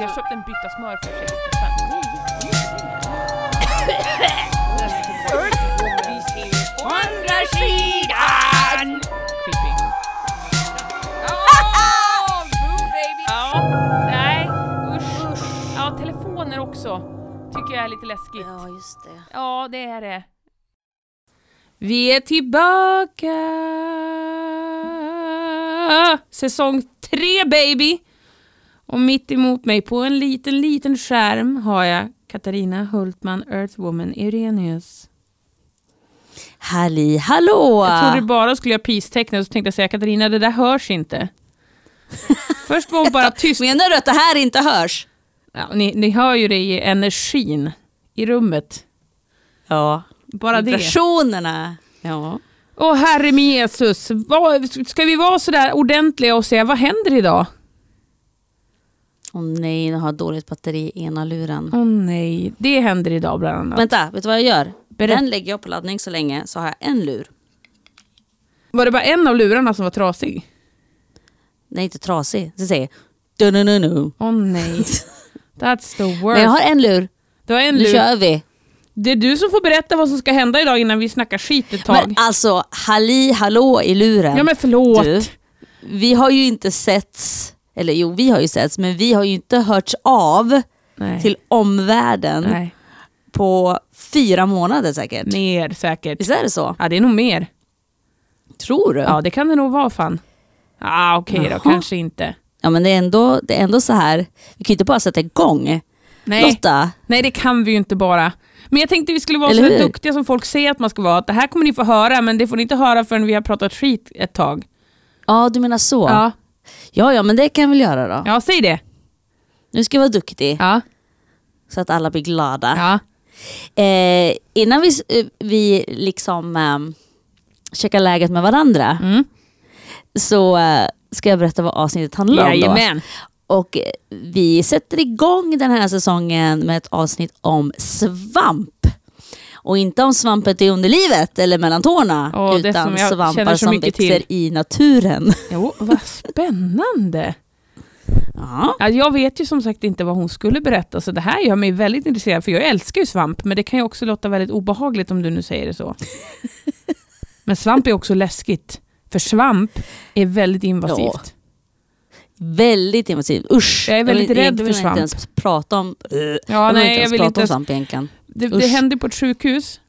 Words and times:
Jag 0.00 0.14
köpte 0.14 0.34
en 0.34 0.42
bytta 0.42 0.68
smör 0.78 0.96
för 1.02 1.18
60 1.18 1.34
spänn. 1.56 1.72
Andra 6.84 7.38
sidan! 7.52 9.00
Creepy. 9.44 9.72
Ja, 13.28 13.62
nej 14.06 14.48
usch. 14.96 15.38
Ja, 15.76 15.96
telefoner 15.98 16.58
också. 16.58 17.00
Tycker 17.54 17.74
jag 17.74 17.84
är 17.84 17.88
lite 17.88 18.06
läskigt. 18.06 18.46
Ja, 18.46 18.68
just 18.68 19.04
det. 19.04 19.22
Ja, 19.32 19.68
det 19.72 19.84
är 19.84 20.00
det. 20.00 20.24
Vi 21.78 22.16
är 22.16 22.20
tillbaka! 22.20 23.36
Säsong 26.30 26.82
tre 27.10 27.44
baby! 27.44 27.98
Och 28.86 29.00
mitt 29.00 29.30
emot 29.30 29.64
mig 29.64 29.80
på 29.80 29.96
en 29.98 30.18
liten, 30.18 30.60
liten 30.60 30.96
skärm 30.96 31.56
har 31.56 31.84
jag 31.84 32.12
Katarina 32.26 32.84
Hultman, 32.84 33.44
Earthwoman 33.50 34.14
Irenius. 34.14 35.08
Halli 36.58 37.16
hallå! 37.16 37.86
Jag 37.88 38.12
trodde 38.12 38.26
bara 38.26 38.56
skulle 38.56 38.72
göra 38.72 38.82
peace-tecknet 38.82 39.40
och 39.40 39.46
så 39.46 39.52
tänkte 39.52 39.66
jag 39.66 39.74
säga 39.74 39.88
Katarina, 39.88 40.28
det 40.28 40.38
där 40.38 40.50
hörs 40.50 40.90
inte. 40.90 41.28
Först 42.68 42.92
var 42.92 42.98
hon 42.98 43.12
bara 43.12 43.30
tyst. 43.30 43.60
Menar 43.60 43.90
du 43.90 43.96
att 43.96 44.04
det 44.04 44.10
här 44.10 44.36
inte 44.36 44.60
hörs? 44.60 45.06
Ja, 45.52 45.68
ni, 45.74 45.94
ni 45.94 46.10
hör 46.10 46.34
ju 46.34 46.48
det 46.48 46.58
i 46.58 46.80
energin 46.80 47.70
i 48.14 48.26
rummet. 48.26 48.84
Ja. 49.66 50.02
Bara 50.26 50.62
det. 50.62 50.70
Vibrationerna. 50.70 51.76
Ja. 52.00 52.38
Åh 52.76 52.94
herre 52.94 53.32
min 53.32 53.50
Jesus, 53.50 54.10
ska 54.86 55.04
vi 55.04 55.16
vara 55.16 55.38
sådär 55.38 55.72
ordentliga 55.72 56.36
och 56.36 56.44
säga 56.44 56.64
vad 56.64 56.78
händer 56.78 57.14
idag? 57.14 57.46
Åh 59.36 59.42
nej, 59.42 59.90
nu 59.90 59.96
har 59.96 60.08
jag 60.08 60.14
dåligt 60.14 60.46
batteri 60.46 60.92
i 60.94 61.02
ena 61.02 61.24
luren. 61.24 61.70
Åh 61.72 61.84
nej, 61.84 62.52
det 62.58 62.80
händer 62.80 63.10
idag 63.10 63.40
bland 63.40 63.56
annat. 63.58 63.78
Vänta, 63.78 64.10
vet 64.12 64.22
du 64.22 64.28
vad 64.28 64.36
jag 64.36 64.44
gör? 64.44 64.72
Berätta. 64.88 65.20
Den 65.20 65.30
lägger 65.30 65.50
jag 65.50 65.60
på 65.62 65.68
laddning 65.68 65.98
så 65.98 66.10
länge 66.10 66.42
så 66.46 66.58
har 66.60 66.66
jag 66.66 66.90
en 66.90 67.00
lur. 67.00 67.30
Var 68.70 68.84
det 68.84 68.90
bara 68.90 69.02
en 69.02 69.28
av 69.28 69.36
lurarna 69.36 69.74
som 69.74 69.82
var 69.84 69.90
trasig? 69.90 70.46
Är 71.76 71.82
inte 71.82 71.98
trasig. 71.98 72.52
Så 72.56 72.66
säger 72.66 72.88
du 73.36 73.50
Åh 74.18 74.32
nej, 74.32 74.80
that's 75.58 75.96
the 75.96 76.04
worst. 76.04 76.22
Men 76.22 76.40
jag 76.42 76.50
har 76.50 76.60
en 76.70 76.82
lur. 76.82 77.08
Du 77.46 77.54
har 77.54 77.60
en 77.60 77.74
Nu 77.74 77.80
lur. 77.84 77.92
kör 77.92 78.16
vi. 78.16 78.42
Det 78.94 79.10
är 79.10 79.16
du 79.16 79.36
som 79.36 79.50
får 79.50 79.62
berätta 79.62 79.96
vad 79.96 80.08
som 80.08 80.18
ska 80.18 80.32
hända 80.32 80.60
idag 80.60 80.78
innan 80.78 80.98
vi 80.98 81.08
snackar 81.08 81.38
skit 81.38 81.72
ett 81.72 81.84
tag. 81.84 81.96
Men 82.06 82.14
alltså, 82.18 82.64
halli 82.70 83.32
hallå 83.32 83.82
i 83.82 83.94
luren. 83.94 84.36
ja 84.36 84.42
men 84.42 84.56
förlåt. 84.56 85.04
Du, 85.04 85.22
vi 85.80 86.14
har 86.14 86.30
ju 86.30 86.44
inte 86.44 86.70
setts, 86.70 87.52
eller 87.76 87.92
jo 87.92 88.12
vi 88.12 88.30
har 88.30 88.40
ju 88.40 88.48
setts, 88.48 88.78
men 88.78 88.96
vi 88.96 89.12
har 89.12 89.24
ju 89.24 89.32
inte 89.32 89.58
hörts 89.58 89.94
av 90.04 90.62
nej. 90.96 91.22
till 91.22 91.36
omvärlden 91.48 92.46
nej. 92.50 92.74
på 93.32 93.78
fyra 93.94 94.46
månader 94.46 94.92
säkert. 94.92 95.32
Mer 95.32 95.70
säkert. 95.70 96.20
Visst 96.20 96.30
är 96.30 96.42
det 96.42 96.50
så? 96.50 96.76
Ja 96.78 96.88
det 96.88 96.96
är 96.96 97.00
nog 97.00 97.14
mer. 97.14 97.46
Tror 98.58 98.94
du? 98.94 99.00
Ja 99.00 99.20
det 99.20 99.30
kan 99.30 99.48
det 99.48 99.54
nog 99.54 99.72
vara 99.72 99.90
fan. 99.90 100.18
Ah, 100.78 101.16
Okej 101.18 101.40
då, 101.40 101.50
Jaha. 101.50 101.58
kanske 101.58 101.96
inte. 101.96 102.34
Ja 102.62 102.70
men 102.70 102.82
det 102.82 102.90
är, 102.90 102.98
ändå, 102.98 103.40
det 103.42 103.54
är 103.58 103.64
ändå 103.64 103.80
så 103.80 103.92
här, 103.92 104.18
vi 104.56 104.64
kan 104.64 104.72
ju 104.72 104.74
inte 104.74 104.84
bara 104.84 105.00
sätta 105.00 105.20
igång. 105.20 105.80
Nej. 106.24 106.42
Lotta, 106.42 106.90
Nej, 107.06 107.22
det 107.22 107.30
kan 107.30 107.64
vi 107.64 107.70
ju 107.70 107.76
inte 107.76 107.96
bara. 107.96 108.32
Men 108.68 108.80
jag 108.80 108.88
tänkte 108.88 109.12
vi 109.12 109.20
skulle 109.20 109.38
vara 109.38 109.50
Eller 109.50 109.78
så 109.78 109.84
duktiga 109.84 110.12
som 110.12 110.24
folk 110.24 110.44
säger 110.44 110.70
att 110.70 110.78
man 110.78 110.90
ska 110.90 111.02
vara. 111.02 111.16
Att 111.18 111.26
det 111.26 111.32
här 111.32 111.46
kommer 111.46 111.64
ni 111.64 111.72
få 111.72 111.84
höra, 111.84 112.22
men 112.22 112.38
det 112.38 112.46
får 112.46 112.56
ni 112.56 112.62
inte 112.62 112.76
höra 112.76 113.04
förrän 113.04 113.26
vi 113.26 113.34
har 113.34 113.40
pratat 113.40 113.74
skit 113.74 114.12
ett 114.14 114.32
tag. 114.32 114.64
ja 115.26 115.48
du 115.48 115.60
menar 115.60 115.78
så? 115.78 116.08
Ja, 116.08 116.30
ja, 116.90 117.14
ja 117.14 117.22
men 117.22 117.36
det 117.36 117.48
kan 117.48 117.62
jag 117.62 117.68
väl 117.68 117.80
göra 117.80 118.08
då. 118.16 118.22
ja 118.26 118.40
säg 118.40 118.60
det. 118.60 118.78
Nu 119.72 119.84
ska 119.84 119.96
jag 119.96 120.00
vara 120.02 120.08
duktig 120.08 120.56
Ja, 120.60 120.80
så 121.68 121.80
att 121.80 121.90
alla 121.90 122.10
blir 122.10 122.22
glada. 122.22 122.74
ja. 122.76 122.98
Eh, 123.82 124.34
innan 124.54 124.80
vi, 124.80 124.88
eh, 125.20 125.26
vi 125.38 125.84
liksom 125.88 126.56
eh, 126.56 126.78
checkar 127.72 128.00
läget 128.00 128.30
med 128.30 128.42
varandra 128.42 128.98
Mm. 129.02 129.24
så 130.18 130.56
eh, 130.56 130.88
ska 131.10 131.28
jag 131.28 131.38
berätta 131.38 131.62
vad 131.62 131.74
avsnittet 131.74 132.14
handlar 132.14 132.42
om. 132.44 132.48
Jajamän. 132.50 133.00
Och 133.46 133.76
eh, 133.76 133.82
vi 134.10 134.62
sätter 134.62 135.00
igång 135.00 135.58
den 135.58 135.70
här 135.70 135.88
säsongen 135.88 136.58
med 136.58 136.76
ett 136.76 136.86
avsnitt 136.90 137.34
om 137.40 137.72
svamp. 137.78 138.68
Och 139.66 139.78
inte 139.78 140.02
om 140.02 140.14
svampet 140.14 140.62
i 140.62 140.68
underlivet 140.68 141.38
eller 141.38 141.58
mellan 141.58 141.82
tårna, 141.82 142.32
Åh, 142.34 142.60
utan 142.60 142.84
som 142.84 142.96
jag 142.96 143.08
svampar 143.12 143.56
som 143.56 143.80
växer 143.80 143.90
till. 143.90 144.24
i 144.28 144.50
naturen. 144.50 145.32
Jo, 145.50 145.74
vad 145.78 145.98
spännande. 146.02 147.34
Ja. 148.34 148.76
Ja, 148.78 148.88
jag 148.88 149.12
vet 149.12 149.40
ju 149.40 149.46
som 149.46 149.62
sagt 149.62 149.84
inte 149.84 150.04
vad 150.04 150.14
hon 150.16 150.28
skulle 150.28 150.60
berätta, 150.60 151.00
så 151.00 151.12
det 151.12 151.20
här 151.20 151.40
gör 151.40 151.56
mig 151.56 151.72
väldigt 151.72 152.06
intresserad, 152.06 152.44
för 152.44 152.52
jag 152.52 152.64
älskar 152.64 153.00
ju 153.00 153.06
svamp, 153.06 153.44
men 153.44 153.56
det 153.56 153.62
kan 153.62 153.78
ju 153.78 153.82
också 153.82 154.04
låta 154.04 154.28
väldigt 154.28 154.50
obehagligt 154.50 155.10
om 155.10 155.22
du 155.22 155.30
nu 155.30 155.42
säger 155.42 155.66
det 155.66 155.74
så. 155.74 155.94
Men 157.44 157.56
svamp 157.56 157.86
är 157.86 157.92
också 157.92 158.14
läskigt, 158.14 158.80
för 159.12 159.18
svamp 159.18 159.78
är 160.14 160.26
väldigt 160.26 160.64
invasivt. 160.64 161.34
Väldigt 162.38 163.10
invasivt. 163.10 163.52
Usch! 163.52 163.86
Jag 163.88 163.98
är 163.98 164.04
väldigt 164.04 164.30
vill 164.30 164.36
rädd 164.36 164.56
för 164.58 164.64
vill 164.64 164.74
jag 164.74 164.82
svamp. 164.82 164.98
inte 164.98 165.16
ens 165.16 165.28
prata 165.34 165.78
om, 165.78 165.96
Ja, 166.10 166.16
jag 166.46 166.66
vill 166.66 166.74
nej, 166.74 166.82
inte 166.82 166.92
jag 166.92 166.96
ens 166.96 167.12
vill 167.12 167.18
prata 167.18 167.26
inte 167.28 167.40
om 167.40 167.46
svamp 167.46 167.70
egentligen. 167.70 168.08
Det, 168.38 168.48
det 168.48 168.66
hände 168.66 168.96
på 168.96 169.06
ett 169.06 169.14
sjukhus. 169.14 169.80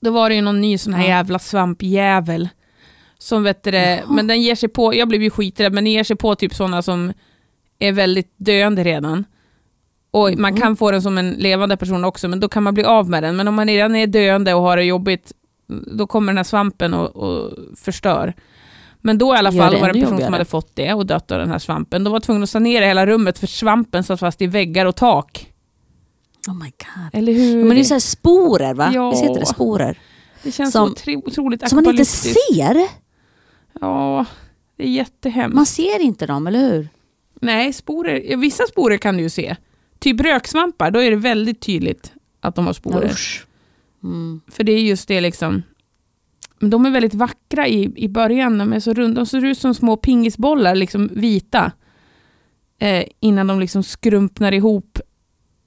Då 0.00 0.10
var 0.10 0.28
det 0.28 0.34
ju 0.34 0.40
någon 0.42 0.60
ny 0.60 0.78
sån 0.78 0.94
här 0.94 1.02
Ja. 1.02 1.08
jävla 1.08 1.38
svampjävel. 1.38 2.48
Som 3.18 3.42
vet 3.42 3.62
det, 3.62 4.04
men 4.08 4.26
den 4.26 4.42
ger 4.42 4.54
sig 4.54 4.68
på, 4.68 4.94
jag 4.94 5.08
blev 5.08 5.22
ju 5.22 5.30
skiträdd, 5.30 5.72
men 5.72 5.84
den 5.84 5.92
ger 5.92 6.04
sig 6.04 6.16
på 6.16 6.34
typ 6.34 6.54
sådana 6.54 6.82
som 6.82 7.12
är 7.78 7.92
väldigt 7.92 8.32
döende 8.36 8.84
redan. 8.84 9.24
Och 10.10 10.38
man 10.38 10.52
Mhm. 10.52 10.60
kan 10.60 10.76
få 10.76 10.90
den 10.90 11.02
som 11.02 11.18
en 11.18 11.30
levande 11.30 11.76
person 11.76 12.04
också, 12.04 12.28
men 12.28 12.40
då 12.40 12.48
kan 12.48 12.62
man 12.62 12.74
bli 12.74 12.84
av 12.84 13.08
med 13.10 13.22
den. 13.22 13.36
Men 13.36 13.48
om 13.48 13.54
man 13.54 13.66
redan 13.68 13.96
är 13.96 14.06
döende 14.06 14.54
och 14.54 14.62
har 14.62 14.76
det 14.76 14.84
jobbigt, 14.84 15.32
då 15.98 16.06
kommer 16.06 16.32
den 16.32 16.36
här 16.36 16.44
svampen 16.44 16.94
och, 16.94 17.16
och 17.16 17.52
förstör. 17.76 18.34
Men 19.00 19.18
då 19.18 19.34
i 19.34 19.38
alla 19.38 19.52
fall 19.52 19.72
det 19.72 19.80
var 19.80 19.86
det 19.86 19.90
en 19.90 19.94
person 19.94 20.06
som 20.06 20.12
jobbigare. 20.12 20.30
hade 20.32 20.44
fått 20.44 20.76
det 20.76 20.92
och 20.94 21.06
dött 21.06 21.30
av 21.30 21.38
den 21.38 21.50
här 21.50 21.58
svampen. 21.58 22.04
Då 22.04 22.10
var 22.10 22.20
tvungen 22.20 22.42
att 22.42 22.50
sanera 22.50 22.84
hela 22.86 23.06
rummet 23.06 23.38
för 23.38 23.46
svampen 23.46 24.04
satt 24.04 24.20
fast 24.20 24.42
i 24.42 24.46
väggar 24.46 24.86
och 24.86 24.96
tak. 24.96 25.46
Oh 26.48 26.54
my 26.54 26.70
god. 26.70 27.10
Eller 27.12 27.32
hur? 27.32 27.58
Ja, 27.58 27.64
men 27.64 27.74
det 27.76 27.82
är 27.82 27.84
så 27.84 27.94
här 27.94 28.00
sporer 28.00 28.74
va? 28.74 28.90
Ja. 28.94 29.10
Visst 29.10 29.22
heter 29.22 29.40
det 29.40 29.46
sporer? 29.46 29.98
Det 30.42 30.52
känns 30.52 30.72
Som- 30.72 30.94
så 30.96 31.16
otroligt 31.16 31.68
Som 31.68 31.76
man 31.76 31.86
inte 31.90 32.04
ser. 32.04 32.88
Ja, 33.80 34.24
det 34.76 34.84
är 34.84 34.88
jättehemskt. 34.88 35.54
Man 35.54 35.66
ser 35.66 36.00
inte 36.00 36.26
dem, 36.26 36.46
eller 36.46 36.58
hur? 36.58 36.88
Nej, 37.40 37.72
sporer, 37.72 38.36
vissa 38.36 38.66
sporer 38.66 38.96
kan 38.98 39.16
du 39.16 39.22
ju 39.22 39.30
se. 39.30 39.56
Typ 39.98 40.20
röksvampar, 40.20 40.90
då 40.90 41.02
är 41.02 41.10
det 41.10 41.16
väldigt 41.16 41.60
tydligt 41.60 42.12
att 42.40 42.54
de 42.54 42.66
har 42.66 42.72
sporer. 42.72 43.10
Usch. 43.10 43.46
Mm. 44.02 44.40
För 44.48 44.64
det 44.64 44.72
är 44.72 44.80
just 44.80 45.08
det 45.08 45.20
liksom. 45.20 45.62
Men 46.58 46.70
de 46.70 46.86
är 46.86 46.90
väldigt 46.90 47.14
vackra 47.14 47.68
i, 47.68 47.92
i 47.96 48.08
början. 48.08 48.58
De 48.58 48.72
är 48.72 48.80
så 48.80 48.94
runda. 48.94 49.20
De 49.20 49.26
ser 49.26 49.44
ut 49.44 49.58
som 49.58 49.74
små 49.74 49.96
pingisbollar, 49.96 50.74
liksom 50.74 51.10
vita. 51.12 51.72
Eh, 52.78 53.04
innan 53.20 53.46
de 53.46 53.60
liksom 53.60 53.82
skrumpnar 53.82 54.52
ihop 54.52 54.95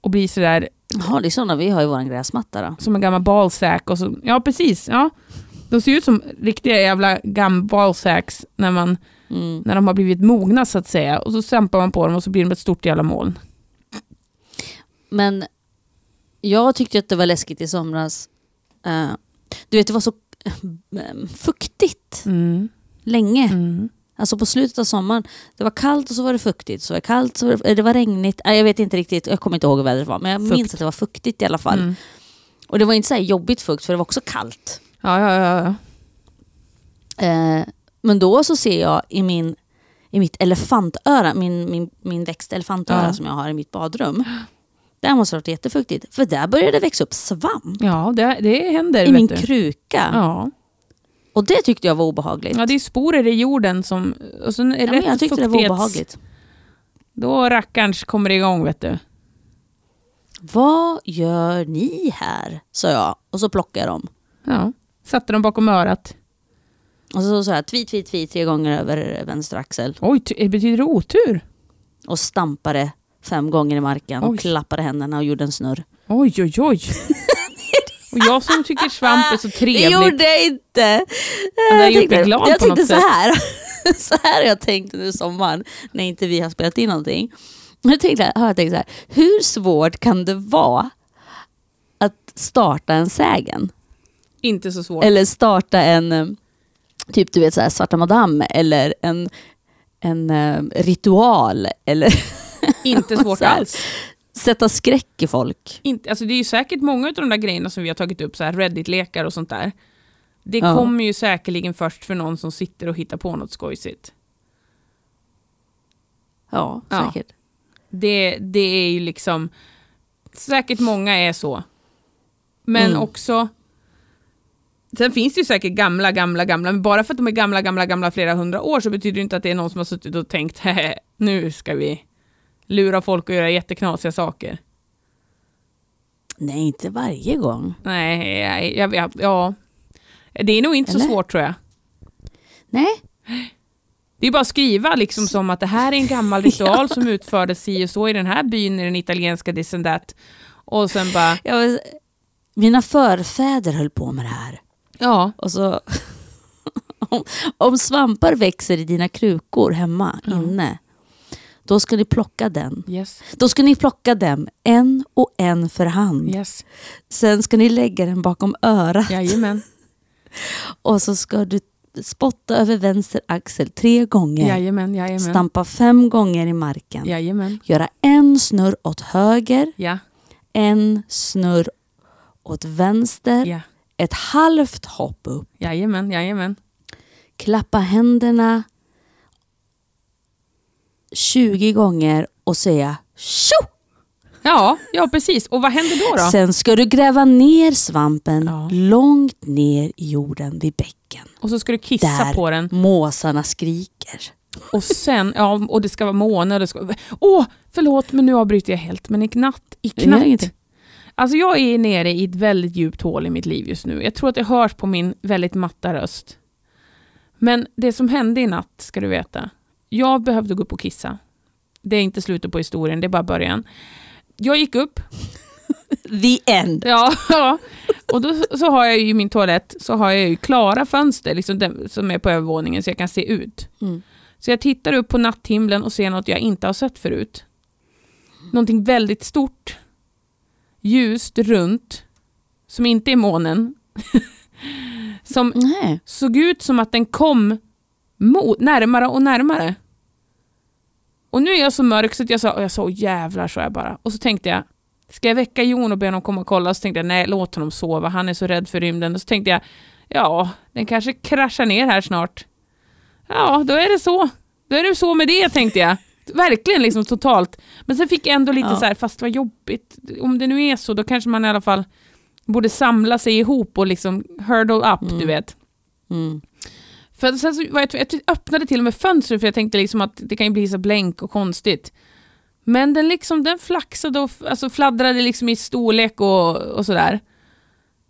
och 0.00 0.10
blir 0.10 0.28
sådär 0.28 0.68
Jaha, 0.94 1.20
det 1.20 1.28
är 1.28 1.30
sådana 1.30 1.56
vi 1.56 1.68
har 1.70 1.82
i 1.82 1.86
vår 1.86 2.02
gräsmatta 2.02 2.62
då. 2.62 2.76
som 2.78 2.94
en 2.94 3.00
gammal 3.00 3.22
ballsack. 3.22 3.90
Och 3.90 3.98
så, 3.98 4.16
ja, 4.22 4.40
precis. 4.40 4.88
Ja. 4.88 5.10
De 5.68 5.80
ser 5.80 5.92
ut 5.92 6.04
som 6.04 6.22
riktiga 6.42 6.80
jävla 6.80 7.18
gamla 7.22 7.62
ballsacks 7.62 8.46
när, 8.56 8.70
man, 8.70 8.96
Mm. 9.30 9.62
när 9.66 9.74
de 9.74 9.86
har 9.86 9.94
blivit 9.94 10.20
mogna 10.20 10.64
så 10.66 10.78
att 10.78 10.88
säga. 10.88 11.18
Och 11.18 11.32
så 11.32 11.42
stampar 11.42 11.78
man 11.78 11.92
på 11.92 12.06
dem 12.06 12.16
och 12.16 12.24
så 12.24 12.30
blir 12.30 12.42
de 12.44 12.52
ett 12.52 12.58
stort 12.58 12.86
jävla 12.86 13.02
moln. 13.02 13.38
Men 15.10 15.44
jag 16.40 16.74
tyckte 16.74 16.98
att 16.98 17.08
det 17.08 17.16
var 17.16 17.26
läskigt 17.26 17.60
i 17.60 17.68
somras. 17.68 18.28
Eh, 18.86 19.08
du 19.68 19.76
vet, 19.76 19.86
det 19.86 19.92
var 19.92 20.00
så 20.00 20.12
eh, 20.44 21.26
fuktigt 21.36 22.22
Mm. 22.26 22.68
länge. 23.04 23.44
Mm. 23.52 23.88
Alltså 24.20 24.36
på 24.38 24.46
slutet 24.46 24.78
av 24.78 24.84
sommaren. 24.84 25.22
Det 25.56 25.64
var 25.64 25.70
kallt 25.70 26.10
och 26.10 26.16
så 26.16 26.22
var 26.22 26.32
det 26.32 26.38
fuktigt. 26.38 26.82
Så 26.82 26.92
var 26.92 26.96
det 26.96 27.06
kallt, 27.06 27.36
så 27.36 27.46
var 27.46 27.56
det, 27.56 27.74
det 27.74 27.82
var 27.82 27.94
regnigt. 27.94 28.40
Jag 28.44 28.64
vet 28.64 28.78
inte 28.78 28.96
riktigt, 28.96 29.26
jag 29.26 29.40
kommer 29.40 29.56
inte 29.56 29.66
ihåg 29.66 29.78
hur 29.78 29.84
vädret 29.84 30.08
var. 30.08 30.18
Men 30.18 30.32
jag 30.32 30.40
Fukt. 30.40 30.52
minns 30.52 30.72
att 30.74 30.78
det 30.78 30.84
var 30.84 30.92
fuktigt 30.92 31.42
i 31.42 31.44
alla 31.44 31.58
fall. 31.58 31.78
Mm. 31.78 31.94
Och 32.68 32.78
det 32.78 32.84
var 32.84 32.94
inte 32.94 33.08
så 33.08 33.14
här 33.14 33.20
jobbigt 33.20 33.60
fukt 33.60 33.84
för 33.84 33.92
det 33.92 33.96
var 33.96 34.02
också 34.02 34.20
kallt. 34.24 34.80
Ja, 35.00 35.20
ja, 35.20 35.34
ja, 35.34 35.74
ja. 37.18 37.26
Eh, 37.26 37.64
men 38.02 38.18
då 38.18 38.44
så 38.44 38.56
ser 38.56 38.80
jag 38.80 39.02
i, 39.08 39.22
min, 39.22 39.56
i 40.10 40.20
mitt 40.20 40.36
elefantöra, 40.38 41.34
min, 41.34 41.70
min, 41.70 41.90
min 42.02 42.24
växt 42.24 42.52
elefantöra 42.52 43.04
Ja. 43.06 43.12
som 43.12 43.26
jag 43.26 43.32
har 43.32 43.48
i 43.48 43.52
mitt 43.54 43.70
badrum. 43.70 44.24
Där 45.00 45.14
måste 45.14 45.36
det 45.36 45.36
ha 45.36 45.40
varit 45.40 45.48
jättefuktigt. 45.48 46.14
För 46.14 46.24
där 46.24 46.46
började 46.46 46.72
det 46.72 46.80
växa 46.80 47.04
upp 47.04 47.14
svamp 47.14 47.76
ja 47.80 48.12
det, 48.16 48.38
det 48.40 48.70
händer. 48.72 49.04
i 49.04 49.12
min 49.12 49.26
du. 49.26 49.36
kruka. 49.36 50.10
Ja. 50.12 50.50
Och 51.32 51.44
det 51.44 51.62
tyckte 51.62 51.86
jag 51.86 51.94
var 51.94 52.04
obehagligt. 52.04 52.56
ja, 52.56 52.66
det 52.66 52.74
är 52.74 52.78
sporer 52.78 53.26
i 53.26 53.34
jorden 53.34 53.82
som... 53.82 54.14
Och 54.46 54.54
sen 54.54 54.72
är 54.74 54.78
Ja, 54.86 54.92
men 54.92 55.02
jag 55.02 55.12
rätt 55.12 55.20
tyckte 55.20 55.40
det 55.40 55.48
var 55.48 55.58
fuktighets- 55.58 55.70
obehagligt. 55.70 56.18
Då 57.12 57.48
rackarns 57.48 58.04
kommer 58.04 58.28
det 58.28 58.34
igång 58.36 58.64
vet 58.64 58.80
du. 58.80 58.98
Vad 60.40 61.00
gör 61.04 61.64
ni 61.64 62.10
här? 62.14 62.60
sa 62.72 62.90
jag. 62.90 63.16
Och 63.30 63.40
så 63.40 63.48
plockade 63.48 63.86
jag 63.86 63.94
dem. 63.94 64.06
Ja. 64.44 64.72
Satte 65.04 65.32
dem 65.32 65.42
bakom 65.42 65.68
örat. 65.68 66.14
Och 67.14 67.22
så 67.22 67.44
sa 67.44 67.54
jag 67.54 67.66
tweet, 67.66 67.88
tweet, 67.88 68.06
tweet 68.10 68.30
tre 68.30 68.44
gånger 68.44 68.80
över 68.80 69.24
vänster 69.26 69.56
axel. 69.56 69.96
Oj, 70.00 70.22
det 70.36 70.48
betyder 70.48 70.82
otur. 70.82 71.40
och 72.06 72.18
stampade 72.18 72.92
fem 73.22 73.50
gånger 73.50 73.76
i 73.76 73.80
marken 73.80 74.22
och 74.22 74.30
Oj. 74.30 74.38
klappade 74.38 74.82
händerna 74.82 75.16
och 75.16 75.24
gjorde 75.24 75.44
en 75.44 75.52
snurr. 75.52 75.84
Oj, 76.06 76.34
oj, 76.38 76.52
oj. 76.58 76.80
Och 78.12 78.18
jag 78.26 78.42
som 78.42 78.64
tycker 78.64 78.88
svamp 78.88 79.32
är 79.32 79.36
så 79.36 79.48
Det 79.48 79.52
trevligt. 79.58 79.90
gjorde 79.90 80.24
jag 80.24 80.44
inte! 80.44 81.04
Jag 81.70 81.90
gjort 81.92 81.94
mig 81.94 82.08
tänkte, 82.08 82.22
glad 82.22 82.48
jag 82.48 82.58
på 82.58 82.66
något 82.66 82.76
tänkte 82.76 82.94
så 82.94 83.00
sätt. 83.00 83.10
här. 83.10 83.32
så 83.98 84.14
här 84.22 84.34
har 84.34 84.48
jag 84.48 84.60
tänkt 84.60 84.94
under 84.94 85.12
sommaren 85.12 85.64
när 85.92 86.04
inte 86.04 86.26
vi 86.26 86.40
har 86.40 86.50
spelat 86.50 86.78
in 86.78 86.88
någonting. 86.88 87.32
Jag 87.82 88.00
tänkte, 88.00 88.32
har 88.34 88.46
jag 88.46 88.56
tänkt 88.56 88.70
så 88.70 88.76
här, 88.76 88.86
hur 89.08 89.42
svårt 89.42 90.00
kan 90.00 90.24
det 90.24 90.34
vara 90.34 90.90
att 91.98 92.32
starta 92.34 92.94
en 92.94 93.10
sägen? 93.10 93.72
Inte 94.40 94.72
så 94.72 94.84
svårt. 94.84 95.04
Eller 95.04 95.24
starta 95.24 95.80
en, 95.80 96.12
eh, 96.12 96.26
typ 97.12 97.32
du 97.32 97.40
vet 97.40 97.54
så 97.54 97.60
här, 97.60 97.68
Svarta 97.68 97.96
Madame 97.96 98.44
eller 98.44 98.94
en, 99.02 99.28
en 100.00 100.30
eh, 100.30 100.62
ritual 100.82 101.68
eller 101.84 102.14
Inte 102.84 103.16
svårt 103.22 103.42
alls. 103.42 103.76
Sätta 104.32 104.68
skräck 104.68 105.22
i 105.22 105.26
folk. 105.26 105.80
Inte, 105.82 106.10
alltså 106.10 106.24
det 106.24 106.34
är 106.34 106.38
ju 106.38 106.44
säkert 106.44 106.80
många 106.80 107.08
av 107.08 107.14
de 107.14 107.28
där 107.28 107.36
grejerna 107.36 107.70
som 107.70 107.82
vi 107.82 107.88
har 107.88 107.94
tagit 107.94 108.20
upp, 108.20 108.36
så 108.36 108.44
här 108.44 108.52
Reddit-lekar 108.52 109.24
och 109.24 109.32
sånt 109.32 109.48
där. 109.48 109.72
Det 110.42 110.58
Ja. 110.58 110.76
kommer 110.76 111.04
ju 111.04 111.12
säkerligen 111.12 111.74
först 111.74 112.04
för 112.04 112.14
någon 112.14 112.36
som 112.36 112.52
sitter 112.52 112.86
och 112.88 112.96
hittar 112.96 113.16
på 113.16 113.36
något 113.36 113.50
skojsigt. 113.50 114.12
Ja, 116.50 116.82
Ja. 116.88 117.12
säkert. 117.12 117.32
Det, 117.90 118.36
det 118.40 118.60
är 118.60 118.90
ju 118.90 119.00
liksom, 119.00 119.48
säkert 120.32 120.80
många 120.80 121.14
är 121.14 121.32
så. 121.32 121.62
Men 122.62 122.90
Mm. 122.90 123.02
också, 123.02 123.48
sen 124.98 125.12
finns 125.12 125.34
det 125.34 125.40
ju 125.40 125.44
säkert 125.44 125.72
gamla, 125.72 126.12
gamla, 126.12 126.44
gamla, 126.44 126.72
men 126.72 126.82
bara 126.82 127.04
för 127.04 127.14
att 127.14 127.18
de 127.18 127.26
är 127.26 127.30
gamla, 127.30 127.62
gamla, 127.62 127.86
gamla 127.86 128.10
flera 128.10 128.34
hundra 128.34 128.62
år 128.62 128.80
så 128.80 128.90
betyder 128.90 129.14
det 129.14 129.20
inte 129.20 129.36
att 129.36 129.42
det 129.42 129.50
är 129.50 129.54
någon 129.54 129.70
som 129.70 129.78
har 129.78 129.84
suttit 129.84 130.14
och 130.14 130.28
tänkt, 130.28 130.58
"Hehe, 130.64 130.94
nu 131.16 131.50
ska 131.50 131.74
vi 131.74 132.04
lura 132.70 133.02
folk 133.02 133.28
och 133.28 133.34
göra 133.34 133.50
jätteknasiga 133.50 134.12
saker. 134.12 134.58
Nej, 136.38 136.58
inte 136.58 136.90
varje 136.90 137.36
gång. 137.36 137.74
Nej, 137.82 138.42
jag, 138.78 138.94
jag, 138.94 139.12
ja. 139.14 139.54
Det 140.32 140.52
är 140.52 140.62
nog 140.62 140.74
inte 140.76 140.92
så 140.92 140.98
Eller? 140.98 141.06
svårt 141.08 141.30
tror 141.30 141.42
jag. 141.42 141.54
Nej, 142.70 142.86
Det 144.20 144.26
är 144.26 144.30
bara 144.32 144.40
att 144.40 144.46
skriva 144.46 144.94
liksom 144.94 145.26
som 145.26 145.50
att 145.50 145.60
det 145.60 145.66
här 145.66 145.92
är 145.92 145.96
en 145.96 146.06
gammal 146.06 146.42
ritual 146.50 146.88
som 146.88 147.08
utfördes 147.08 147.62
si 147.62 147.84
och 147.84 147.90
så 147.90 148.08
i 148.08 148.12
den 148.12 148.26
här 148.26 148.42
byn 148.42 148.80
i 148.80 148.84
den 148.84 148.96
italienska 148.96 149.52
that. 149.84 150.14
Och 150.64 150.90
sen 150.90 151.12
bara, 151.12 151.38
var- 151.44 151.80
mina 152.54 152.82
förfäder 152.82 153.72
höll 153.72 153.90
på 153.90 154.12
med 154.12 154.24
det 154.24 154.28
här. 154.28 154.60
ja, 154.98 155.32
Och 155.36 155.50
så, 155.52 155.80
om, 156.98 157.24
om 157.58 157.78
svampar 157.78 158.34
växer 158.34 158.78
i 158.78 158.84
dina 158.84 159.08
krukor 159.08 159.70
hemma 159.70 160.20
Ja. 160.24 160.32
inne, 160.42 160.78
då 161.70 161.80
ska 161.80 161.96
ni 161.96 162.04
plocka 162.04 162.48
den. 162.48 162.82
yes, 162.88 163.22
Då 163.36 163.48
ska 163.48 163.62
ni 163.62 163.76
plocka 163.76 164.14
dem 164.14 164.48
en 164.64 165.04
och 165.14 165.30
en 165.38 165.68
för 165.68 165.86
hand. 165.86 166.34
yes, 166.34 166.64
Sen 167.08 167.42
ska 167.42 167.56
ni 167.56 167.68
lägga 167.68 168.06
den 168.06 168.22
bakom 168.22 168.54
örat 168.62 169.10
jajamän, 169.10 169.62
och 170.82 171.02
så 171.02 171.16
ska 171.16 171.44
du 171.44 171.60
spotta 172.02 172.56
över 172.56 172.76
vänster 172.76 173.20
axel 173.28 173.70
tre 173.70 174.04
gånger. 174.06 174.48
jajamän, 174.48 174.94
jajamän, 174.94 175.20
Stampa 175.20 175.64
fem 175.64 176.08
gånger 176.10 176.46
i 176.46 176.52
marken. 176.52 177.06
jajamän, 177.06 177.58
Göra 177.64 177.88
en 178.00 178.38
snurr 178.38 178.76
åt 178.82 179.00
höger, 179.00 179.72
ja, 179.76 179.98
en 180.52 181.02
snurr 181.08 181.68
åt 182.42 182.64
vänster, 182.64 183.46
ja, 183.46 183.60
ett 183.96 184.12
halvt 184.14 184.84
hopp 184.86 185.20
upp. 185.24 185.48
jajamän, 185.58 186.10
jajamän. 186.10 186.56
klappa 187.36 187.78
händerna 187.78 188.62
20 191.12 191.72
gånger 191.72 192.26
och 192.44 192.56
säga 192.56 192.96
tjo! 193.16 193.66
Ja, 194.42 194.76
ja 194.92 195.08
precis. 195.12 195.46
Och 195.46 195.62
vad 195.62 195.72
händer 195.72 195.96
då? 196.10 196.16
då? 196.24 196.30
Sen 196.30 196.52
ska 196.52 196.76
du 196.76 196.84
gräva 196.84 197.24
ner 197.24 197.72
svampen 197.72 198.44
Ja. 198.46 198.68
långt 198.72 199.46
ner 199.46 199.92
i 199.96 200.10
jorden 200.10 200.58
vid 200.58 200.72
bäcken. 200.74 201.28
Och 201.40 201.50
så 201.50 201.58
ska 201.58 201.72
du 201.72 201.78
kissa 201.78 202.06
Där 202.06 202.34
på 202.34 202.50
den. 202.50 202.68
måsarna 202.72 203.42
skriker. 203.42 204.20
Och 204.72 204.84
sen, 204.84 205.32
ja, 205.36 205.60
och 205.68 205.80
det 205.80 205.88
ska 205.88 206.04
vara 206.04 206.12
måne 206.12 206.54
och 206.54 206.60
det 206.60 206.66
ska 206.66 206.88
Åh, 207.20 207.44
förlåt 207.72 208.12
men 208.12 208.26
nu 208.26 208.34
avbryter 208.34 208.72
jag 208.72 208.78
helt. 208.78 209.08
Men 209.08 209.22
i 209.22 209.28
knatt, 209.28 209.62
i 209.82 209.88
knatt. 209.88 210.50
Alltså 211.14 211.36
jag 211.36 211.58
är 211.58 211.78
nere 211.78 212.10
i 212.10 212.24
ett 212.24 212.34
väldigt 212.34 212.76
djupt 212.76 213.02
hål 213.02 213.26
i 213.26 213.30
mitt 213.30 213.46
liv 213.46 213.68
just 213.68 213.86
nu. 213.86 214.02
Jag 214.02 214.14
tror 214.14 214.28
att 214.28 214.34
det 214.34 214.44
hörs 214.44 214.74
på 214.74 214.86
min 214.86 215.14
väldigt 215.22 215.54
matta 215.54 215.94
röst. 215.94 216.36
Men 217.38 217.66
det 217.76 217.92
som 217.92 218.08
hände 218.08 218.40
i 218.40 218.46
natt 218.46 218.74
ska 218.78 219.00
du 219.00 219.08
veta. 219.08 219.50
Jag 219.92 220.22
behövde 220.22 220.54
gå 220.54 220.62
upp 220.62 220.72
och 220.72 220.80
kissa. 220.80 221.18
Det 221.82 221.96
är 221.96 222.02
inte 222.02 222.22
slutet 222.22 222.52
på 222.52 222.58
historien, 222.58 223.00
det 223.00 223.06
är 223.06 223.08
bara 223.08 223.22
början. 223.22 223.64
Jag 224.36 224.56
gick 224.56 224.74
upp, 224.74 225.00
The 226.22 226.38
end. 226.46 226.84
ja, 226.86 227.12
ja. 227.28 227.58
och 228.12 228.20
då 228.20 228.34
så 228.58 228.70
har 228.70 228.84
jag 228.84 228.98
ju 228.98 229.08
i 229.08 229.14
min 229.14 229.30
toalett 229.30 229.76
så 229.80 229.94
har 229.96 230.10
jag 230.10 230.28
ju 230.28 230.36
klara 230.36 230.86
fönster 230.86 231.34
liksom 231.34 231.88
som 231.88 232.10
är 232.10 232.18
på 232.18 232.30
övervåningen 232.30 232.82
så 232.82 232.90
jag 232.90 232.98
kan 232.98 233.08
se 233.08 233.32
ut. 233.32 233.68
Mm. 233.80 234.02
Så 234.38 234.50
jag 234.50 234.60
tittar 234.60 234.92
upp 234.92 235.08
på 235.08 235.18
natthimlen 235.18 235.82
och 235.82 235.92
ser 235.92 236.10
något 236.10 236.28
jag 236.28 236.38
inte 236.38 236.66
har 236.66 236.74
sett 236.74 236.98
förut. 236.98 237.44
Någonting 238.52 238.84
väldigt 238.84 239.24
stort, 239.24 239.76
ljust, 240.80 241.38
runt, 241.38 242.04
som 242.66 242.86
inte 242.86 243.12
är 243.12 243.16
månen. 243.16 243.74
som 245.24 245.52
Nej. 245.54 246.00
såg 246.04 246.36
ut 246.36 246.62
som 246.62 246.78
att 246.78 246.92
den 246.92 247.06
kom 247.06 247.58
mot, 248.20 248.60
närmare 248.60 249.06
och 249.06 249.22
närmare. 249.22 249.74
Och 251.30 251.42
nu 251.42 251.50
är 251.50 251.60
jag 251.60 251.72
så 251.72 251.82
mörk 251.82 252.14
så 252.14 252.22
att 252.22 252.30
jag 252.30 252.40
sa, 252.40 252.52
och 252.52 252.62
jag 252.62 252.70
sa 252.70 252.82
"Åh, 252.84 252.90
jävlar 252.94 253.48
sa 253.48 253.60
jag 253.62 253.72
bara. 253.72 253.98
Och 254.02 254.12
så 254.12 254.18
tänkte 254.18 254.48
jag, 254.48 254.62
ska 255.08 255.28
jag 255.28 255.34
väcka 255.34 255.62
Jon 255.62 255.92
och 255.92 255.98
be 255.98 256.06
honom 256.06 256.22
komma 256.22 256.40
och 256.40 256.46
kolla? 256.46 256.74
Så 256.74 256.80
tänkte 256.82 256.98
jag, 256.98 257.06
nej 257.06 257.26
låt 257.26 257.54
honom 257.54 257.70
sova, 257.70 258.08
han 258.08 258.28
är 258.28 258.34
så 258.34 258.46
rädd 258.46 258.68
för 258.68 258.80
rymden. 258.80 259.14
Och 259.14 259.20
så 259.20 259.26
tänkte 259.26 259.50
jag, 259.50 259.60
ja, 260.08 260.48
den 260.72 260.86
kanske 260.86 261.12
kraschar 261.12 261.66
ner 261.66 261.86
här 261.86 262.00
snart. 262.00 262.44
Ja, 263.28 263.64
då 263.66 263.74
är 263.74 263.92
det 263.92 263.98
så. 263.98 264.28
Då 264.70 264.76
är 264.76 264.82
det 264.88 264.94
så 264.94 265.14
med 265.14 265.28
det 265.28 265.48
tänkte 265.48 265.78
jag. 265.78 265.96
Verkligen 266.34 266.82
liksom 266.82 267.04
totalt. 267.04 267.60
Men 267.86 267.96
sen 267.96 268.08
fick 268.08 268.26
jag 268.26 268.34
ändå 268.34 268.52
lite 268.52 268.68
Ja. 268.68 268.76
så 268.76 268.84
här, 268.84 268.94
fast 268.94 269.20
vad 269.22 269.30
jobbigt. 269.30 269.96
Om 270.20 270.38
det 270.38 270.46
nu 270.46 270.62
är 270.66 270.76
så, 270.76 270.94
då 270.94 271.04
kanske 271.04 271.30
man 271.30 271.44
i 271.44 271.48
alla 271.48 271.60
fall 271.60 271.84
borde 272.46 272.68
samla 272.68 273.18
sig 273.18 273.38
ihop 273.38 273.78
och 273.78 273.86
liksom 273.86 274.24
hurdle 274.46 274.92
up, 274.94 275.00
du 275.00 275.14
Mm. 275.14 275.26
vet. 275.26 275.56
Mm. 276.10 276.40
För 277.20 277.32
sen 277.32 277.54
så 277.54 277.62
var 277.70 277.80
jag, 277.80 277.88
jag 277.94 278.20
öppnade 278.26 278.66
till 278.66 278.80
och 278.80 278.84
med 278.84 278.94
fönstret 278.94 279.40
för 279.40 279.46
jag 279.46 279.54
tänkte 279.54 279.78
liksom 279.78 280.00
att 280.00 280.20
det 280.24 280.36
kan 280.36 280.46
ju 280.46 280.52
bli 280.52 280.68
så 280.68 280.78
blänk 280.78 281.22
och 281.22 281.30
konstigt. 281.30 281.92
Men 282.64 282.92
den 282.94 283.08
liksom 283.08 283.42
den 283.44 283.58
flaxade 283.58 284.20
och 284.20 284.30
alltså 284.46 284.70
fladdrade 284.70 285.22
liksom 285.22 285.48
i 285.48 285.56
storlek 285.56 286.20
och, 286.20 286.56
och 286.56 286.86
sådär. 286.86 287.20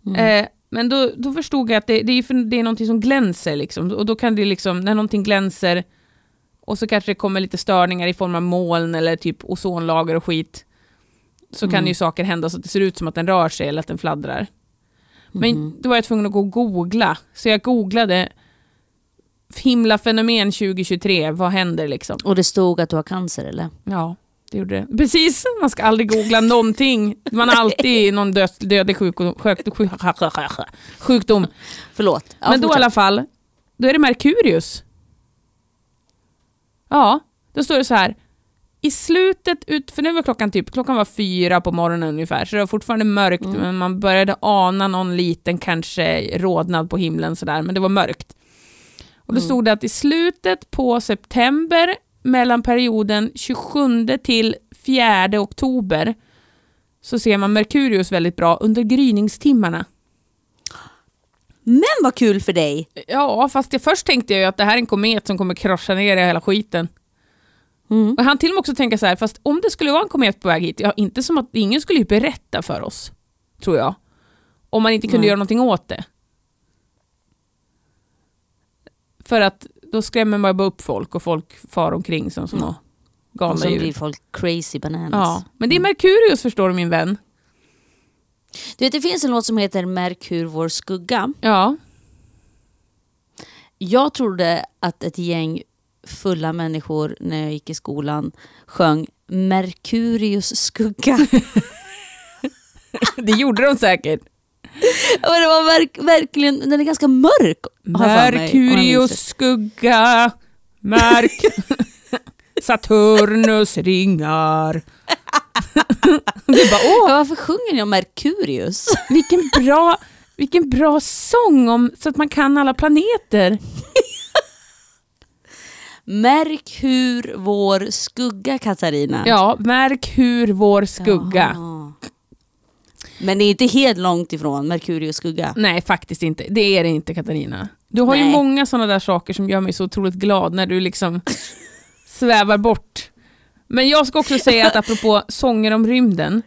Mm. 0.05 0.43
Eh, 0.43 0.47
men 0.69 0.89
då, 0.89 1.09
då 1.17 1.33
förstod 1.33 1.69
jag 1.69 1.77
att 1.77 1.87
det, 1.87 2.01
det, 2.01 2.13
är, 2.13 2.23
för, 2.23 2.33
det 2.33 2.59
är 2.59 2.63
någonting 2.63 2.87
som 2.87 2.99
glänser 2.99 3.55
liksom. 3.55 3.91
Och 3.91 4.05
då 4.05 4.15
kan 4.15 4.35
det 4.35 4.45
liksom, 4.45 4.79
när 4.79 4.95
någonting 4.95 5.23
glänser 5.23 5.83
och 6.65 6.79
så 6.79 6.87
kanske 6.87 7.11
det 7.11 7.15
kommer 7.15 7.39
lite 7.39 7.57
störningar 7.57 8.07
i 8.07 8.13
form 8.13 8.35
av 8.35 8.41
moln 8.41 8.95
eller 8.95 9.15
typ 9.15 9.37
ozonlager 9.43 10.15
och 10.15 10.23
skit. 10.23 10.65
Så 11.53 11.67
kan 11.67 11.75
Mm. 11.75 11.87
ju 11.87 11.93
saker 11.93 12.23
hända 12.23 12.49
så 12.49 12.57
att 12.57 12.63
det 12.63 12.69
ser 12.69 12.79
ut 12.81 12.97
som 12.97 13.07
att 13.07 13.15
den 13.15 13.27
rör 13.27 13.49
sig 13.49 13.67
eller 13.67 13.79
att 13.79 13.87
den 13.87 13.97
fladdrar. 13.97 14.47
Men 15.31 15.51
Mhm. 15.51 15.75
då 15.79 15.89
var 15.89 15.95
jag 15.97 16.03
tvungen 16.05 16.25
att 16.25 16.31
gå 16.31 16.39
och 16.39 16.49
googla. 16.51 17.17
Så 17.33 17.49
jag 17.49 17.61
googlade 17.61 18.29
himlafenomen 19.59 20.51
2023, 20.51 21.31
vad 21.31 21.51
händer 21.51 21.87
liksom? 21.87 22.17
Och 22.23 22.35
det 22.35 22.43
stod 22.43 22.81
att 22.81 22.89
du 22.89 22.95
har 22.95 23.03
cancer 23.03 23.45
eller? 23.45 23.69
Ja, 23.83 24.15
det 24.51 24.57
gjorde 24.57 24.75
det. 24.89 24.97
Precis, 24.97 25.43
man 25.61 25.69
ska 25.69 25.83
aldrig 25.83 26.09
googla 26.09 26.41
någonting. 26.41 27.15
Man 27.31 27.49
har 27.49 27.55
alltid 27.55 28.13
någon 28.13 28.31
död, 28.33 28.49
dödlig 28.59 28.97
sjukdom. 28.97 29.35
Sjuk, 29.35 29.59
sjukdom. 30.99 31.47
Förlåt. 31.93 32.35
Ja, 32.39 32.49
Men 32.49 32.61
då 32.61 32.65
i 32.65 32.67
fortsätt. 32.67 32.75
alla 32.75 32.91
fall, 32.91 33.23
då 33.77 33.87
är 33.87 33.93
det 33.93 33.99
Merkurius. 33.99 34.83
Ja, 36.89 37.19
då 37.53 37.63
står 37.63 37.77
det 37.77 37.85
så 37.85 37.95
här. 37.95 38.15
I 38.83 38.91
slutet, 38.91 39.57
ut, 39.67 39.91
för 39.91 40.01
nu 40.01 40.11
var 40.13 40.23
klockan 40.23 40.51
typ, 40.51 40.71
klockan 40.71 40.95
var 40.95 41.05
fyra 41.05 41.61
på 41.61 41.71
morgonen 41.71 42.09
ungefär, 42.09 42.45
så 42.45 42.55
det 42.55 42.61
var 42.61 42.67
fortfarande 42.67 43.05
mörkt, 43.05 43.45
Mm. 43.45 43.61
men 43.61 43.77
man 43.77 43.99
började 43.99 44.35
ana 44.41 44.87
någon 44.87 45.17
liten 45.17 45.57
kanske 45.57 46.37
rodnad 46.37 46.89
på 46.89 46.97
himlen 46.97 47.35
sådär, 47.35 47.61
men 47.61 47.75
det 47.75 47.81
var 47.81 47.89
mörkt. 47.89 48.35
Och 49.31 49.35
då 49.35 49.39
Mm. 49.41 49.47
stod 49.47 49.65
det 49.65 49.71
att 49.71 49.83
i 49.83 49.89
slutet 49.89 50.71
på 50.71 51.01
september, 51.01 51.95
mellan 52.23 52.63
perioden 52.63 53.31
27 53.35 54.05
till 54.23 54.55
4 54.85 55.39
oktober, 55.41 56.15
så 57.01 57.19
ser 57.19 57.37
man 57.37 57.53
Merkurius 57.53 58.11
väldigt 58.11 58.35
bra 58.35 58.55
under 58.55 58.81
gryningstimmarna. 58.83 59.85
Men 61.63 61.83
vad 62.03 62.15
kul 62.15 62.41
för 62.41 62.53
dig! 62.53 62.87
Ja, 63.07 63.49
fast 63.49 63.73
jag 63.73 63.81
först 63.81 64.05
tänkte 64.05 64.33
jag 64.33 64.43
att 64.49 64.57
det 64.57 64.63
här 64.63 64.73
är 64.73 64.77
en 64.77 64.85
komet 64.85 65.27
som 65.27 65.37
kommer 65.37 65.53
krascha 65.53 65.93
ner 65.93 66.17
i 66.17 66.25
hela 66.25 66.41
skiten. 66.41 66.87
Mm. 67.89 68.15
Och 68.17 68.23
han 68.23 68.37
till 68.37 68.49
och 68.49 68.53
med 68.53 68.59
också 68.59 68.75
tänka 68.75 68.97
så 68.97 69.05
här, 69.05 69.15
fast 69.15 69.39
om 69.43 69.61
det 69.63 69.69
skulle 69.71 69.91
vara 69.91 70.01
en 70.03 70.09
komet 70.09 70.41
på 70.41 70.47
väg 70.47 70.61
hit, 70.63 70.79
ja, 70.79 70.93
inte 70.97 71.23
som 71.23 71.37
att 71.37 71.49
ingen 71.53 71.81
skulle 71.81 71.99
ju 71.99 72.05
berätta 72.05 72.61
för 72.61 72.81
oss, 72.81 73.11
tror 73.63 73.77
jag. 73.77 73.95
Om 74.69 74.83
man 74.83 74.91
inte 74.91 75.07
kunde 75.07 75.19
Nej. 75.19 75.27
göra 75.27 75.35
någonting 75.37 75.59
åt 75.59 75.87
det. 75.87 76.03
För 79.25 79.41
att 79.41 79.67
då 79.91 80.01
skrämmer 80.01 80.37
man 80.37 80.57
bara 80.57 80.67
upp 80.67 80.81
folk 80.81 81.15
och 81.15 81.23
folk 81.23 81.71
far 81.71 81.91
omkring 81.91 82.31
som 82.31 82.47
små 82.47 82.75
Och 83.33 83.39
galna 83.39 83.57
så 83.57 83.69
djur. 83.69 83.79
blir 83.79 83.93
folk 83.93 84.21
crazy 84.31 84.79
bananas. 84.79 85.11
Ja, 85.13 85.43
men 85.57 85.69
det 85.69 85.75
är 85.75 85.79
Merkurius 85.79 86.41
förstår 86.41 86.69
du 86.69 86.75
min 86.75 86.89
vän. 86.89 87.17
Du 88.77 88.85
vet, 88.85 88.91
det 88.91 89.01
finns 89.01 89.23
en 89.23 89.31
låt 89.31 89.45
som 89.45 89.57
heter 89.57 89.85
Merkur 89.85 90.45
vår 90.45 90.67
skugga. 90.67 91.33
Ja, 91.41 91.75
Jag 93.77 94.13
trodde 94.13 94.65
att 94.79 95.03
ett 95.03 95.17
gäng 95.17 95.61
fulla 96.07 96.53
människor 96.53 97.15
när 97.19 97.41
jag 97.43 97.53
gick 97.53 97.69
i 97.69 97.73
skolan 97.73 98.31
sjöng 98.65 99.07
Merkurius 99.27 100.55
skugga. 100.55 101.17
det 103.17 103.31
gjorde 103.31 103.65
de 103.65 103.75
säkert. 103.75 104.21
Och 105.21 105.35
det 105.41 105.47
var 105.47 105.65
verk, 105.65 105.97
verkligen, 106.01 106.69
den 106.69 106.79
är 106.79 106.83
ganska 106.83 107.07
mörk. 107.07 107.57
Merkurius 107.83 109.27
skugga, 109.27 110.31
Merk... 110.79 111.41
Saturnus 112.61 113.77
ringar. 113.77 114.73
du 116.45 116.69
bara, 116.69 116.81
åh, 116.85 117.09
Ja, 117.09 117.17
varför 117.17 117.35
sjunger 117.35 117.73
ni 117.73 117.81
om 117.81 117.89
Merkurius? 117.89 118.87
vilken 119.09 119.49
bra, 119.59 119.97
vilken 120.37 120.69
bra 120.69 120.99
sång 120.99 121.69
om, 121.69 121.91
så 121.99 122.09
att 122.09 122.17
man 122.17 122.29
kan 122.29 122.57
alla 122.57 122.73
planeter. 122.73 123.57
Märk 126.03 126.77
hur 126.81 127.35
vår 127.37 127.87
skugga 127.91 128.57
Katarina. 128.57 129.23
Ja, 129.25 129.55
märk 129.59 130.17
hur 130.17 130.47
vår 130.47 130.85
skugga. 130.85 131.51
Jaha. 131.55 131.70
Men 133.23 133.37
det 133.37 133.43
är 133.43 133.49
inte 133.49 133.65
helt 133.65 133.97
långt 133.97 134.33
ifrån 134.33 134.67
Merkurius 134.67 135.15
skugga. 135.15 135.53
Nej, 135.57 135.81
faktiskt 135.81 136.23
inte. 136.23 136.45
Det 136.49 136.77
är 136.77 136.83
det 136.83 136.89
inte 136.89 137.13
Katarina. 137.13 137.67
Du 137.87 138.01
har 138.01 138.15
ju 138.15 138.23
Nej. 138.23 138.31
många 138.31 138.65
sådana 138.65 138.87
där 138.87 138.99
saker 138.99 139.33
som 139.33 139.49
gör 139.49 139.59
mig 139.61 139.73
så 139.73 139.83
otroligt 139.83 140.13
glad 140.13 140.53
när 140.53 140.65
du 140.65 140.79
liksom 140.79 141.21
svävar 142.07 142.57
bort. 142.57 143.11
Men 143.67 143.89
jag 143.89 144.07
ska 144.07 144.19
också 144.19 144.39
säga 144.39 144.67
att 144.67 144.75
apropå 144.75 145.21
sånger 145.27 145.71
om 145.71 145.87
rymden, 145.87 146.41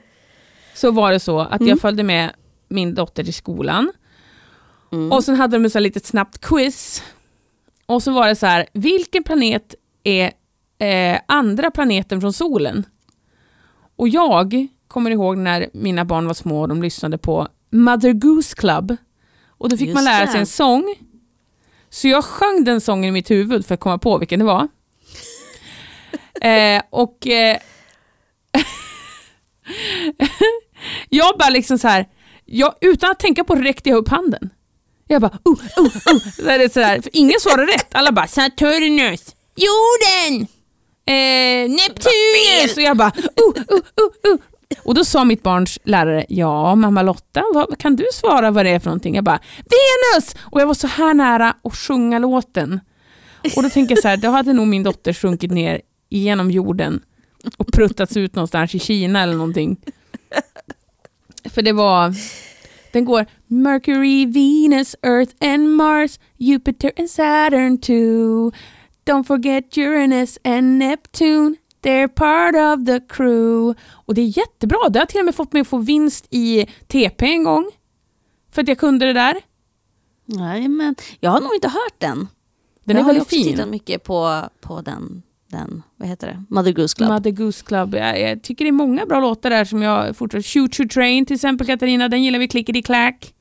så 0.75 0.91
var 0.91 1.13
det 1.13 1.21
så 1.21 1.41
att 1.41 1.61
Mm. 1.61 1.69
jag 1.69 1.81
följde 1.81 2.03
med 2.03 2.31
min 2.69 2.95
dotter 2.95 3.25
till 3.25 3.35
skolan 3.35 3.93
Mm. 4.93 5.13
och 5.13 5.25
sen 5.25 5.37
hade 5.37 5.57
de 5.59 5.65
ett 5.65 5.75
litet 5.83 6.07
snabbt 6.07 6.39
quiz. 6.41 7.03
Och 7.87 8.03
så 8.03 8.13
var 8.13 8.29
det 8.29 8.37
så 8.37 8.47
här, 8.47 8.67
vilken 8.73 9.23
planet 9.25 9.75
är 10.05 10.33
eh, 10.79 11.19
andra 11.29 11.71
planeten 11.71 12.21
från 12.21 12.33
solen? 12.33 12.87
Och 13.97 14.09
jag 14.09 14.69
kommer 14.95 15.11
ihåg 15.11 15.39
när 15.39 15.71
mina 15.73 16.05
barn 16.05 16.27
var 16.27 16.35
små 16.35 16.61
och 16.61 16.69
de 16.69 16.83
lyssnade 16.83 17.19
på 17.19 17.49
Mother 17.71 18.13
Goose 18.13 18.57
Club. 18.57 18.97
Och 19.49 19.69
då 19.69 19.77
fick 19.77 19.87
Just 19.87 19.95
man 19.95 20.05
lära 20.05 20.25
det. 20.25 20.31
sig 20.31 20.41
en 20.41 20.47
sång. 20.47 20.95
Så 21.91 22.09
jag 22.09 22.25
sjöng 22.25 22.65
den 22.65 22.81
sången 22.81 23.09
i 23.09 23.13
mitt 23.13 23.31
huvud 23.31 23.67
för 23.67 23.75
att 23.75 23.81
komma 23.81 23.99
på 23.99 24.19
vilken 24.19 24.39
det 24.39 24.45
var. 24.45 24.69
eh, 26.41 26.83
och 26.91 27.27
eh, 27.27 27.59
jag 31.09 31.39
bara 31.39 31.51
liksom 31.51 31.79
så 31.79 31.89
här, 31.89 32.07
jag, 32.45 32.75
utan 32.81 33.11
att 33.11 33.21
tänka 33.21 33.45
på 33.45 33.55
det 33.55 33.63
räckte 33.63 33.89
jag 33.89 33.97
upp 33.97 34.09
handen. 34.09 34.51
Jag 35.09 35.23
bara, 35.23 35.39
uh, 35.49 35.79
uh, 35.79 36.15
uh. 36.15 36.31
Så 36.37 36.49
är 36.49 36.59
det 36.59 36.73
så 36.73 36.81
här, 36.81 37.01
för 37.01 37.11
ingen 37.13 37.41
svarade 37.41 37.73
rätt. 37.73 37.95
Alla 37.95 38.13
bara, 38.13 38.27
Saturnus, 38.27 39.35
jorden, 39.57 40.47
eh, 41.07 41.71
Neptunus. 41.71 42.77
Och 42.77 42.83
jag 42.83 42.97
bara, 42.97 43.13
uh, 43.17 43.63
uh, 43.73 43.81
uh, 44.01 44.33
uh. 44.33 44.39
Och 44.83 44.95
då 44.95 45.05
sa 45.05 45.25
mitt 45.25 45.43
barns 45.43 45.79
lärare, 45.85 46.27
ja 46.29 46.75
mamma 46.75 47.03
Lotta, 47.03 47.45
vad, 47.55 47.79
kan 47.79 47.97
du 47.97 48.07
svara 48.13 48.51
vad 48.51 48.67
det 48.67 48.71
är 48.71 48.79
för 48.79 48.87
någonting? 48.87 49.15
Jag 49.15 49.25
bara, 49.25 49.41
Venus! 49.57 50.37
Och 50.41 50.61
jag 50.61 50.67
var 50.67 50.75
så 50.75 50.87
här 50.87 51.15
nära 51.15 51.57
att 51.63 51.77
sjunga 51.77 52.19
låten. 52.19 52.81
Och 53.57 53.63
då 53.63 53.71
tänker 53.71 53.95
jag 53.95 54.03
så 54.03 54.09
här, 54.09 54.17
då 54.17 54.29
hade 54.29 54.53
nog 54.53 54.67
min 54.67 54.83
dotter 54.83 55.13
sjunkit 55.13 55.51
ner 55.51 55.81
genom 56.11 56.51
jorden 56.51 57.03
och 57.57 57.73
pruttats 57.73 58.17
ut 58.17 58.35
någonstans 58.35 58.75
i 58.75 58.79
Kina 58.79 59.23
eller 59.23 59.35
någonting. 59.35 59.77
För 61.51 61.63
det 61.63 61.73
var, 61.73 62.15
den 62.93 63.05
går 63.05 63.27
Mercury, 63.47 64.27
Venus, 64.27 64.97
Earth 65.03 65.35
and 65.41 65.77
Mars, 65.77 66.19
Jupiter 66.37 66.93
and 66.97 67.11
Saturn 67.11 67.81
too. 67.81 68.53
Don't 69.07 69.25
forget 69.25 69.79
Uranus 69.79 70.39
and 70.45 70.79
Neptune, 70.79 71.57
they're 71.85 72.09
part 72.09 72.55
of 72.55 72.87
the 72.87 73.01
crew. 73.09 73.81
Och 73.91 74.15
det 74.15 74.21
är 74.21 74.39
jättebra, 74.39 74.89
det 74.91 74.99
har 74.99 75.07
till 75.07 75.19
och 75.19 75.25
med 75.25 75.35
fått 75.35 75.53
mig 75.53 75.61
att 75.61 75.69
få 75.69 75.79
vinst 75.79 76.27
i 76.31 76.67
TP 76.87 77.27
en 77.27 77.45
gång. 77.45 77.71
För 78.53 78.63
att 78.63 78.69
jag 78.69 78.79
kunde 78.79 79.07
det 79.07 79.13
där. 79.13 79.37
Nej, 80.27 80.69
men 80.69 80.95
jag 81.21 81.31
har 81.31 81.41
nog 81.41 81.55
inte 81.55 81.69
hört 81.69 81.95
den. 81.99 82.29
Den 82.85 82.97
jag 82.97 82.99
är 82.99 83.03
har 83.03 83.13
väldigt 83.13 83.29
fin. 83.29 83.45
tittat 83.45 83.69
mycket 83.69 84.05
på, 84.05 84.43
på 84.61 84.81
den, 84.81 85.23
den, 85.51 85.83
vad 85.97 86.09
heter 86.09 86.27
det? 86.27 86.45
Mother 86.49 86.73
Goose 86.73 86.97
Club. 86.97 87.11
Mother 87.11 87.31
Goose 87.31 87.65
Club. 87.65 87.95
Jag, 87.95 88.21
jag 88.21 88.43
tycker 88.43 88.65
det 88.65 88.69
är 88.69 88.73
många 88.73 89.07
bra 89.07 89.21
låtar 89.21 89.51
där 89.51 89.65
som 89.65 89.83
jag 89.83 90.17
fortsätter. 90.17 90.43
Shoot 90.43 90.75
Shoot 90.77 90.91
Train 90.91 91.27
till 91.27 91.35
exempel 91.35 91.67
Katarina, 91.67 92.09
den 92.09 92.23
gillar 92.25 92.39
vi 92.39 92.49
klickety 92.49 92.83
clack. 92.83 93.34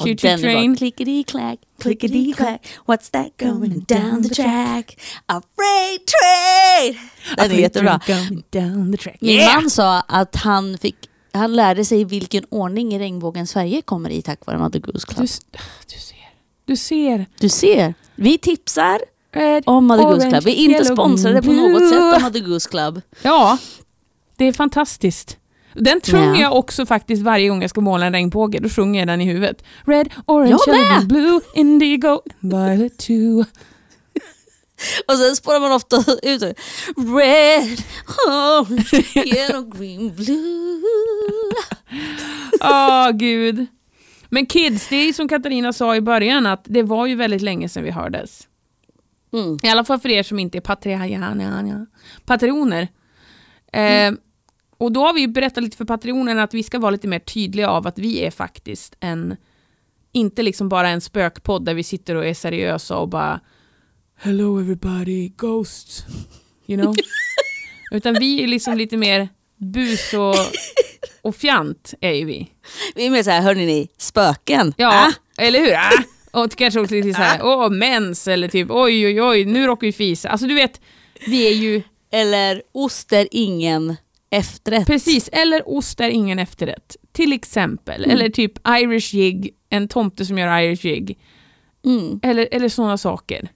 Är 0.00 0.14
bra. 0.16 0.38
Train. 0.38 0.76
Clickety 0.76 1.24
clack, 1.24 1.58
Clickety 1.78 2.32
clack. 2.32 2.66
What's 2.86 3.10
that 3.10 3.26
going 3.40 3.84
down 3.88 4.22
the 4.22 4.34
track? 4.34 4.98
A 5.26 5.40
freight 5.56 6.02
train! 6.06 6.98
Den 7.36 7.50
är 7.50 7.60
jättebra. 7.60 8.00
Down 8.50 8.92
the 8.92 8.98
track. 8.98 9.16
Min 9.20 9.30
Yeah! 9.34 9.54
man 9.60 9.70
sa 9.70 10.00
att 10.00 10.36
han 10.36 10.78
fick 10.78 10.96
han 11.32 11.52
lärde 11.56 11.84
sig 11.84 12.04
vilken 12.04 12.44
ordning 12.50 12.98
regnbågens 12.98 13.52
färger 13.52 13.80
kommer 13.82 14.10
i 14.10 14.22
tack 14.22 14.46
vare 14.46 14.58
Mother 14.58 14.78
Goose 14.80 15.06
Du, 15.08 15.14
Club. 15.14 15.24
s- 15.24 15.40
du 15.86 15.98
ser. 15.98 16.16
Du 16.66 16.76
ser. 16.76 17.26
Du 17.40 17.48
ser, 17.48 17.94
vi 18.14 18.38
tipsar 18.38 19.00
Red, 19.32 19.62
om 19.66 19.86
Mother 19.86 20.04
Goose 20.04 20.30
Club. 20.30 20.44
Vi 20.44 20.52
är 20.52 20.70
inte 20.70 20.84
sponsrade 20.84 21.42
på 21.42 21.52
något 21.52 21.88
sätt 21.88 22.00
av 22.14 22.22
Mother 22.22 22.40
Goose 22.40 22.70
Club. 22.70 23.00
Ja, 23.22 23.58
det 24.36 24.44
är 24.44 24.52
fantastiskt. 24.52 25.36
Den 25.74 26.00
sjunger 26.00 26.34
Ja. 26.34 26.40
jag 26.40 26.56
också 26.56 26.86
faktiskt 26.86 27.22
varje 27.22 27.48
gång 27.48 27.60
jag 27.60 27.70
ska 27.70 27.80
måla 27.80 28.06
en 28.06 28.12
regnbåge. 28.12 28.58
Då 28.58 28.68
sjunger 28.68 29.00
jag 29.00 29.08
den 29.08 29.20
i 29.20 29.24
huvudet. 29.24 29.64
Red, 29.86 30.08
orange, 30.26 30.58
yellow, 30.68 31.06
blue, 31.06 31.40
indigo, 31.54 32.20
violet 32.40 32.98
too. 32.98 33.44
Och 35.08 35.14
sen 35.14 35.36
spårar 35.36 35.60
man 35.60 35.72
ofta 35.72 35.96
ut 36.22 36.42
Red, 36.96 37.78
orange, 38.26 39.04
yellow, 39.36 39.78
green, 39.78 40.14
blue. 40.14 40.82
Åh 42.60 43.10
gud. 43.10 43.66
Men 44.28 44.46
kids, 44.46 44.88
det 44.88 44.96
är 44.96 45.12
som 45.12 45.28
Katarina 45.28 45.72
sa 45.72 45.96
i 45.96 46.00
början 46.00 46.46
att 46.46 46.64
det 46.64 46.82
var 46.82 47.06
ju 47.06 47.14
väldigt 47.14 47.42
länge 47.42 47.68
sedan 47.68 47.84
vi 47.84 47.90
hördes. 47.90 48.48
Mm. 49.32 49.60
I 49.62 49.68
alla 49.68 49.84
fall 49.84 50.00
för 50.00 50.08
er 50.08 50.22
som 50.22 50.38
inte 50.38 50.58
är 50.58 50.60
patreoner. 50.60 51.86
patroner. 52.24 52.88
Eh, 53.72 54.12
och 54.78 54.92
då 54.92 55.00
har 55.00 55.14
vi 55.14 55.28
berättat 55.28 55.64
lite 55.64 55.76
för 55.76 55.84
patronerna 55.84 56.42
att 56.42 56.54
vi 56.54 56.62
ska 56.62 56.78
vara 56.78 56.90
lite 56.90 57.08
mer 57.08 57.18
tydliga 57.18 57.70
av 57.70 57.86
att 57.86 57.98
vi 57.98 58.24
är 58.24 58.30
faktiskt 58.30 58.96
en, 59.00 59.36
inte 60.12 60.42
liksom 60.42 60.68
bara 60.68 60.88
en 60.88 61.00
spökpodd 61.00 61.64
där 61.64 61.74
vi 61.74 61.82
sitter 61.82 62.14
och 62.14 62.26
är 62.26 62.34
seriösa 62.34 62.96
och 62.96 63.08
bara 63.08 63.40
Hello 64.16 64.60
everybody, 64.60 65.28
ghosts. 65.28 66.04
You 66.66 66.82
know? 66.82 66.94
Utan 67.90 68.14
vi 68.14 68.42
är 68.42 68.46
liksom 68.46 68.76
lite 68.76 68.96
mer 68.96 69.28
bus 69.56 70.14
och, 70.14 70.34
och 71.22 71.36
fjant 71.36 71.94
är 72.00 72.12
ju 72.12 72.24
vi. 72.24 72.50
Vi 72.94 73.06
är 73.06 73.10
mer 73.10 73.22
såhär, 73.22 73.40
hörni 73.40 73.66
ni, 73.66 73.88
spöken. 73.98 74.74
Ja, 74.76 75.06
Ah, 75.06 75.42
eller 75.42 75.58
hur? 75.60 75.74
Ah! 75.74 76.42
Och 76.42 76.56
kanske 76.56 76.80
också 76.80 76.94
lite 76.94 77.14
såhär, 77.14 77.40
åh 77.42 77.70
mens 77.70 78.28
eller 78.28 78.48
typ 78.48 78.70
oj 78.70 79.06
oj 79.06 79.22
oj, 79.22 79.44
nu 79.44 79.66
råkar 79.66 79.86
vi 79.86 79.92
fisa. 79.92 80.28
Alltså 80.28 80.46
du 80.46 80.54
vet, 80.54 80.80
vi 81.26 81.46
är 81.46 81.52
ju 81.54 81.82
Eller 82.12 82.62
ost 82.72 83.12
är 83.12 83.28
ingen 83.30 83.96
efterrätt. 84.34 84.86
Precis, 84.86 85.28
eller 85.32 85.68
ost 85.68 86.00
är 86.00 86.08
ingen 86.08 86.38
efterrätt. 86.38 86.96
Till 87.12 87.32
exempel. 87.32 88.04
Eller 88.04 88.28
typ 88.28 88.52
Irish 88.68 89.14
jig, 89.14 89.54
en 89.70 89.88
tomte 89.88 90.24
som 90.24 90.38
gör 90.38 90.58
Irish 90.60 90.84
jig. 90.84 91.18
Mm. 91.84 92.20
Eller, 92.22 92.48
eller 92.50 92.68
sådana 92.68 92.98
saker. 92.98 93.48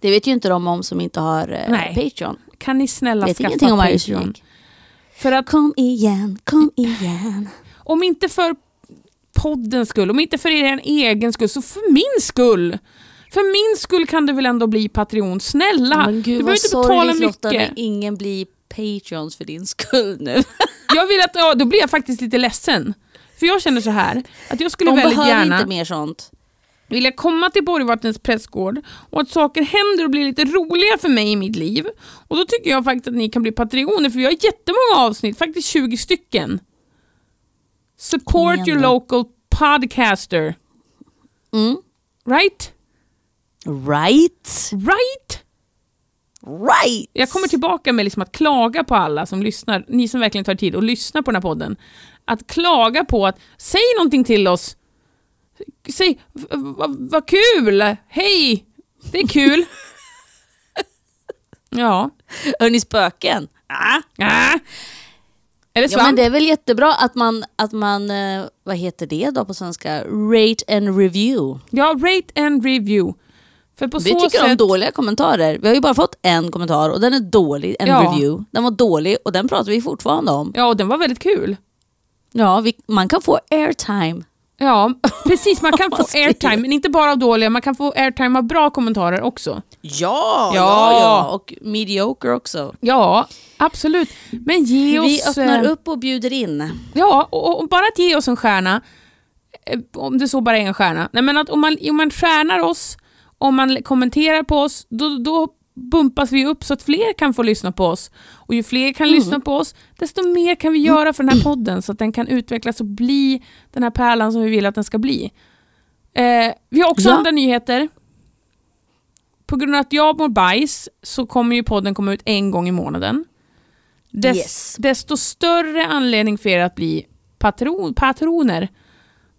Det 0.00 0.10
vet 0.10 0.26
ju 0.26 0.32
inte 0.32 0.48
de 0.48 0.66
om 0.66 0.82
som 0.82 1.00
inte 1.00 1.20
har 1.20 1.48
eh, 1.48 1.70
Nej. 1.70 1.94
Patreon. 1.94 2.36
Kan 2.58 2.78
ni 2.78 2.88
snälla 2.88 3.26
Vet 3.26 3.36
skaffa 3.36 3.48
ingenting 3.48 3.72
om 3.72 3.80
Irish 3.80 4.06
Patreon? 4.06 4.26
jig. 4.26 4.42
För 5.14 5.32
att 5.32 5.46
Kom 5.46 5.74
igen, 5.76 6.38
kom 6.44 6.70
igen. 6.76 7.48
om 7.76 8.02
inte 8.02 8.28
för 8.28 8.54
poddens 9.42 9.88
skull, 9.88 10.10
om 10.10 10.20
inte 10.20 10.38
för 10.38 10.48
er 10.48 10.80
egen 10.84 11.32
skull, 11.32 11.48
så 11.48 11.62
för 11.62 11.92
min 11.92 12.20
skull. 12.20 12.78
För 13.32 13.40
min 13.72 13.78
skull 13.78 14.06
kan 14.06 14.26
du 14.26 14.32
väl 14.32 14.46
ändå 14.46 14.66
bli 14.66 14.88
Patreon? 14.88 15.40
Snälla! 15.40 16.04
Men 16.06 16.14
du 16.14 16.22
gud 16.22 16.44
behöver 16.44 16.44
vad 16.44 16.56
inte 16.56 16.68
betala 16.76 17.12
Lotta 17.26 17.48
mycket. 17.50 17.68
när 17.68 17.72
ingen 17.76 18.16
blir 18.16 18.46
Patreons 18.68 19.36
för 19.36 19.44
din 19.44 19.66
skull 19.66 20.16
nu. 20.20 20.42
Jag 20.94 21.06
vill 21.06 21.20
att, 21.20 21.30
ja, 21.34 21.54
då 21.54 21.64
blir 21.64 21.80
jag 21.80 21.90
faktiskt 21.90 22.20
lite 22.20 22.38
ledsen. 22.38 22.94
För 23.38 23.46
jag 23.46 23.62
känner 23.62 23.80
så 23.80 23.90
här, 23.90 24.22
att 24.50 24.60
jag 24.60 24.70
skulle 24.70 24.90
De 24.90 24.96
väldigt 24.96 25.16
behöver 25.18 25.38
gärna... 25.40 25.56
inte 25.56 25.68
mer 25.68 25.84
sånt. 25.84 26.30
vill 26.88 27.04
jag 27.04 27.16
komma 27.16 27.50
till 27.50 27.64
Borgvattnets 27.64 28.18
prästgård 28.18 28.80
och 29.10 29.20
att 29.20 29.28
saker 29.28 29.62
händer 29.62 30.04
och 30.04 30.10
blir 30.10 30.24
lite 30.24 30.44
roliga 30.44 30.98
för 30.98 31.08
mig 31.08 31.32
i 31.32 31.36
mitt 31.36 31.56
liv. 31.56 31.86
Och 32.28 32.36
då 32.36 32.44
tycker 32.44 32.70
jag 32.70 32.84
faktiskt 32.84 33.08
att 33.08 33.14
ni 33.14 33.28
kan 33.28 33.42
bli 33.42 33.52
patrioner 33.52 34.10
för 34.10 34.18
vi 34.18 34.24
har 34.24 34.32
jättemånga 34.32 35.06
avsnitt, 35.08 35.38
faktiskt 35.38 35.68
20 35.68 35.96
stycken. 35.96 36.60
Support 37.98 38.68
your 38.68 38.78
local 38.78 39.24
podcaster. 39.50 40.54
Mm. 41.52 41.76
Right? 42.26 42.72
Right? 43.64 44.70
Right? 44.72 45.27
Right! 46.48 47.10
Jag 47.12 47.30
kommer 47.30 47.48
tillbaka 47.48 47.92
med 47.92 48.04
liksom 48.04 48.22
att 48.22 48.32
klaga 48.32 48.84
på 48.84 48.94
alla 48.94 49.26
som 49.26 49.42
lyssnar, 49.42 49.84
ni 49.88 50.08
som 50.08 50.20
verkligen 50.20 50.44
tar 50.44 50.54
tid 50.54 50.74
och 50.74 50.82
lyssnar 50.82 51.22
på 51.22 51.30
den 51.30 51.36
här 51.36 51.42
podden. 51.42 51.76
Att 52.24 52.46
klaga 52.46 53.04
på 53.04 53.26
att, 53.26 53.36
säg 53.56 53.80
någonting 53.98 54.24
till 54.24 54.48
oss. 54.48 54.76
Säg, 55.92 56.18
"V- 56.32 56.46
v- 56.50 56.96
vad 57.10 57.28
kul, 57.28 57.96
hej, 58.08 58.64
det 59.12 59.18
är 59.18 59.26
kul. 59.28 59.64
ja. 61.70 62.10
Hör 62.60 62.70
ni 62.70 62.80
spöken? 62.80 63.48
Ah. 63.66 64.24
Ah. 64.24 64.58
Eller 65.74 65.88
Ja, 65.92 66.02
men 66.02 66.16
det 66.16 66.24
är 66.24 66.30
väl 66.30 66.46
jättebra 66.46 66.94
att 66.94 67.14
man, 67.14 67.44
att 67.56 67.72
man 67.72 68.10
eh, 68.10 68.44
vad 68.64 68.76
heter 68.76 69.06
det 69.06 69.30
då 69.30 69.44
på 69.44 69.54
svenska? 69.54 70.04
Rate 70.04 70.76
and 70.76 70.98
review. 70.98 71.60
Ja, 71.70 71.84
rate 71.84 72.42
and 72.46 72.64
review. 72.64 73.18
För 73.78 73.88
på 73.88 73.98
Vi 73.98 74.10
så 74.10 74.20
tycker 74.20 74.38
sätt... 74.38 74.50
om 74.50 74.56
dåliga 74.68 74.90
kommentarer. 74.90 75.58
Vi 75.58 75.68
har 75.68 75.74
ju 75.74 75.80
bara 75.80 75.94
fått 75.94 76.14
en 76.22 76.50
kommentar 76.50 76.90
och 76.90 77.00
den 77.00 77.14
är 77.14 77.20
dålig, 77.20 77.76
en 77.80 77.86
Ja. 77.88 78.00
review. 78.02 78.44
Den 78.50 78.64
var 78.64 78.70
dålig 78.70 79.16
och 79.24 79.32
den 79.32 79.48
pratar 79.48 79.70
vi 79.70 79.80
fortfarande 79.82 80.32
om. 80.32 80.52
Ja, 80.56 80.66
och 80.66 80.76
den 80.76 80.88
var 80.88 80.98
väldigt 80.98 81.18
kul. 81.18 81.56
Ja, 82.32 82.60
vi, 82.60 82.72
man 82.86 83.08
kan 83.08 83.22
få 83.22 83.38
airtime. 83.50 84.22
Ja, 84.60 84.92
precis. 85.26 85.62
Man 85.62 85.72
kan 85.72 85.90
få 85.90 86.18
airtime, 86.18 86.56
men 86.56 86.72
inte 86.72 86.88
bara 86.88 87.10
av 87.12 87.18
dåliga. 87.18 87.50
Man 87.50 87.62
kan 87.62 87.74
få 87.74 87.92
airtime 87.96 88.38
av 88.38 88.44
bra 88.44 88.70
kommentarer 88.70 89.20
också. 89.22 89.62
Ja, 89.80 90.52
ja, 90.54 90.92
ja, 90.92 91.00
ja. 91.00 91.28
Och 91.34 91.54
mediocre 91.60 92.34
också. 92.34 92.74
Ja, 92.80 93.26
absolut. 93.56 94.08
Men 94.30 94.64
ge 94.64 95.00
Vi 95.00 95.18
oss... 95.18 95.28
öppnar 95.28 95.64
eh, 95.64 95.70
upp 95.70 95.88
och 95.88 95.98
bjuder 95.98 96.32
in. 96.32 96.70
Ja, 96.94 97.28
och, 97.30 97.60
och 97.60 97.68
bara 97.68 97.82
att 97.92 97.98
ge 97.98 98.16
oss 98.16 98.28
en 98.28 98.36
stjärna, 98.36 98.80
eh, 99.66 99.78
om 99.96 100.18
det 100.18 100.28
så 100.28 100.40
bara 100.40 100.58
är 100.58 100.62
en 100.66 100.74
stjärna. 100.74 101.08
Nej, 101.12 101.22
men 101.22 101.36
att 101.38 101.50
om 101.50 101.60
man, 101.60 101.76
om 101.90 101.96
man 101.96 102.10
stjärnar 102.10 102.58
oss, 102.58 102.96
om 103.38 103.54
man 103.56 103.82
kommenterar 103.82 104.42
på 104.42 104.56
oss, 104.56 104.86
då, 104.90 105.18
då 105.18 105.48
bumpas 105.74 106.32
vi 106.32 106.46
upp 106.46 106.64
så 106.64 106.74
att 106.74 106.82
fler 106.82 107.12
kan 107.18 107.34
få 107.34 107.42
lyssna 107.42 107.72
på 107.72 107.84
oss. 107.86 108.10
Och 108.32 108.54
ju 108.54 108.62
fler 108.62 108.92
kan 108.92 109.06
Mm. 109.06 109.18
lyssna 109.18 109.40
på 109.40 109.56
oss, 109.56 109.74
desto 109.98 110.28
mer 110.28 110.54
kan 110.54 110.72
vi 110.72 110.78
göra 110.78 111.12
för 111.12 111.22
den 111.24 111.32
här 111.36 111.42
podden 111.44 111.82
så 111.82 111.92
att 111.92 111.98
den 111.98 112.12
kan 112.12 112.28
utvecklas 112.28 112.80
och 112.80 112.86
bli 112.86 113.42
den 113.72 113.82
här 113.82 113.90
pärlan 113.90 114.32
som 114.32 114.42
vi 114.42 114.50
vill 114.50 114.66
att 114.66 114.74
den 114.74 114.84
ska 114.84 114.98
bli. 114.98 115.32
Eh, 116.14 116.52
vi 116.70 116.80
har 116.80 116.90
också 116.90 117.08
Ja. 117.08 117.16
andra 117.16 117.30
nyheter. 117.30 117.88
På 119.46 119.56
grund 119.56 119.74
av 119.74 119.80
att 119.80 119.92
jag 119.92 120.18
mår 120.18 120.28
bajs 120.28 120.88
så 121.02 121.26
kommer 121.26 121.56
ju 121.56 121.62
podden 121.62 121.94
komma 121.94 122.12
ut 122.12 122.22
en 122.24 122.50
gång 122.50 122.68
i 122.68 122.72
månaden. 122.72 123.24
Des, 124.10 124.36
Yes. 124.36 124.76
Desto 124.78 125.16
större 125.16 125.86
anledning 125.86 126.38
för 126.38 126.48
er 126.48 126.60
att 126.60 126.74
bli 126.74 127.06
patron, 127.38 127.94
patroner. 127.94 128.68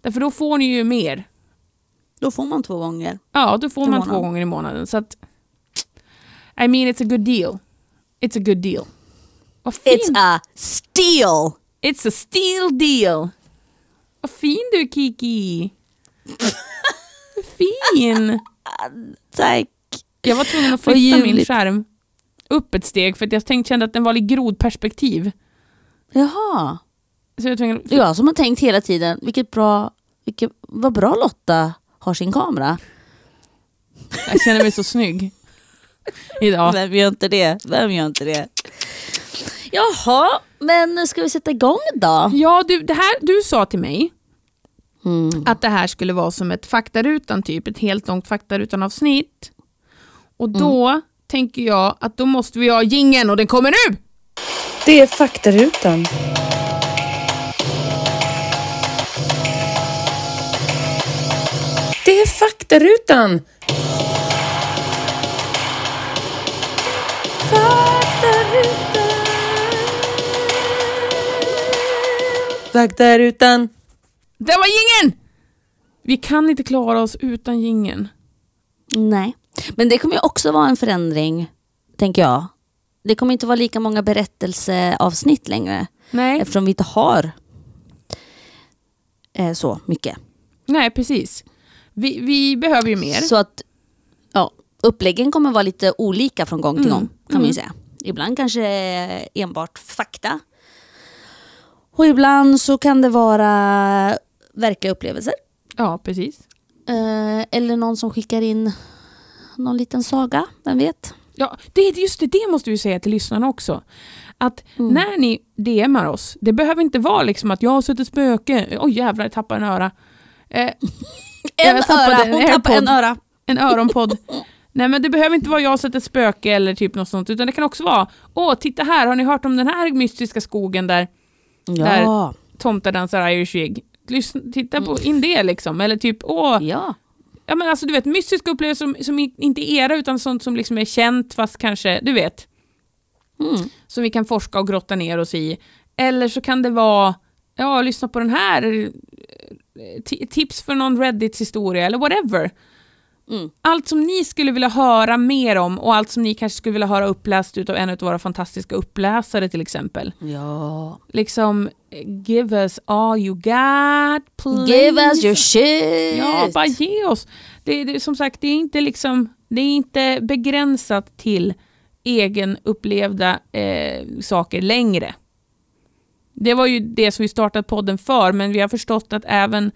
Därför 0.00 0.20
då 0.20 0.30
får 0.30 0.58
ni 0.58 0.64
ju 0.64 0.84
mer. 0.84 1.24
Då 2.20 2.30
får 2.30 2.44
man 2.44 2.62
två 2.62 2.78
gånger. 2.78 3.18
Ja, 3.32 3.56
då 3.56 3.70
får 3.70 3.80
man 3.80 3.90
månaden. 3.90 4.14
två 4.14 4.20
gånger 4.20 4.40
i 4.40 4.44
månaden. 4.44 4.86
Så 4.86 4.96
att, 4.96 5.16
I 6.60 6.68
mean 6.68 6.88
it's 6.88 7.02
a 7.02 7.06
good 7.06 7.20
deal. 7.20 7.58
It's 8.20 8.38
a 8.38 8.42
good 8.44 8.58
deal. 8.58 8.84
Vad 9.62 9.74
fin. 9.74 9.98
It's 9.98 10.12
a 10.16 10.40
steal! 10.54 11.52
It's 11.82 12.08
a 12.08 12.10
steal 12.10 12.78
deal. 12.78 13.28
Vad 14.20 14.30
fin 14.30 14.70
du 14.72 14.80
är, 14.80 14.88
Kiki. 14.88 15.70
Fin. 17.58 18.38
Tack. 19.36 19.68
Jag 20.22 20.36
var 20.36 20.44
tvungen 20.44 20.74
att 20.74 20.80
flytta 20.80 21.18
min 21.18 21.44
skärm 21.44 21.84
upp 22.48 22.74
ett 22.74 22.84
steg 22.84 23.16
för 23.16 23.26
att 23.26 23.32
jag 23.32 23.46
tänkte, 23.46 23.68
kände 23.68 23.84
att 23.84 23.92
den 23.92 24.02
var 24.02 24.16
i 24.16 24.20
grodperspektiv. 24.20 25.32
Jaha. 26.12 26.78
Så 27.38 27.48
jag 27.48 27.58
tvungen 27.58 27.82
Jag 27.84 28.16
som 28.16 28.26
har 28.26 28.34
tänkt 28.34 28.60
hela 28.60 28.80
tiden, 28.80 29.18
vilket 29.22 29.50
bra, 29.50 29.90
vilket, 30.24 30.50
vad 30.60 30.92
bra 30.92 31.14
Lotta 31.14 31.74
har 32.00 32.14
sin 32.14 32.32
kamera. 32.32 32.78
Jag 34.32 34.40
känner 34.40 34.62
mig 34.62 34.70
så 34.72 34.84
snygg 34.84 35.32
idag. 36.40 36.72
Vem 36.72 36.94
gör 36.94 37.08
inte 37.08 37.28
det? 37.28 37.58
Vem 37.64 37.90
gör 37.90 38.06
inte 38.06 38.24
det? 38.24 38.48
Jaha, 39.72 40.28
men 40.58 41.06
ska 41.06 41.22
vi 41.22 41.30
sätta 41.30 41.50
igång 41.50 41.78
då? 41.94 42.30
Ja, 42.34 42.64
du, 42.68 42.82
det 42.82 42.94
här, 42.94 43.14
du 43.20 43.40
sa 43.44 43.66
till 43.66 43.78
mig 43.78 44.12
Mm. 45.04 45.42
att 45.46 45.60
det 45.60 45.68
här 45.68 45.86
skulle 45.86 46.12
vara 46.12 46.30
som 46.30 46.50
ett 46.50 46.66
faktarutan, 46.66 47.42
typ 47.42 47.68
ett 47.68 47.78
helt 47.78 48.08
långt 48.08 48.28
faktarutan-avsnitt. 48.28 49.50
Och 50.36 50.50
då 50.50 51.00
tänker 51.26 51.62
jag 51.62 51.96
att 52.00 52.16
då 52.16 52.26
måste 52.26 52.58
vi 52.58 52.68
ha 52.68 52.82
gingen 52.82 53.30
och 53.30 53.36
den 53.36 53.46
kommer 53.46 53.70
nu! 53.70 53.96
Det 54.86 55.00
är 55.00 55.06
faktarutan. 55.06 56.06
Det 62.10 62.20
är 62.20 62.26
faktarutan. 62.26 63.40
Faktarutan. 72.72 73.68
Det 74.38 74.52
var 74.56 74.66
gingen! 74.66 75.18
Vi 76.02 76.16
kan 76.16 76.50
inte 76.50 76.62
klara 76.62 77.02
oss 77.02 77.16
utan 77.20 77.60
gingen. 77.60 78.08
Nej, 78.92 79.36
men 79.74 79.88
det 79.88 79.98
kommer 79.98 80.14
ju 80.14 80.20
också 80.20 80.52
vara 80.52 80.68
en 80.68 80.76
förändring, 80.76 81.50
tänker 81.96 82.22
jag. 82.22 82.46
Det 83.04 83.14
kommer 83.14 83.32
inte 83.32 83.46
vara 83.46 83.56
lika 83.56 83.80
många 83.80 84.02
berättelseavsnitt 84.02 85.48
längre, 85.48 85.86
Nej, 86.10 86.40
eftersom 86.40 86.64
vi 86.64 86.70
inte 86.70 86.84
har 86.84 87.30
eh, 89.32 89.52
så 89.52 89.80
mycket. 89.86 90.18
nej 90.66 90.90
precis. 90.90 91.44
Vi, 91.94 92.20
vi 92.20 92.56
behöver 92.56 92.88
ju 92.88 92.96
mer. 92.96 93.14
Så 93.20 93.36
att 93.36 93.62
ja, 94.32 94.50
uppläggen 94.82 95.32
kommer 95.32 95.50
vara 95.52 95.62
lite 95.62 95.92
olika 95.98 96.46
från 96.46 96.60
gång 96.60 96.76
till 96.76 96.86
Mm, 96.86 96.98
gång, 96.98 97.08
kan 97.08 97.40
man 97.40 97.42
ju 97.42 97.46
mm. 97.46 97.54
säga. 97.54 97.72
Ibland 98.04 98.36
kanske 98.36 98.66
enbart 99.34 99.78
fakta. 99.78 100.40
Och 101.92 102.06
ibland 102.06 102.60
så 102.60 102.78
kan 102.78 103.02
det 103.02 103.08
vara 103.08 104.16
verkliga 104.54 104.92
upplevelser. 104.92 105.34
Ja, 105.76 105.98
precis. 106.04 106.40
Eh, 106.88 107.46
eller 107.50 107.76
någon 107.76 107.96
som 107.96 108.10
skickar 108.10 108.42
in 108.42 108.72
någon 109.56 109.76
liten 109.76 110.02
saga, 110.02 110.46
vem 110.64 110.78
vet? 110.78 111.14
Ja, 111.34 111.56
det, 111.72 111.80
just 111.82 112.20
det, 112.20 112.26
det 112.26 112.46
måste 112.50 112.70
vi 112.70 112.78
säga 112.78 113.00
till 113.00 113.10
lyssnarna 113.12 113.48
också. 113.48 113.82
Att 114.38 114.64
Mm. 114.78 114.94
när 114.94 115.18
ni 115.18 115.38
DMar 115.56 116.06
oss, 116.06 116.36
det 116.40 116.52
behöver 116.52 116.82
inte 116.82 116.98
vara 116.98 117.22
liksom 117.22 117.50
att 117.50 117.62
jag 117.62 117.70
har 117.70 117.82
sett 117.82 118.00
ett 118.00 118.06
spöke, 118.08 118.78
oj 118.80 118.92
jävlar 118.98 119.24
jag 119.24 119.32
tappade 119.32 119.64
en 119.64 119.70
öra. 119.72 119.90
Eh, 120.48 120.70
En 121.64 121.76
Jag 121.76 121.90
öra, 121.90 122.24
en 122.24 122.32
hon 122.32 122.46
tappade 122.46 122.76
en 122.76 122.88
öra. 122.88 123.16
en 123.46 123.58
öronpodd. 123.58 124.16
Nej 124.72 124.88
men 124.88 125.02
det 125.02 125.08
behöver 125.08 125.34
inte 125.34 125.48
vara 125.50 125.60
jag 125.60 125.70
har 125.70 125.76
sett 125.76 125.94
ett 125.94 126.04
spöke 126.04 126.52
eller 126.52 126.74
typ 126.74 126.94
något 126.94 127.08
sånt, 127.08 127.30
utan 127.30 127.46
det 127.46 127.52
kan 127.52 127.64
också 127.64 127.84
vara, 127.84 128.06
åh 128.34 128.54
titta 128.54 128.82
här, 128.84 129.06
har 129.06 129.16
ni 129.16 129.24
hört 129.24 129.44
om 129.44 129.56
den 129.56 129.66
här 129.68 129.92
mystiska 129.92 130.40
skogen 130.40 130.86
där 130.86 131.08
Ja. 131.64 132.34
tomtar 132.58 132.92
dansar 132.92 133.28
Irish 133.28 133.54
jig? 133.56 133.84
Titta 134.52 134.80
på 134.80 134.98
in 135.02 135.20
det 135.20 135.42
liksom, 135.42 135.80
eller 135.80 135.96
typ, 135.96 136.16
åh, 136.22 136.58
ja. 136.62 136.94
ja 137.46 137.54
men 137.54 137.68
alltså 137.68 137.86
du 137.86 137.92
vet 137.92 138.04
mystiska 138.04 138.50
upplevelser 138.50 138.84
som, 138.86 138.96
som 139.04 139.18
inte 139.18 139.72
är 139.72 139.84
era 139.84 139.96
utan 139.96 140.18
sånt 140.18 140.42
som 140.42 140.56
liksom 140.56 140.78
är 140.78 140.84
känt 140.84 141.34
fast 141.34 141.58
kanske, 141.58 142.00
du 142.02 142.12
vet. 142.12 142.46
Mm. 143.40 143.68
som 143.86 144.02
vi 144.02 144.10
kan 144.10 144.24
forska 144.24 144.60
och 144.60 144.66
grotta 144.68 144.96
ner 144.96 145.18
oss 145.18 145.34
i. 145.34 145.58
Eller 145.96 146.28
så 146.28 146.40
kan 146.40 146.62
det 146.62 146.70
vara, 146.70 147.14
ja, 147.56 147.82
lyssna 147.82 148.08
på 148.08 148.18
den 148.18 148.30
här, 148.30 148.90
tips 150.30 150.62
för 150.62 150.74
någon 150.74 150.98
Reddits 150.98 151.40
historia 151.40 151.86
eller 151.86 151.98
whatever. 151.98 152.50
Mm. 153.30 153.50
Allt 153.62 153.88
som 153.88 154.00
ni 154.00 154.24
skulle 154.24 154.52
vilja 154.52 154.68
höra 154.68 155.16
mer 155.16 155.56
om 155.56 155.78
och 155.78 155.94
allt 155.94 156.10
som 156.10 156.22
ni 156.22 156.34
kanske 156.34 156.56
skulle 156.56 156.72
vilja 156.72 156.86
höra 156.86 157.06
uppläst 157.06 157.58
utav 157.58 157.76
en 157.76 157.90
av 157.90 157.98
våra 157.98 158.18
fantastiska 158.18 158.74
uppläsare 158.74 159.48
till 159.48 159.60
exempel. 159.60 160.12
Ja. 160.18 160.98
Liksom, 161.08 161.68
eh, 161.90 162.22
give 162.26 162.56
us 162.62 162.80
all 162.84 163.18
you 163.18 163.34
got, 163.34 164.36
please. 164.36 164.72
Give 164.72 165.02
us 165.02 165.24
your 165.24 165.34
shit. 165.34 166.18
Ja, 166.18 166.48
bara 166.54 166.66
ge 166.66 167.04
oss. 167.04 167.26
Det, 167.64 167.84
det, 167.84 168.00
som 168.00 168.16
sagt, 168.16 168.40
det 168.40 168.48
är 168.48 168.54
inte, 168.54 168.80
liksom, 168.80 169.34
det 169.48 169.60
är 169.60 169.76
inte 169.76 170.18
begränsat 170.22 171.16
till 171.16 171.54
egenupplevda 172.04 173.38
eh, 173.52 174.04
saker 174.20 174.62
längre. 174.62 175.14
Det 176.42 176.54
var 176.54 176.66
ju 176.66 176.80
det 176.80 177.12
som 177.12 177.22
vi 177.22 177.28
startade 177.28 177.62
podden 177.62 177.98
för, 177.98 178.32
men 178.32 178.52
vi 178.52 178.60
har 178.60 178.68
förstått 178.68 179.12
att 179.12 179.22
även 179.26 179.72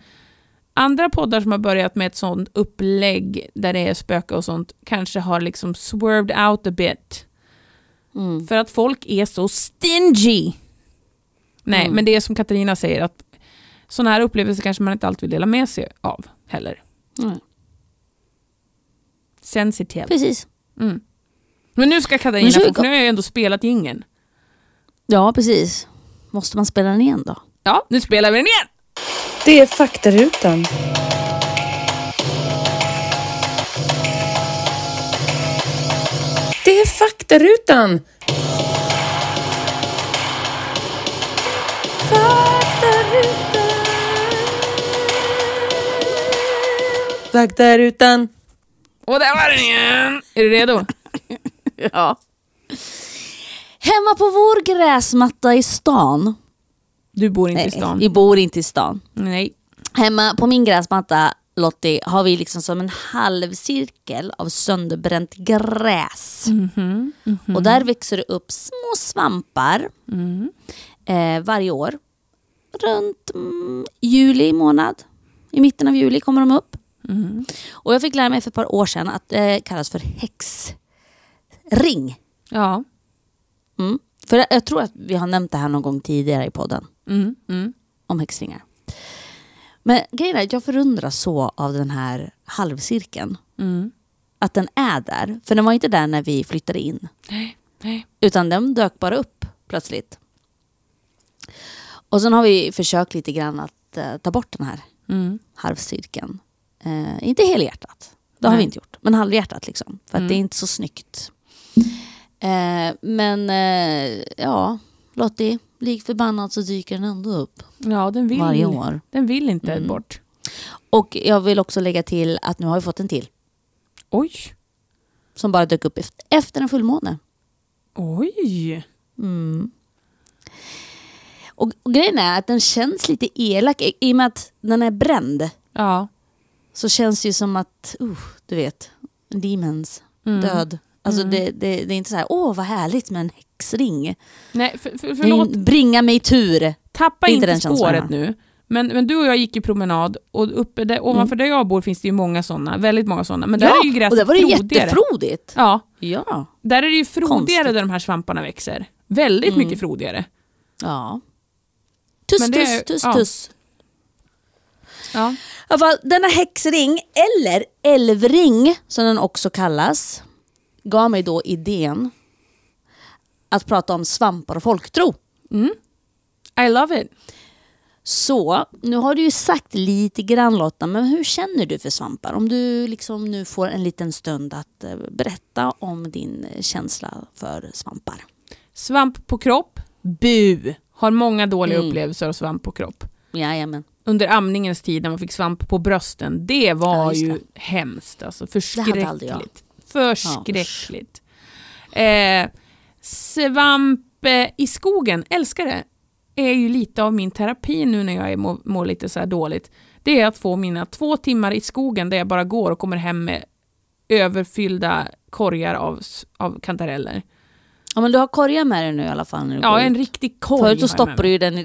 andra 0.74 1.11
poddar 1.11 1.40
som 1.40 1.53
har 1.53 1.59
börjat 1.59 1.94
med 1.94 2.07
ett 2.07 2.16
sånt 2.16 2.48
upplägg 2.53 3.50
där 3.55 3.72
det 3.72 3.79
är 3.88 3.94
spöke 3.94 4.35
och 4.35 4.44
sånt 4.44 4.72
kanske 4.87 5.20
har 5.20 5.40
liksom 5.40 5.74
swerved 5.74 6.48
out 6.48 6.66
a 6.66 6.70
bit. 6.70 7.27
Mm. 8.14 8.46
För 8.46 8.57
att 8.57 8.70
folk 8.70 9.07
är 9.07 9.27
så 9.27 9.48
stingy. 9.48 10.53
Nej, 11.64 11.81
Mm. 11.83 11.94
men 11.94 12.05
det 12.05 12.14
är 12.14 12.20
som 12.20 12.35
Katarina 12.35 12.77
säger 12.77 13.03
att 13.03 13.24
sådana 13.88 14.11
här 14.11 14.20
upplevelser 14.20 14.62
kanske 14.62 14.83
man 14.83 14.92
inte 14.92 15.07
alltid 15.07 15.20
vill 15.20 15.31
dela 15.31 15.46
med 15.46 15.68
sig 15.68 15.88
av 16.00 16.27
heller. 16.46 16.83
Mm. 17.22 17.38
Sensitive. 19.40 20.07
Precis. 20.07 20.46
Mm. 20.81 21.00
Men 21.74 21.88
nu 21.88 22.00
ska 22.03 22.18
Katarina 22.18 22.50
få, 22.50 22.83
nu 22.83 22.88
har 22.88 22.94
jag 22.94 23.03
ju 23.03 23.09
ändå 23.09 23.22
spelat 23.22 23.64
ingen. 23.64 24.05
Ja, 25.07 25.33
precis. 25.33 25.88
Måste 26.35 26.57
man 26.57 26.66
spela 26.66 26.88
den 26.90 27.01
igen 27.01 27.23
då? 27.27 27.37
Ja, 27.62 27.87
nu 27.90 28.01
spelar 28.01 28.31
vi 28.31 28.38
den 28.38 28.47
igen! 28.47 28.66
Det 29.44 29.61
är 29.61 29.66
faktarutan. 29.66 30.66
Det 36.64 36.81
är 36.81 36.87
faktarutan! 36.87 38.01
Faktarutan! 47.33 48.29
Och 49.05 49.18
där 49.18 49.35
var 49.37 49.51
den 49.51 49.59
igen! 49.61 50.23
Är 50.35 50.42
du 50.42 50.51
redo? 50.51 50.85
Ja. 51.92 52.16
Hemma 53.85 54.14
på 54.18 54.25
vår 54.25 54.64
gräsmatta 54.64 55.55
i 55.55 55.62
stan. 55.62 56.35
Du 57.12 57.31
bor 57.31 57.51
inte 57.51 57.62
i 57.64 57.70
stan. 57.70 57.99
vi 57.99 58.09
bor 58.09 58.38
inte 58.38 58.61
i 58.61 58.62
stan. 58.62 59.01
Nej. 59.12 59.55
Hemma 59.92 60.35
på 60.38 60.47
min 60.47 60.64
gräsmatta, 60.64 61.35
Lottie, 61.57 62.01
har 62.07 62.23
vi 62.23 62.37
liksom 62.37 62.62
som 62.62 62.81
en 62.81 62.88
halvcirkel 62.88 64.33
av 64.38 64.49
sönderbränt 64.49 65.35
gräs. 65.35 66.47
Mhm, 66.49 67.12
Och 67.55 67.62
där 67.62 67.81
växer 67.85 68.16
det 68.16 68.23
upp 68.29 68.53
små 68.53 68.92
svampar 68.97 69.88
Mm. 70.12 70.51
eh, 71.05 71.40
varje 71.44 71.70
år. 71.70 71.99
Runt 72.83 73.31
mm, 73.35 73.87
juli 74.01 74.53
månad. 74.53 75.03
I 75.51 75.61
mitten 75.61 75.88
av 75.88 75.97
juli 75.97 76.20
kommer 76.20 76.40
de 76.40 76.51
upp. 76.51 76.77
Mm. 77.09 77.44
Och 77.73 77.94
jag 77.94 78.01
fick 78.01 78.14
lära 78.14 78.29
mig 78.29 78.40
för 78.40 78.51
ett 78.51 78.55
par 78.55 78.75
år 78.75 78.87
sedan 78.87 79.09
att 79.09 79.29
det 79.29 79.61
kallas 79.64 79.90
för 79.90 79.99
häxring. 79.99 80.77
Ja. 82.51 82.85
Mm. 83.79 83.99
För 84.27 84.47
jag, 84.51 84.65
tror 84.67 84.81
att 84.83 84.93
vi 84.95 85.15
har 85.15 85.27
nämnt 85.27 85.53
det 85.53 85.59
här 85.59 85.69
någon 85.69 85.83
gång 85.83 86.01
tidigare 86.01 86.47
i 86.47 86.51
podden. 86.51 86.87
Mm. 87.09 87.35
Mm. 87.49 87.73
om 88.07 88.21
häxringar. 88.21 88.65
Men 89.83 90.01
grejen 90.13 90.37
är 90.37 90.43
att 90.45 90.53
jag 90.53 90.65
förundras 90.65 91.19
så 91.21 91.53
av 91.55 91.73
den 91.73 91.91
här 91.91 92.35
halvcirkeln. 92.45 93.37
Mm. 93.59 93.91
Att 94.39 94.55
den 94.55 94.69
är 94.75 95.01
där. 95.01 95.41
För 95.45 95.55
den 95.55 95.65
var 95.65 95.73
inte 95.73 95.89
där 95.89 96.07
när 96.07 96.23
vi 96.23 96.45
flyttade 96.45 96.79
in. 96.79 97.09
Nej. 97.31 97.57
Nej. 97.83 98.07
Utan 98.21 98.49
den 98.49 98.75
dök 98.75 98.99
bara 98.99 99.17
upp 99.17 99.47
plötsligt. 99.69 100.19
Och 102.09 102.23
sen 102.23 102.33
har 102.33 102.43
vi 102.43 102.73
försökt 102.73 103.15
lite 103.15 103.33
grann 103.33 103.61
att 103.61 103.97
eh, 103.97 104.17
ta 104.17 104.31
bort 104.31 104.59
den 104.59 104.67
här 104.67 104.81
Mm. 105.09 105.39
halvcirkeln. 105.55 106.39
Eh, 106.85 107.29
inte 107.29 107.43
helhjärtat. 107.45 108.17
Det 108.39 108.47
har 108.47 108.53
Nej. 108.53 108.59
vi 108.59 108.65
inte 108.65 108.79
gjort. 108.79 108.97
Men 109.01 109.15
halvhjärtat 109.15 109.67
liksom. 109.67 109.99
För 110.07 110.19
att 110.19 110.21
Mm. 110.21 110.29
det 110.29 110.35
är 110.35 110.39
inte 110.39 110.57
så 110.57 110.67
snyggt. 110.67 111.33
Eh, 112.44 112.94
men 113.00 113.50
eh, 113.50 114.24
ja, 114.37 114.78
Lottie, 115.14 115.59
lik 115.78 116.02
förbannat 116.04 116.52
så 116.52 116.61
dyker 116.61 116.94
den 116.94 117.04
ändå 117.04 117.30
upp 117.30 117.62
Ja, 117.78 118.11
den 118.11 118.28
vill, 118.28 118.38
varje 118.40 118.66
år. 118.66 119.00
Den 119.11 119.26
vill 119.26 119.48
inte 119.50 119.72
Mm. 119.72 119.88
bort. 119.88 120.20
Och 120.90 121.16
jag 121.16 121.40
vill 121.40 121.59
också 121.59 121.80
lägga 121.80 122.02
till 122.02 122.38
att 122.42 122.59
nu 122.59 122.66
har 122.66 122.74
vi 122.74 122.80
fått 122.80 123.00
en 123.00 123.09
till. 123.09 123.28
Oj. 124.11 124.30
Som 125.35 125.52
bara 125.52 125.66
dök 125.66 125.85
upp 125.85 125.98
eft- 125.98 126.20
efter 126.30 126.61
en 126.61 126.68
fullmåne. 126.68 127.18
Oj. 127.94 128.85
Mm. 129.18 129.70
Och, 131.48 131.72
och 131.83 131.94
grejen 131.94 132.18
är 132.18 132.38
att 132.38 132.46
den 132.46 132.61
känns 132.61 133.09
lite 133.09 133.42
elak 133.42 133.83
i, 133.83 133.92
i 134.00 134.12
och 134.12 134.16
med 134.16 134.26
att 134.26 134.52
den 134.61 134.83
är 134.83 134.90
bränd. 134.90 135.50
Ja. 135.72 136.09
Så 136.72 136.88
känns 136.88 137.22
det 137.22 137.28
ju 137.28 137.33
som 137.33 137.57
att, 137.57 137.96
uh, 138.00 138.18
du 138.46 138.57
vet, 138.57 138.90
demons, 139.28 140.02
Mm. 140.26 140.40
död. 140.40 140.78
Alltså 141.07 141.23
Mm. 141.23 141.31
det, 141.31 141.51
det, 141.51 141.85
det 141.85 141.95
är 141.95 141.99
inte 141.99 142.11
så 142.11 142.17
här, 142.17 142.27
åh 142.29 142.55
vad 142.55 142.67
härligt 142.67 143.11
med 143.11 143.21
en 143.21 143.31
häxring. 143.35 144.17
Nej, 144.53 144.79
för, 144.79 144.99
för, 144.99 145.14
förlåt. 145.14 145.51
Bringa 145.57 146.03
mig 146.03 146.21
tur. 146.21 146.75
Tappa 146.93 147.29
inte 147.29 147.51
inte, 147.51 147.61
spåret 147.61 148.11
nu. 148.11 148.35
Men, 148.67 148.87
men 148.87 149.07
du 149.07 149.17
och 149.17 149.27
jag 149.27 149.37
gick 149.37 149.57
i 149.57 149.61
promenad 149.61 150.17
och 150.31 150.61
uppe 150.61 150.85
där, 150.85 151.05
ovanför 151.05 151.37
där 151.37 151.45
jag 151.45 151.67
bor 151.67 151.81
finns 151.81 152.01
det 152.01 152.09
ju 152.09 152.12
många 152.12 152.43
sådana. 152.43 152.77
Väldigt 152.77 153.07
många 153.07 153.25
sådana. 153.25 153.47
Men 153.47 153.61
där 153.61 153.67
är 153.81 153.85
ju 153.85 153.90
och 153.90 153.97
gräset 153.97 154.19
där 154.19 154.25
var 154.25 154.35
det 154.35 154.40
frodigare. 154.40 154.85
jättefrodigt. 154.87 155.53
Ja, 155.57 155.81
Ja. 155.99 156.47
där 156.62 156.83
är 156.83 156.90
det 156.90 156.97
ju 156.97 157.05
frodigare 157.05 157.38
Konstigt. 157.38 157.75
där 157.75 157.81
de 157.81 157.90
här 157.90 157.99
svamparna 157.99 158.43
växer. 158.43 158.87
Väldigt 159.07 159.53
Mm. 159.55 159.59
mycket 159.67 159.81
frodigare. 159.81 160.25
ja. 160.83 161.21
Tuss, 162.27 162.40
Men 162.40 162.51
det 162.51 162.67
tuss, 162.67 162.85
tuss, 162.85 163.05
ja. 163.05 163.12
tuss. 163.12 163.51
Ja. 165.14 165.35
Denna 166.03 166.29
häxring, 166.29 166.99
eller 167.14 167.64
älvring 167.95 168.77
som 168.88 169.05
den 169.05 169.19
också 169.19 169.51
kallas, 169.51 170.23
gav 170.85 171.11
mig 171.11 171.23
då 171.23 171.42
idén 171.44 172.11
att 173.49 173.66
prata 173.66 173.94
om 173.94 174.05
svampar 174.05 174.57
och 174.57 174.62
folktro. 174.62 175.14
Mm. 175.51 175.75
I 176.66 176.68
love 176.68 177.01
it. 177.03 177.11
Så, 178.03 178.64
nu 178.83 178.97
har 178.97 179.14
du 179.14 179.23
ju 179.23 179.31
sagt 179.31 179.75
lite 179.75 180.23
grann 180.23 180.59
Lotta, 180.59 180.87
men 180.87 181.05
hur 181.05 181.25
känner 181.25 181.66
du 181.66 181.79
för 181.79 181.90
svampar? 181.90 182.33
Om 182.33 182.49
du 182.49 182.87
liksom 182.87 183.25
nu 183.25 183.44
får 183.44 183.68
en 183.68 183.83
liten 183.85 184.12
stund 184.12 184.55
att 184.55 184.85
eh, 184.85 184.97
berätta 185.11 185.70
om 185.70 186.11
din 186.11 186.47
känsla 186.61 187.14
för 187.35 187.70
svampar. 187.75 188.25
Svamp 188.75 189.27
på 189.27 189.38
kropp, 189.38 189.81
bu. 190.03 190.75
Har 190.92 191.11
många 191.11 191.47
dåliga 191.47 191.79
Mm. 191.79 191.88
upplevelser 191.88 192.29
av 192.29 192.33
svamp 192.33 192.62
på 192.62 192.73
kropp. 192.73 193.05
Jajamän. 193.33 193.85
Under 194.05 194.29
amningens 194.29 194.83
tid 194.83 195.03
när 195.03 195.11
man 195.11 195.18
fick 195.18 195.33
svamp 195.33 195.68
på 195.68 195.79
brösten, 195.79 196.47
det 196.47 196.73
var 196.75 196.97
Ja, 196.97 197.12
just 197.12 197.23
ju 197.23 197.29
det. 197.33 197.61
hemskt. 197.61 198.23
Alltså, 198.23 198.47
jag. 199.23 199.42
Förskräckligt. 199.94 201.22
Eh, 201.92 202.50
svamp 203.00 204.24
eh, 204.26 204.48
i 204.59 204.66
skogen, 204.66 205.24
älskar 205.30 205.64
det. 205.64 205.85
Är 206.37 206.52
ju 206.52 206.68
lite 206.68 207.02
av 207.02 207.12
min 207.14 207.30
terapi 207.30 207.85
nu 207.85 208.02
när 208.02 208.28
jag 208.30 208.38
mår, 208.38 208.59
mår 208.64 208.87
lite 208.87 209.09
så 209.09 209.24
dåligt. 209.24 209.70
Det 210.02 210.20
är 210.20 210.26
att 210.26 210.38
få 210.38 210.57
mina 210.57 210.87
två 210.87 211.16
timmar 211.16 211.50
i 211.52 211.61
skogen 211.61 212.11
där 212.11 212.16
jag 212.16 212.26
bara 212.26 212.44
går 212.44 212.70
och 212.70 212.78
kommer 212.78 212.96
hem 212.96 213.24
med 213.24 213.44
överfyllda 214.09 215.09
korgar 215.30 215.74
av, 215.74 216.00
av 216.37 216.61
kantareller. 216.61 217.22
Ja, 217.94 218.00
men 218.00 218.12
du 218.12 218.18
har 218.18 218.26
korgar 218.26 218.64
med 218.64 218.83
dig 218.85 218.92
nu 218.92 219.02
i 219.02 219.09
alla 219.09 219.24
fall. 219.24 219.46
När 219.46 219.57
du 219.57 219.62
Ja, 219.62 219.70
går 219.70 219.78
en 219.78 219.92
ut. 219.92 219.98
riktig 219.98 220.40
korg 220.40 220.61
Förut 220.62 220.80
så 220.80 220.88
stoppade 220.88 221.22
du 221.22 221.28
ju 221.28 221.38
den 221.38 221.59
i 221.59 221.64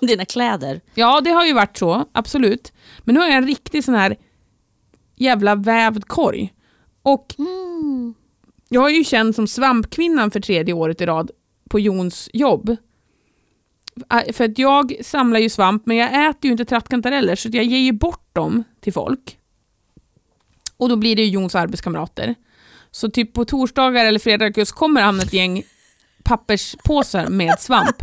dina 0.00 0.24
kläder. 0.24 0.80
Ja, 0.94 1.20
det 1.20 1.30
har 1.30 1.44
ju 1.44 1.52
varit 1.52 1.76
så, 1.78 2.04
absolut. 2.12 2.72
Men 3.00 3.14
nu 3.14 3.20
har 3.20 3.26
jag 3.26 3.36
en 3.36 3.46
riktig 3.46 3.84
sån 3.84 3.94
här 3.94 4.16
jävla 5.16 5.54
vävd 5.54 6.04
korg. 6.08 6.53
Och 7.04 7.34
Mm. 7.38 8.14
jag 8.68 8.90
är 8.90 8.94
ju 8.94 9.04
känd 9.04 9.34
som 9.34 9.46
svampkvinnan 9.46 10.30
för 10.30 10.40
tredje 10.40 10.74
året 10.74 11.00
i 11.00 11.06
rad 11.06 11.30
på 11.70 11.80
Jons 11.80 12.30
jobb. 12.32 12.76
För 14.32 14.44
att 14.44 14.58
jag 14.58 14.94
samlar 15.02 15.40
ju 15.40 15.48
svamp, 15.48 15.86
men 15.86 15.96
jag 15.96 16.28
äter 16.30 16.44
ju 16.44 16.52
inte 16.52 16.64
trattkantareller, 16.64 17.36
så 17.36 17.48
jag 17.52 17.64
ger 17.64 17.78
ju 17.78 17.92
bort 17.92 18.28
dem 18.34 18.64
till 18.80 18.92
folk. 18.92 19.38
Och 20.76 20.88
då 20.88 20.96
blir 20.96 21.16
det 21.16 21.22
ju 21.22 21.28
Jons 21.28 21.54
arbetskamrater. 21.54 22.34
Så 22.90 23.10
typ 23.10 23.32
på 23.32 23.44
torsdagar 23.44 24.04
eller 24.04 24.18
fredagar 24.18 24.64
så 24.64 24.74
kommer 24.74 25.02
han 25.02 25.20
ett 25.20 25.32
gäng 25.32 25.62
papperspåsar 26.24 27.28
med 27.28 27.60
svamp. 27.60 27.96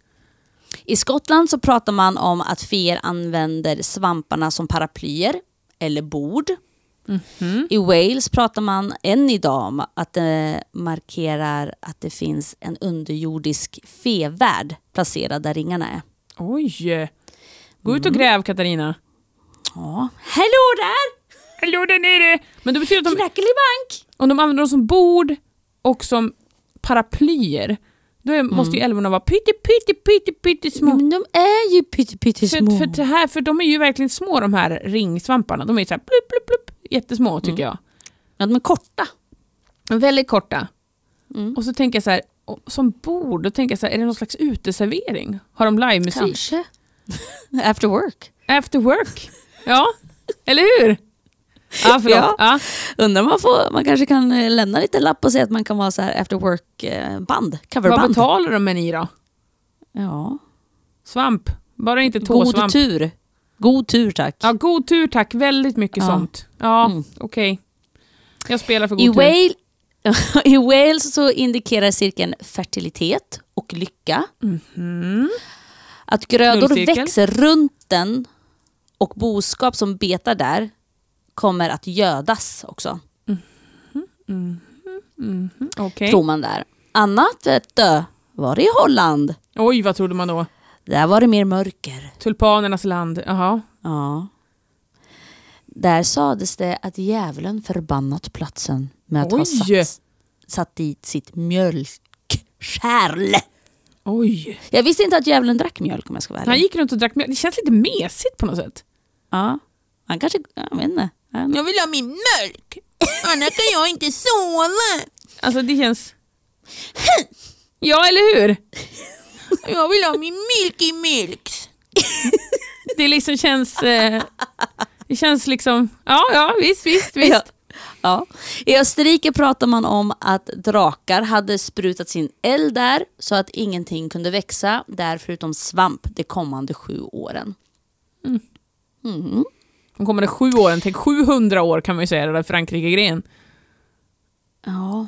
I 0.85 0.95
Skottland 0.95 1.49
så 1.49 1.59
pratar 1.59 1.93
man 1.93 2.17
om 2.17 2.41
att 2.41 2.61
feer 2.61 2.99
använder 3.03 3.81
svamparna 3.81 4.51
som 4.51 4.67
paraplyer 4.67 5.35
eller 5.79 6.01
bord. 6.01 6.51
Mhm. 7.05 7.67
I 7.69 7.77
Wales 7.77 8.29
pratar 8.29 8.61
man 8.61 8.93
än 9.03 9.29
idag 9.29 9.67
om 9.67 9.85
att 9.93 10.13
det 10.13 10.63
markerar 10.71 11.73
att 11.79 12.01
det 12.01 12.09
finns 12.09 12.55
en 12.59 12.77
underjordisk 12.77 13.79
fevärld 14.03 14.75
placerad 14.93 15.41
där 15.43 15.53
ringarna 15.53 15.89
är. 15.89 16.01
Oj. 16.37 17.09
Gå 17.81 17.95
ut 17.95 18.05
och 18.05 18.13
gräv 18.13 18.41
Katarina. 18.41 18.95
Ja. 19.75 20.07
Hallå 20.17 20.65
där! 20.77 21.21
Hallå 21.61 21.85
där 21.85 21.99
nere! 21.99 22.39
Men 22.63 22.73
det 22.73 22.79
betyder 22.79 23.11
att 23.11 23.17
de, 23.17 23.29
om 24.17 24.29
de 24.29 24.39
använder 24.39 24.61
dem 24.61 24.67
som 24.69 24.85
bord 24.85 25.35
och 25.81 26.05
som 26.05 26.33
paraplyer, 26.81 27.77
då 28.23 28.33
är, 28.33 28.43
måste 28.43 28.77
ju 28.77 28.83
älvorna 28.83 29.09
vara 29.09 29.19
pytte, 29.19 29.51
pytte, 29.53 29.93
pytte, 29.93 30.31
pytte 30.31 30.71
små. 30.71 30.95
Men 30.95 31.09
de 31.09 31.25
är 31.33 31.73
ju 31.75 31.83
pytte, 31.83 32.17
pytte 32.17 32.39
För, 32.39 32.57
små. 32.57 32.77
för, 32.77 32.85
det 32.85 33.03
här, 33.03 33.27
för 33.27 33.41
de 33.41 33.61
är 33.61 33.65
ju 33.65 33.77
verkligen 33.77 34.09
små 34.09 34.39
de 34.39 34.53
här 34.53 34.81
ringsvamparna. 34.83 35.65
De 35.65 35.79
är 35.79 35.85
så 35.85 35.93
här 35.93 35.99
plupp, 35.99 36.29
plupp, 36.29 36.45
plupp, 36.47 36.77
jättesmå 36.91 37.39
tycker 37.39 37.63
jag. 37.63 37.77
Ja, 38.37 38.45
de 38.45 38.55
är 38.55 38.59
korta. 38.59 39.07
Väldigt 39.89 40.27
korta. 40.27 40.67
Mm. 41.35 41.53
Och 41.53 41.65
så 41.65 41.73
tänker 41.73 41.95
jag 41.97 42.03
så 42.03 42.09
här, 42.09 42.21
som 42.67 42.91
bord, 42.91 43.43
då 43.43 43.51
tänker 43.51 43.71
jag 43.71 43.79
så 43.79 43.85
här, 43.85 43.93
är 43.93 43.97
det 43.97 44.05
någon 44.05 44.15
slags 44.15 44.35
uteservering? 44.35 45.39
Har 45.53 45.65
de 45.65 45.79
livemusik? 45.79 46.21
Kanske. 46.21 46.63
After 47.63 47.87
work. 47.87 48.31
After 48.47 48.79
work? 48.79 49.29
Ja, 49.65 49.85
eller 50.45 50.81
hur? 50.81 50.97
Ja, 51.85 51.99
förlåt. 52.01 52.17
Ja. 52.17 52.35
Ja. 52.37 52.59
Undrar 52.97 53.21
om 53.21 53.27
man, 53.29 53.39
får, 53.39 53.71
man 53.71 53.85
kanske 53.85 54.05
kan 54.05 54.31
eh, 54.31 54.49
lämna 54.51 54.79
lite 54.79 54.99
lapp 54.99 55.25
och 55.25 55.31
säga 55.31 55.43
att 55.43 55.49
man 55.49 55.63
kan 55.63 55.77
vara 55.77 55.91
så 55.91 56.01
här 56.01 56.21
after 56.21 56.35
work-band. 56.35 57.51
Vad 57.51 57.69
Coverband. 57.73 58.07
betalar 58.07 58.51
de 58.51 58.63
med 58.63 58.83
i 58.83 58.91
då? 58.91 59.07
Ja. 59.91 60.37
Svamp? 61.05 61.49
Bara 61.75 62.03
inte 62.03 62.19
God 62.19 62.27
tåsvamp. 62.27 62.73
tur. 62.73 63.11
God 63.57 63.87
tur 63.87 64.11
tack. 64.11 64.35
Ja, 64.41 64.53
god 64.53 64.87
tur 64.87 65.07
tack. 65.07 65.33
Väldigt 65.33 65.77
mycket 65.77 65.97
Ja. 65.97 66.07
sånt. 66.07 66.45
Ja, 66.57 66.85
Mm. 66.85 67.03
okej. 67.19 67.59
Jag 68.47 68.59
spelar 68.59 68.87
för 68.87 68.95
god 68.95 69.03
I, 69.03 69.07
tur. 69.07 69.13
Wales, 69.13 70.35
I 70.45 70.57
Wales 70.57 71.13
så 71.13 71.31
indikerar 71.31 71.91
cirkeln 71.91 72.33
fertilitet 72.39 73.39
och 73.53 73.73
lycka. 73.73 74.23
Mhm. 74.43 75.29
Att 76.05 76.27
grödor 76.27 76.85
växer 76.95 77.27
runt 77.27 77.85
den 77.87 78.25
och 78.97 79.13
boskap 79.15 79.75
som 79.75 79.97
betar 79.97 80.35
där 80.35 80.69
kommer 81.33 81.69
att 81.69 81.87
gödas 81.87 82.65
också. 82.67 82.99
Okej. 85.77 86.09
Tror 86.09 86.23
man 86.23 86.41
där. 86.41 86.63
Annat 86.91 87.45
vet 87.45 87.75
du, 87.75 88.03
var 88.31 88.55
det 88.55 88.61
i 88.63 88.67
Holland. 88.81 89.35
Oj, 89.55 89.81
vad 89.81 89.95
trodde 89.95 90.13
man 90.15 90.27
då? 90.27 90.45
Där 90.85 91.07
var 91.07 91.21
det 91.21 91.27
mer 91.27 91.45
mörker. 91.45 92.13
Tulpanernas 92.19 92.83
land. 92.83 93.23
Jaha. 93.25 93.61
Ja. 93.83 94.27
Där 95.65 96.03
sades 96.03 96.57
det 96.57 96.77
att 96.81 96.97
djävulen 96.97 97.61
förbannat 97.61 98.33
platsen 98.33 98.89
med 99.05 99.21
att 99.21 99.31
ha 99.31 99.39
Oj. 99.39 99.45
satt, 99.85 100.01
satt 100.47 100.75
dit 100.75 101.05
sitt 101.05 101.35
mjölkkärl. 101.35 103.33
Oj. 104.03 104.59
Jag 104.69 104.83
visste 104.83 105.03
inte 105.03 105.17
att 105.17 105.27
djävulen 105.27 105.57
drack 105.57 105.79
mjölk 105.79 106.09
om 106.09 106.15
jag 106.15 106.23
ska 106.23 106.33
vara 106.33 106.43
Han 106.43 106.53
ärlig. 106.53 106.63
gick 106.63 106.75
runt 106.75 106.91
och 106.91 106.97
drack 106.97 107.15
mjölk. 107.15 107.29
Det 107.29 107.35
känns 107.35 107.57
lite 107.57 107.71
mesigt 107.71 108.37
på 108.37 108.45
något 108.45 108.55
sätt. 108.57 108.83
Ja. 109.29 109.59
Han 110.07 110.19
kanske, 110.19 110.39
jag 110.55 110.77
vet 110.77 110.89
inte. 110.89 111.09
Jag 111.33 111.63
vill 111.63 111.79
ha 111.79 111.87
min 111.87 112.05
mjölk. 112.05 112.77
Annars 113.23 113.49
kan 113.49 113.65
jag 113.71 113.89
inte 113.89 114.11
sova. 114.11 115.05
Alltså 115.41 115.61
det 115.61 115.77
känns... 115.77 116.13
Ja, 117.79 118.07
eller 118.07 118.35
hur? 118.35 118.55
Jag 119.67 119.89
vill 119.89 120.03
ha 120.03 120.17
min 120.17 120.35
Milky 120.57 120.93
Milks. 120.93 121.69
Det 122.97 123.07
liksom 123.07 123.37
känns... 123.37 123.83
Eh, 123.83 124.23
det 125.07 125.15
känns 125.15 125.47
liksom... 125.47 125.89
Ja, 126.05 126.23
ja, 126.33 126.55
visst, 126.61 126.85
visst, 126.85 127.17
visst. 127.17 127.31
Ja. 127.31 127.43
Ja. 128.01 128.25
I 128.65 128.77
Österrike 128.77 129.31
pratar 129.31 129.67
man 129.67 129.85
om 129.85 130.13
att 130.19 130.45
drakar 130.45 131.21
hade 131.21 131.57
sprutat 131.57 132.09
sin 132.09 132.29
eld 132.41 132.73
där 132.73 133.05
så 133.19 133.35
att 133.35 133.49
ingenting 133.49 134.09
kunde 134.09 134.29
växa 134.29 134.83
där 134.87 135.17
förutom 135.17 135.53
svamp 135.53 136.07
de 136.15 136.23
kommande 136.23 136.73
sju 136.73 137.01
åren. 137.01 137.55
Mm. 139.05 139.45
De 140.01 140.05
kommande 140.05 140.27
sju 140.27 140.51
åren, 140.51 140.79
tänk 140.81 140.95
700 140.95 141.61
år 141.61 141.81
kan 141.81 141.95
man 141.95 142.03
ju 142.03 142.07
säga, 142.07 142.25
det 142.25 142.31
där 142.33 142.43
Frankrike-grejen. 142.43 143.23
Ja, 144.65 145.07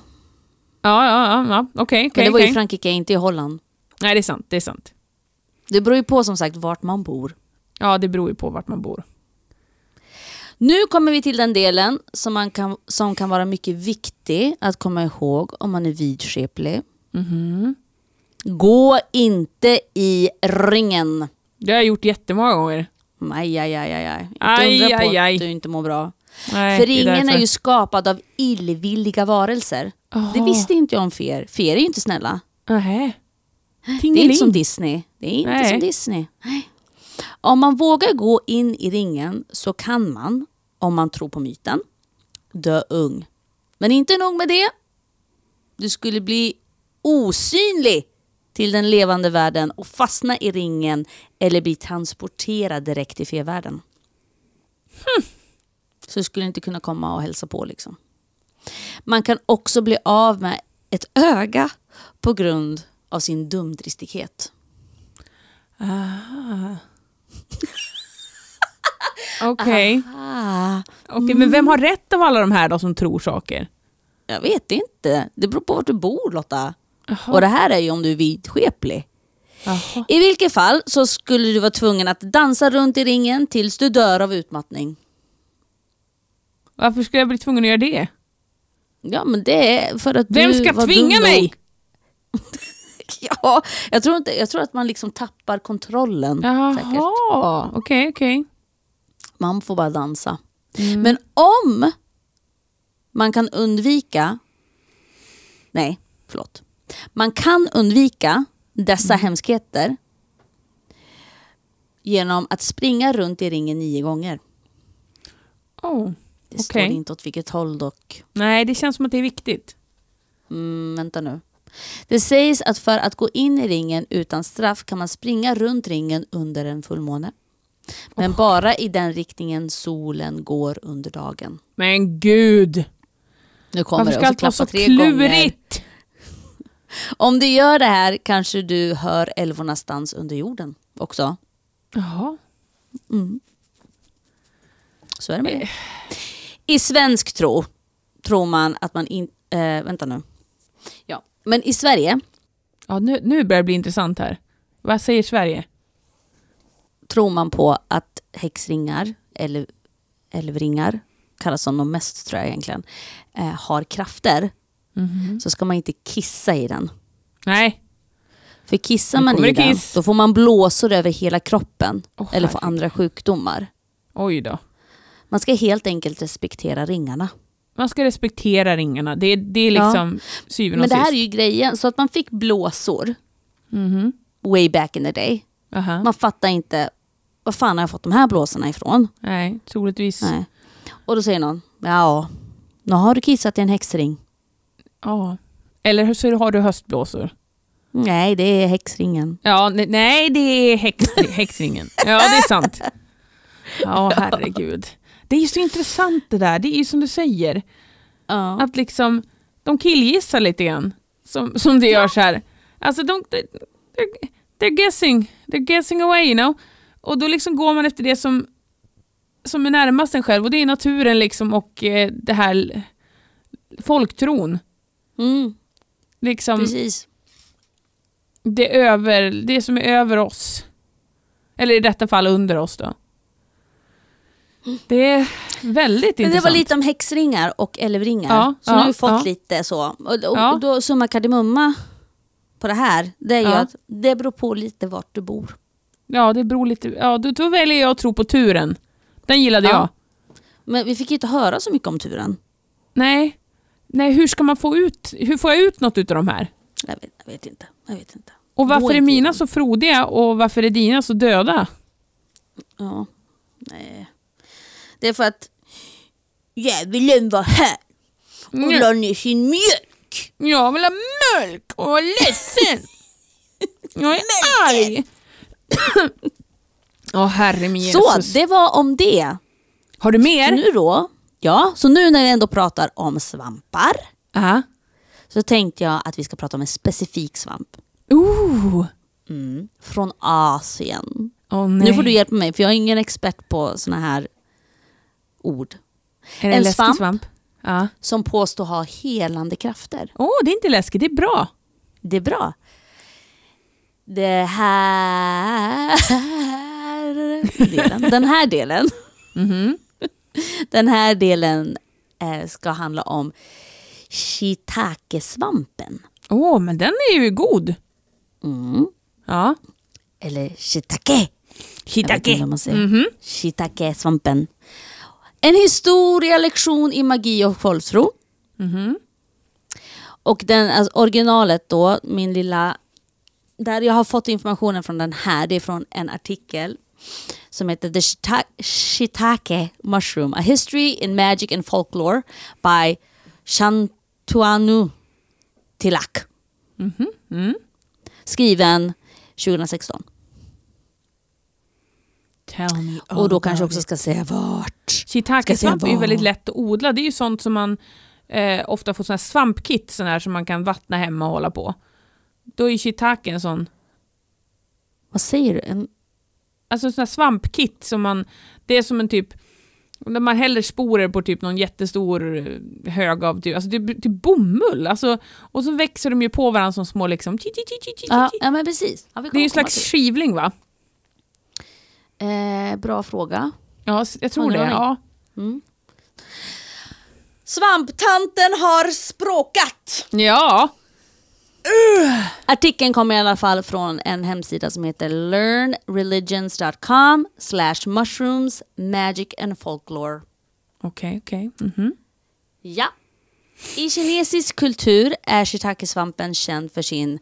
Ja, 0.81 1.05
ja, 1.05 1.45
ja, 1.49 1.67
okej, 1.75 2.03
men 2.03 2.11
okej. 2.11 2.25
det 2.25 2.31
var 2.31 2.39
ju 2.39 2.45
okej. 2.45 2.53
Frankrike, 2.53 2.89
inte 2.89 3.13
i 3.13 3.15
Holland. 3.15 3.59
Nej, 4.01 4.13
det 4.15 4.19
är 4.19 4.23
sant, 4.23 4.45
det 4.49 4.55
är 4.55 4.59
sant. 4.61 4.93
Det 5.69 5.81
beror 5.81 5.95
ju 5.97 6.03
på 6.03 6.23
som 6.23 6.37
sagt 6.37 6.57
vart 6.57 6.83
man 6.83 7.03
bor. 7.03 7.35
Ja, 7.79 7.97
det 7.97 8.07
beror 8.07 8.29
ju 8.29 8.35
på 8.35 8.49
vart 8.49 8.67
man 8.67 8.81
bor. 8.81 9.03
Nu 10.57 10.85
kommer 10.89 11.11
vi 11.11 11.21
till 11.21 11.37
den 11.37 11.53
delen 11.53 11.99
som, 12.13 12.33
man 12.33 12.51
kan, 12.51 12.77
som 12.87 13.15
kan 13.15 13.29
vara 13.29 13.45
mycket 13.45 13.75
viktig 13.75 14.55
att 14.61 14.79
komma 14.79 15.03
ihåg 15.03 15.51
om 15.59 15.71
man 15.71 15.85
är 15.85 15.91
vidskeplig. 15.91 16.81
Mhm. 17.11 17.75
Gå 18.43 18.99
inte 19.11 19.79
i 19.93 20.29
ringen. 20.41 21.27
Det 21.57 21.71
har 21.71 21.77
jag 21.77 21.85
gjort 21.85 22.05
jättemånga 22.05 22.53
gånger. 22.55 22.87
Aj, 23.31 23.57
aj, 23.59 23.75
aj, 23.75 23.93
aj. 23.93 24.21
Inte 24.21 24.37
Aj, 24.39 24.81
undra 24.81 24.97
på 24.97 25.09
aj, 25.09 25.17
aj. 25.17 25.35
att 25.35 25.41
du 25.41 25.47
inte 25.49 25.69
mår 25.69 25.83
bra. 25.83 26.11
Nej, 26.53 26.79
För 26.79 26.87
det 26.87 26.93
är 26.93 26.97
ringen 26.97 27.15
är 27.15 27.23
därför. 27.23 27.39
ju 27.39 27.47
skapad 27.47 28.07
av 28.07 28.21
illvilliga 28.37 29.25
varelser. 29.25 29.91
Det 30.09 30.19
Jaha. 30.35 30.45
visste 30.45 30.73
inte 30.73 30.95
jag 30.95 31.03
om 31.03 31.11
fer. 31.11 31.45
Fer 31.49 31.75
är 31.75 31.79
ju 31.79 31.85
inte 31.85 32.01
snälla. 32.01 32.39
Nej. 32.69 33.19
Det 34.01 34.07
är 34.07 34.17
inte 34.17 34.35
som 34.35 34.51
Disney. 34.51 35.01
Det 35.19 35.27
är 35.27 35.31
inte 35.31 35.49
Nej. 35.51 35.69
som 35.69 35.79
Disney. 35.79 36.25
Nej. 36.45 36.69
Om 37.41 37.59
man 37.59 37.75
vågar 37.75 38.13
gå 38.13 38.41
in 38.47 38.75
i 38.75 38.89
ringen 38.89 39.43
så 39.51 39.73
kan 39.73 40.13
man, 40.13 40.45
om 40.79 40.95
man 40.95 41.09
tror 41.09 41.29
på 41.29 41.39
myten, 41.39 41.79
dö 42.51 42.81
ung. 42.89 43.25
Men 43.77 43.91
inte 43.91 44.17
nog 44.17 44.35
med 44.35 44.47
det. 44.47 44.69
Du 45.77 45.89
skulle 45.89 46.21
bli 46.21 46.53
osynlig 47.01 48.03
till 48.53 48.71
den 48.71 48.89
levande 48.89 49.29
världen 49.29 49.71
och 49.71 49.87
fastna 49.87 50.37
i 50.37 50.51
ringen 50.51 51.05
eller 51.39 51.61
bli 51.61 51.75
transporterad 51.75 52.83
direkt 52.83 53.17
till 53.17 53.27
fevärlden. 53.27 53.81
Så 56.07 56.19
du 56.19 56.23
skulle 56.23 56.45
inte 56.45 56.61
kunna 56.61 56.79
komma 56.79 57.15
och 57.15 57.21
hälsa 57.21 57.47
på 57.47 57.65
liksom. 57.65 57.95
Man 59.03 59.23
kan 59.23 59.37
också 59.45 59.81
bli 59.81 59.97
av 60.05 60.41
med 60.41 60.61
ett 60.89 61.05
öga 61.15 61.69
på 62.21 62.33
grund 62.33 62.81
av 63.09 63.19
sin 63.19 63.49
dumdristighet. 63.49 64.51
Ah. 65.77 66.75
Okej, 69.41 70.01
Ah, 70.15 70.81
Okej, 71.09 71.35
men 71.35 71.51
vem 71.51 71.67
har 71.67 71.77
rätt 71.77 72.13
av 72.13 72.21
alla 72.21 72.39
de 72.39 72.51
här 72.51 72.69
då 72.69 72.79
som 72.79 72.95
tror 72.95 73.19
saker? 73.19 73.67
jag 74.25 74.41
vet 74.41 74.71
inte. 74.71 75.29
Det 75.35 75.47
beror 75.47 75.61
på 75.61 75.75
vart 75.75 75.87
du 75.87 75.93
bor 75.93 76.31
Lotta. 76.31 76.73
Jaha. 77.07 77.33
Och 77.33 77.41
det 77.41 77.47
här 77.47 77.69
är 77.69 77.79
ju 77.79 77.91
om 77.91 78.01
du 78.01 78.11
är 78.11 78.15
vidskeplig. 78.15 79.07
I 80.07 80.19
vilket 80.19 80.53
fall 80.53 80.81
så 80.85 81.07
skulle 81.07 81.47
du 81.47 81.59
vara 81.59 81.71
tvungen 81.71 82.07
att 82.07 82.19
dansa 82.21 82.69
runt 82.69 82.97
i 82.97 83.03
ringen 83.03 83.47
tills 83.47 83.77
du 83.77 83.89
dör 83.89 84.19
av 84.19 84.33
utmattning. 84.33 84.95
Varför 86.75 87.03
skulle 87.03 87.19
jag 87.21 87.27
bli 87.27 87.37
tvungen 87.37 87.63
att 87.63 87.67
göra 87.67 87.77
det? 87.77 88.07
Ja 89.01 89.25
men 89.25 89.43
det 89.43 89.79
är 89.79 89.97
för 89.97 90.15
att 90.15 90.27
Vem 90.29 90.51
du 90.51 90.57
ska 90.57 90.73
var 90.73 90.85
tvinga 90.85 91.17
dum 91.17 91.23
mig? 91.23 91.53
Ja, 93.19 93.61
jag 93.91 94.03
tror, 94.03 94.17
inte, 94.17 94.31
jag 94.31 94.49
tror 94.49 94.61
att 94.61 94.73
man 94.73 94.87
liksom 94.87 95.11
tappar 95.11 95.59
kontrollen. 95.59 96.39
Jaha, 96.43 97.71
okej, 97.73 98.09
okej. 98.09 98.43
Man 99.37 99.61
får 99.61 99.75
bara 99.75 99.89
dansa. 99.89 100.37
Mm. 100.77 101.01
Men 101.01 101.17
om 101.33 101.91
man 103.11 103.31
kan 103.31 103.49
undvika... 103.49 104.39
Nej, 105.71 105.99
förlåt. 106.27 106.62
Man 107.13 107.31
kan 107.31 107.69
undvika 107.73 108.45
dessa 108.73 109.13
Mm. 109.13 109.21
hemskheter 109.23 109.97
genom 112.03 112.47
att 112.49 112.61
springa 112.61 113.13
runt 113.13 113.41
i 113.41 113.49
ringen 113.49 113.79
nio 113.79 114.01
gånger. 114.01 114.39
Oh. 115.81 116.11
Det 116.49 116.59
står 116.63 116.79
Okej. 116.79 116.91
inte 116.91 117.13
åt 117.13 117.25
vilket 117.25 117.49
håll 117.49 117.77
dock. 117.77 118.23
Nej, 118.33 118.65
det 118.65 118.75
känns 118.75 118.95
som 118.95 119.05
att 119.05 119.11
det 119.11 119.17
är 119.17 119.21
viktigt. 119.21 119.75
Mm, 120.51 120.95
vänta 120.95 121.21
nu. 121.21 121.41
Det 122.07 122.19
sägs 122.19 122.61
att 122.61 122.77
för 122.77 122.97
att 122.97 123.15
gå 123.15 123.29
in 123.33 123.59
i 123.59 123.67
ringen 123.67 124.05
utan 124.09 124.43
straff 124.43 124.83
kan 124.85 124.97
man 124.97 125.07
springa 125.07 125.55
runt 125.55 125.87
ringen 125.87 126.25
under 126.31 126.65
en 126.65 126.81
fullmåne. 126.83 127.31
Men 128.15 128.31
bara 128.33 128.75
i 128.75 128.87
den 128.87 129.13
riktningen 129.13 129.69
solen 129.69 130.43
går 130.43 130.79
under 130.81 131.11
dagen. 131.11 131.59
Men 131.75 132.19
gud, 132.19 132.83
Nu 133.71 133.83
kommer 133.83 134.05
varför 134.05 134.19
det 134.21 134.25
ska 134.25 134.25
så 134.25 134.27
allt 134.27 134.41
vara 134.41 134.51
så 134.51 134.65
tre 134.65 134.87
gånger. 134.87 135.51
Om 137.17 137.39
du 137.39 137.45
gör 137.45 137.79
det 137.79 137.85
här 137.85 138.17
kanske 138.23 138.61
du 138.61 138.93
hör 138.93 139.33
älvornas 139.35 139.83
dans 139.83 140.13
under 140.13 140.35
jorden 140.35 140.75
också. 140.99 141.37
Jaha. 141.95 142.37
Mm. 143.11 143.39
Så 145.19 145.33
är 145.33 145.37
det 145.37 145.43
med 145.43 145.59
det. 145.59 145.69
I 146.73 146.79
svensk 146.79 147.33
tro 147.33 147.65
tror 148.25 148.45
man 148.45 148.77
att 148.81 148.93
man 148.93 149.07
inte... 149.07 149.33
Eh, 149.49 149.83
vänta 149.83 150.05
nu. 150.05 150.21
Ja. 151.05 151.23
Men 151.43 151.63
i 151.63 151.73
Sverige 151.73 152.19
Ja, 152.87 152.99
nu, 152.99 153.19
nu 153.23 153.43
börjar 153.43 153.61
det 153.61 153.65
bli 153.65 153.73
intressant 153.73 154.19
här. 154.19 154.37
Vad 154.81 155.01
säger 155.01 155.23
Sverige? 155.23 155.65
tror 157.13 157.29
man 157.29 157.49
på 157.49 157.77
att 157.87 158.21
häxringar, 158.33 159.13
eller 159.35 159.65
älvringar, 160.31 160.99
kallas 161.39 161.61
som 161.61 161.77
de 161.77 161.91
mest 161.91 162.27
tror 162.27 162.39
jag 162.39 162.47
egentligen, 162.47 162.83
eh, 163.33 163.45
har 163.45 163.83
krafter. 163.83 164.49
Mhm. 164.93 165.39
Så 165.39 165.49
ska 165.49 165.65
man 165.65 165.75
inte 165.77 165.91
kissa 165.91 166.55
i 166.55 166.67
den. 166.67 166.91
Nej. 167.45 167.79
För 168.65 168.77
kissar 168.77 169.21
man 169.21 169.45
i 169.45 169.51
den, 169.51 169.73
kiss. 169.73 169.93
då 169.93 170.03
får 170.03 170.13
man 170.13 170.33
blåsor 170.33 170.91
över 170.91 171.11
hela 171.11 171.39
kroppen. 171.39 172.03
Åh, 172.17 172.27
eller 172.33 172.47
får 172.47 172.63
andra 172.63 172.89
sjukdomar. 172.89 173.67
Oj 174.13 174.41
då. 174.41 174.57
Man 175.29 175.39
ska 175.39 175.53
helt 175.55 175.87
enkelt 175.87 176.21
respektera 176.21 176.85
ringarna. 176.85 177.29
Man 177.75 177.89
ska 177.89 178.03
respektera 178.03 178.77
ringarna. 178.77 179.15
Det, 179.15 179.27
är- 179.27 179.37
det 179.37 179.59
är 179.59 179.71
Ja. 179.71 179.85
liksom 179.85 180.19
syvende 180.47 180.79
Men 180.81 180.89
det 180.89 180.95
här 180.95 181.07
är 181.07 181.11
sist. 181.11 181.23
ju 181.23 181.27
grejen, 181.27 181.77
så 181.77 181.87
att 181.87 181.97
man 181.97 182.07
fick 182.09 182.29
blåsor 182.29 183.15
Mhm. 183.69 184.13
way 184.41 184.69
back 184.69 184.95
in 184.95 185.03
the 185.03 185.11
day. 185.11 185.45
Aha. 185.75 186.03
Man 186.03 186.13
fattar 186.13 186.49
inte, 186.49 186.89
var 187.43 187.51
fan 187.53 187.77
har 187.77 187.83
jag 187.83 187.89
fått 187.89 188.03
de 188.03 188.11
här 188.11 188.27
blåsorna 188.27 188.69
ifrån? 188.69 189.07
Nej, 189.19 189.59
troligtvis. 189.65 190.21
Nej. 190.21 190.45
Och 191.05 191.15
då 191.15 191.23
säger 191.23 191.39
någon, 191.39 191.61
ja, 191.79 192.27
nu 192.83 192.93
har 192.95 193.15
du 193.15 193.21
kissat 193.21 193.57
i 193.57 193.61
en 193.61 193.69
häxring. 193.69 194.17
Ja. 195.03 195.37
Eller 195.83 196.13
så 196.13 196.35
har 196.37 196.51
du 196.51 196.59
höstblåsor. 196.59 197.29
Nej, 197.91 198.35
det 198.35 198.43
är 198.63 198.67
häxringen. 198.67 199.37
Ja, 199.41 199.69
ne- 199.69 199.85
nej 199.89 200.29
det 200.29 200.39
är 200.39 200.77
häx, 200.77 201.05
häxringen. 201.29 201.89
Ja, 201.97 202.05
det 202.05 202.37
är 202.37 202.47
sant. 202.47 202.81
Ja, 203.83 204.13
herregud. 204.17 204.85
Det 205.27 205.35
är 205.35 205.39
ju 205.41 205.47
så 205.47 205.59
intressant 205.59 206.23
det 206.29 206.37
där. 206.37 206.59
Det 206.59 206.67
är 206.67 206.77
ju 206.77 206.85
som 206.85 206.99
du 206.99 207.07
säger. 207.07 207.61
Ja. 208.27 208.61
Att 208.61 208.75
liksom, 208.75 209.23
de 209.63 209.77
killgissar 209.77 210.39
lite 210.39 210.63
grann. 210.63 210.93
Som, 211.25 211.53
som 211.55 211.79
det 211.79 211.87
görs 211.87 212.15
här. 212.15 212.41
Alltså 212.79 213.03
de, 213.03 213.13
they're, 213.31 213.47
they're 214.61 214.75
guessing. 214.75 215.31
They're 215.47 215.65
guessing 215.65 216.01
away 216.01 216.23
you 216.25 216.35
know. 216.35 216.53
Och 217.01 217.17
då 217.17 217.27
liksom 217.27 217.55
går 217.55 217.73
man 217.73 217.85
efter 217.85 218.03
det 218.03 218.15
som, 218.15 218.47
som 219.45 219.65
är 219.65 219.69
närmast 219.69 220.15
en 220.15 220.23
själv. 220.23 220.43
Och 220.43 220.51
det 220.51 220.57
är 220.57 220.65
naturen 220.65 221.19
liksom 221.19 221.53
och 221.53 221.83
eh, 221.83 222.09
det 222.13 222.33
här 222.33 222.81
folktron. 223.81 224.59
Mm, 225.17 225.53
Liksom 226.19 226.59
precis. 226.59 227.07
det, 228.43 228.75
över, 228.77 229.31
det 229.31 229.61
som 229.61 229.77
är 229.77 229.81
över 229.81 230.17
oss. 230.17 230.65
Eller 231.57 231.75
i 231.75 231.79
detta 231.79 232.07
fall 232.07 232.27
under 232.27 232.57
oss 232.57 232.77
då. 232.77 232.93
Det 234.87 235.05
är 235.11 235.27
väldigt 235.61 236.03
Men 236.03 236.13
det 236.17 236.23
intressant. 236.23 236.43
var 236.43 236.51
lite 236.51 236.73
om 236.73 236.81
häxringar 236.81 237.53
och 237.61 237.79
älvringar. 237.79 238.35
Ja, 238.35 238.53
så 238.61 238.71
nu 238.71 238.77
ja, 238.77 238.81
har 238.81 238.87
vi 238.87 238.93
fått 238.93 239.09
ja. 239.11 239.21
lite 239.25 239.63
så. 239.63 239.85
Och, 239.99 240.11
och, 240.13 240.19
Ja. 240.37 240.53
och 240.53 240.59
då 240.59 240.81
summa 240.81 241.07
kardemumma 241.07 241.73
på 242.59 242.67
det 242.67 242.73
här, 242.73 243.11
det 243.17 243.35
är 243.35 243.41
ju 243.41 243.47
att 243.47 243.75
det 243.87 244.15
beror 244.15 244.31
på 244.31 244.53
lite 244.53 244.87
vart 244.87 245.09
du 245.15 245.21
bor. 245.21 245.57
Ja, 246.07 246.33
det 246.33 246.43
beror 246.43 246.65
lite... 246.65 246.87
Ja, 246.89 247.17
då, 247.17 247.31
då 247.31 247.49
väljer 247.49 247.81
jag 247.81 247.91
att 247.91 247.97
tro 247.97 248.13
på 248.13 248.23
turen. 248.23 248.75
Den 249.25 249.41
gillade 249.41 249.67
Ja. 249.67 249.73
jag. 249.73 249.89
Men 250.63 250.85
vi 250.85 250.95
fick 250.95 251.11
inte 251.11 251.27
höra 251.27 251.59
så 251.59 251.71
mycket 251.71 251.87
om 251.87 251.99
turen. 251.99 252.37
Nej. 252.93 253.37
Nej, 253.93 254.11
hur 254.13 254.27
ska 254.27 254.43
man 254.43 254.57
få 254.57 254.75
ut... 254.77 255.13
Hur 255.17 255.37
får 255.37 255.51
jag 255.51 255.59
ut 255.59 255.79
något 255.79 255.97
utav 255.97 256.15
de 256.15 256.27
här? 256.27 256.47
Jag 256.87 256.95
vet, 257.01 257.09
jag 257.25 257.31
vet 257.33 257.45
inte. 257.45 257.65
Jag 257.87 257.95
vet 257.95 258.15
inte. 258.15 258.31
Och 258.55 258.67
Gå 258.67 258.73
varför 258.73 258.93
är 258.95 259.01
mina 259.01 259.33
så 259.33 259.47
frodiga 259.47 260.05
och 260.05 260.37
varför 260.37 260.63
är 260.63 260.69
dina 260.69 261.01
så 261.01 261.13
döda? 261.13 261.67
Ja. 262.77 263.05
Nej. 263.59 264.09
Det 264.99 265.07
är 265.07 265.13
för 265.13 265.23
att 265.23 265.49
djävulen 266.55 267.29
var 267.29 267.43
här 267.43 267.77
och 268.47 268.53
Mm. 268.53 268.79
la 268.79 268.91
ner 268.91 269.13
sin 269.13 269.49
mjölk. 269.49 270.33
Jag 270.37 270.71
vill 270.71 270.83
ha 270.83 270.91
mjölk 270.91 271.71
och 271.75 271.85
var 271.85 272.01
ledsen. 272.01 272.87
jag 273.93 274.13
är 274.15 274.21
arg. 274.69 275.03
Åh 277.13 277.27
herre 277.27 277.69
min 277.69 277.91
Så, 277.93 277.99
Jesus. 278.15 278.33
det 278.33 278.45
var 278.45 278.75
om 278.75 278.95
det. 278.95 279.37
Har 279.97 280.11
du 280.11 280.17
mer? 280.19 280.51
Nu 280.51 280.71
då, 280.73 281.09
ja, 281.43 281.73
så 281.75 281.87
nu 281.87 282.11
när 282.11 282.23
vi 282.23 282.29
ändå 282.29 282.47
pratar 282.47 282.89
om 282.95 283.19
svampar 283.19 283.91
Ja. 284.31 284.61
så 285.27 285.41
tänkte 285.41 285.83
jag 285.83 286.01
att 286.05 286.19
vi 286.19 286.23
ska 286.23 286.35
prata 286.35 286.57
om 286.57 286.61
en 286.61 286.67
specifik 286.67 287.37
svamp. 287.37 287.77
Ooh. 288.11 288.85
Mm. 289.29 289.67
Från 289.81 290.11
Asien. 290.19 291.31
Nej. 291.51 291.67
Nu 291.67 291.93
får 291.93 292.03
du 292.03 292.11
hjälpa 292.11 292.35
mig 292.35 292.53
för 292.53 292.63
jag 292.63 292.71
är 292.71 292.75
ingen 292.75 292.97
expert 292.97 293.49
på 293.49 293.77
såna 293.77 293.99
här 293.99 294.27
ord. 295.43 295.75
Är 296.41 296.49
det 296.49 296.55
en 296.55 296.65
en 296.65 296.73
svamp. 296.73 296.97
svamp? 296.97 297.25
Ja. 297.61 297.87
Som 298.01 298.23
påstår 298.23 298.65
ha 298.65 298.83
helande 298.83 299.55
krafter. 299.55 300.11
Åh, 300.15 300.29
det 300.43 300.51
är 300.51 300.55
inte 300.55 300.69
läskigt, 300.69 300.99
det 300.99 301.05
är 301.05 301.15
bra. 301.15 301.47
Det 302.01 302.17
är 302.17 302.21
bra. 302.21 302.53
Det 304.05 304.43
här 304.43 305.91
delen, 307.75 308.01
den 308.01 308.23
här 308.23 308.47
delen, 308.47 308.89
Mhm. 309.35 309.77
Den 310.69 310.87
här 310.87 311.15
delen 311.15 311.77
eh, 312.21 312.47
ska 312.47 312.69
handla 312.69 313.01
om 313.01 313.31
shiitake-svampen. 314.09 315.99
Åh, 316.29 316.59
men 316.59 316.77
den 316.77 316.93
är 317.13 317.19
ju 317.19 317.31
god. 317.31 317.75
Mm. 318.43 318.87
Ja. 319.25 319.55
Eller 320.19 320.49
shiitake. 320.49 321.29
Shiitake. 321.85 322.57
säger. 322.57 322.87
Mhm. 322.87 323.05
Shiitake-svampen. 323.21 324.47
En 325.41 325.55
historielektion 325.55 326.93
i 326.93 327.03
magi 327.03 327.45
och 327.45 327.57
folktro. 327.57 328.11
Mhm. 328.57 328.99
Och 330.23 330.43
den, 330.45 330.69
alltså, 330.69 330.99
originalet 330.99 331.69
då, 331.69 331.99
min 332.03 332.33
lilla... 332.33 332.77
Där 333.57 333.81
jag 333.81 333.93
har 333.93 334.03
fått 334.03 334.27
informationen 334.27 334.83
från 334.83 334.97
den 334.97 335.13
här, 335.13 335.47
det 335.47 335.55
är 335.55 335.59
från 335.59 335.85
en 335.89 336.09
artikel 336.09 336.77
som 337.53 337.69
heter 337.69 337.89
The 337.89 337.99
Shita- 337.99 338.43
Shiitake 338.59 339.69
Mushroom, 339.83 340.33
A 340.33 340.41
History 340.41 340.93
in 340.93 341.15
Magic 341.15 341.51
and 341.51 341.65
Folklore 341.65 342.21
by 342.61 342.95
Shantuanu 343.45 344.89
Tilak. 345.77 346.17
Mm. 347.31 347.55
Skriven 348.23 348.93
2016. 349.45 350.03
Tell 352.45 352.77
me 352.81 352.99
all 353.07 353.17
Och 353.17 353.29
då 353.29 353.39
kanske 353.39 353.65
också 353.65 353.81
ska 353.81 353.97
säga 353.97 354.23
vart. 354.23 354.91
Shiitake-svamp 355.07 355.83
är 355.83 355.87
ju 355.87 355.97
väldigt 355.97 356.21
lätt 356.21 356.49
att 356.49 356.55
odla. 356.55 356.93
Det 356.93 357.01
är 357.01 357.05
ju 357.05 357.11
sånt 357.11 357.41
som 357.41 357.53
man 357.53 357.77
eh, 358.27 358.65
ofta 358.67 358.93
får 358.93 359.03
såna 359.03 359.13
här 359.13 359.17
svampkit 359.17 359.91
såna 359.91 360.09
här 360.09 360.19
som 360.19 360.33
man 360.33 360.45
kan 360.45 360.63
vattna 360.63 360.97
hemma 360.97 361.25
och 361.25 361.31
hålla 361.31 361.51
på. 361.51 361.73
Då 362.43 362.69
är 362.69 362.77
shiitake 362.77 363.31
en 363.31 363.41
sån, 363.41 363.69
Vad 365.09 365.21
säger 365.21 365.53
du? 365.53 365.59
En, 365.59 365.87
alltså 366.67 366.91
här 366.97 367.05
svampkit 367.05 367.83
som 367.83 368.01
man, 368.01 368.25
det 368.65 368.77
är 368.77 368.83
som 368.83 368.99
en 368.99 369.09
typ, 369.09 369.33
när 369.99 370.19
man 370.19 370.37
häller 370.37 370.61
sporer 370.61 371.07
på 371.09 371.21
typ 371.21 371.41
någon 371.41 371.57
jättestor 371.57 372.37
eh, 372.37 372.91
hög 372.93 373.23
av 373.23 373.41
typ, 373.41 373.55
alltså 373.55 373.69
det 373.69 373.77
är 373.77 374.01
typ 374.01 374.21
bomull. 374.21 374.87
Alltså, 374.87 375.17
och 375.35 375.63
så 375.63 375.71
växer 375.71 376.09
de 376.09 376.21
ju 376.21 376.29
på 376.29 376.51
varandra 376.51 376.71
som 376.71 376.85
små 376.85 377.07
liksom, 377.07 377.37
ti, 377.37 377.49
ti, 377.49 377.91
ti, 377.95 378.05
ja, 378.09 378.29
ja, 378.41 378.51
men 378.51 378.65
precis. 378.65 379.07
Ja, 379.13 379.21
Det 379.21 379.27
är 379.27 379.39
ju 379.39 379.43
en 379.43 379.49
slags 379.49 379.75
komma 379.75 379.83
skivling 379.83 380.35
va? 380.35 380.51
till. 382.17 382.27
Eh, 382.27 382.75
bra 382.75 383.03
fråga. 383.03 383.51
Ja, 383.85 384.05
jag 384.19 384.31
tror 384.31 384.51
det. 384.51 384.57
Ja. 384.57 384.95
Mm. 385.37 385.61
Svamptanten 387.45 388.51
har 388.61 388.91
språkat! 388.91 390.07
ja. 390.11 390.69
Artikeln 392.45 392.93
kommer 392.93 393.15
i 393.15 393.19
alla 393.19 393.35
fall 393.35 393.63
från 393.63 393.99
en 394.05 394.23
hemsida 394.23 394.69
som 394.69 394.83
heter 394.83 395.09
learnreligions.com 395.09 397.27
slash 397.37 397.87
mushrooms, 397.87 398.63
magic 398.75 399.27
and 399.37 399.59
folklore. 399.59 400.21
Okej, 400.83 401.19
okej. 401.23 401.51
Mhm. 401.59 401.93
Ja. 402.61 402.85
I 403.77 403.89
kinesisk 403.89 404.55
kultur 404.55 405.15
är 405.23 405.45
shiitake-svampen 405.45 406.33
känd 406.33 406.71
för 406.71 406.81
sin 406.81 407.19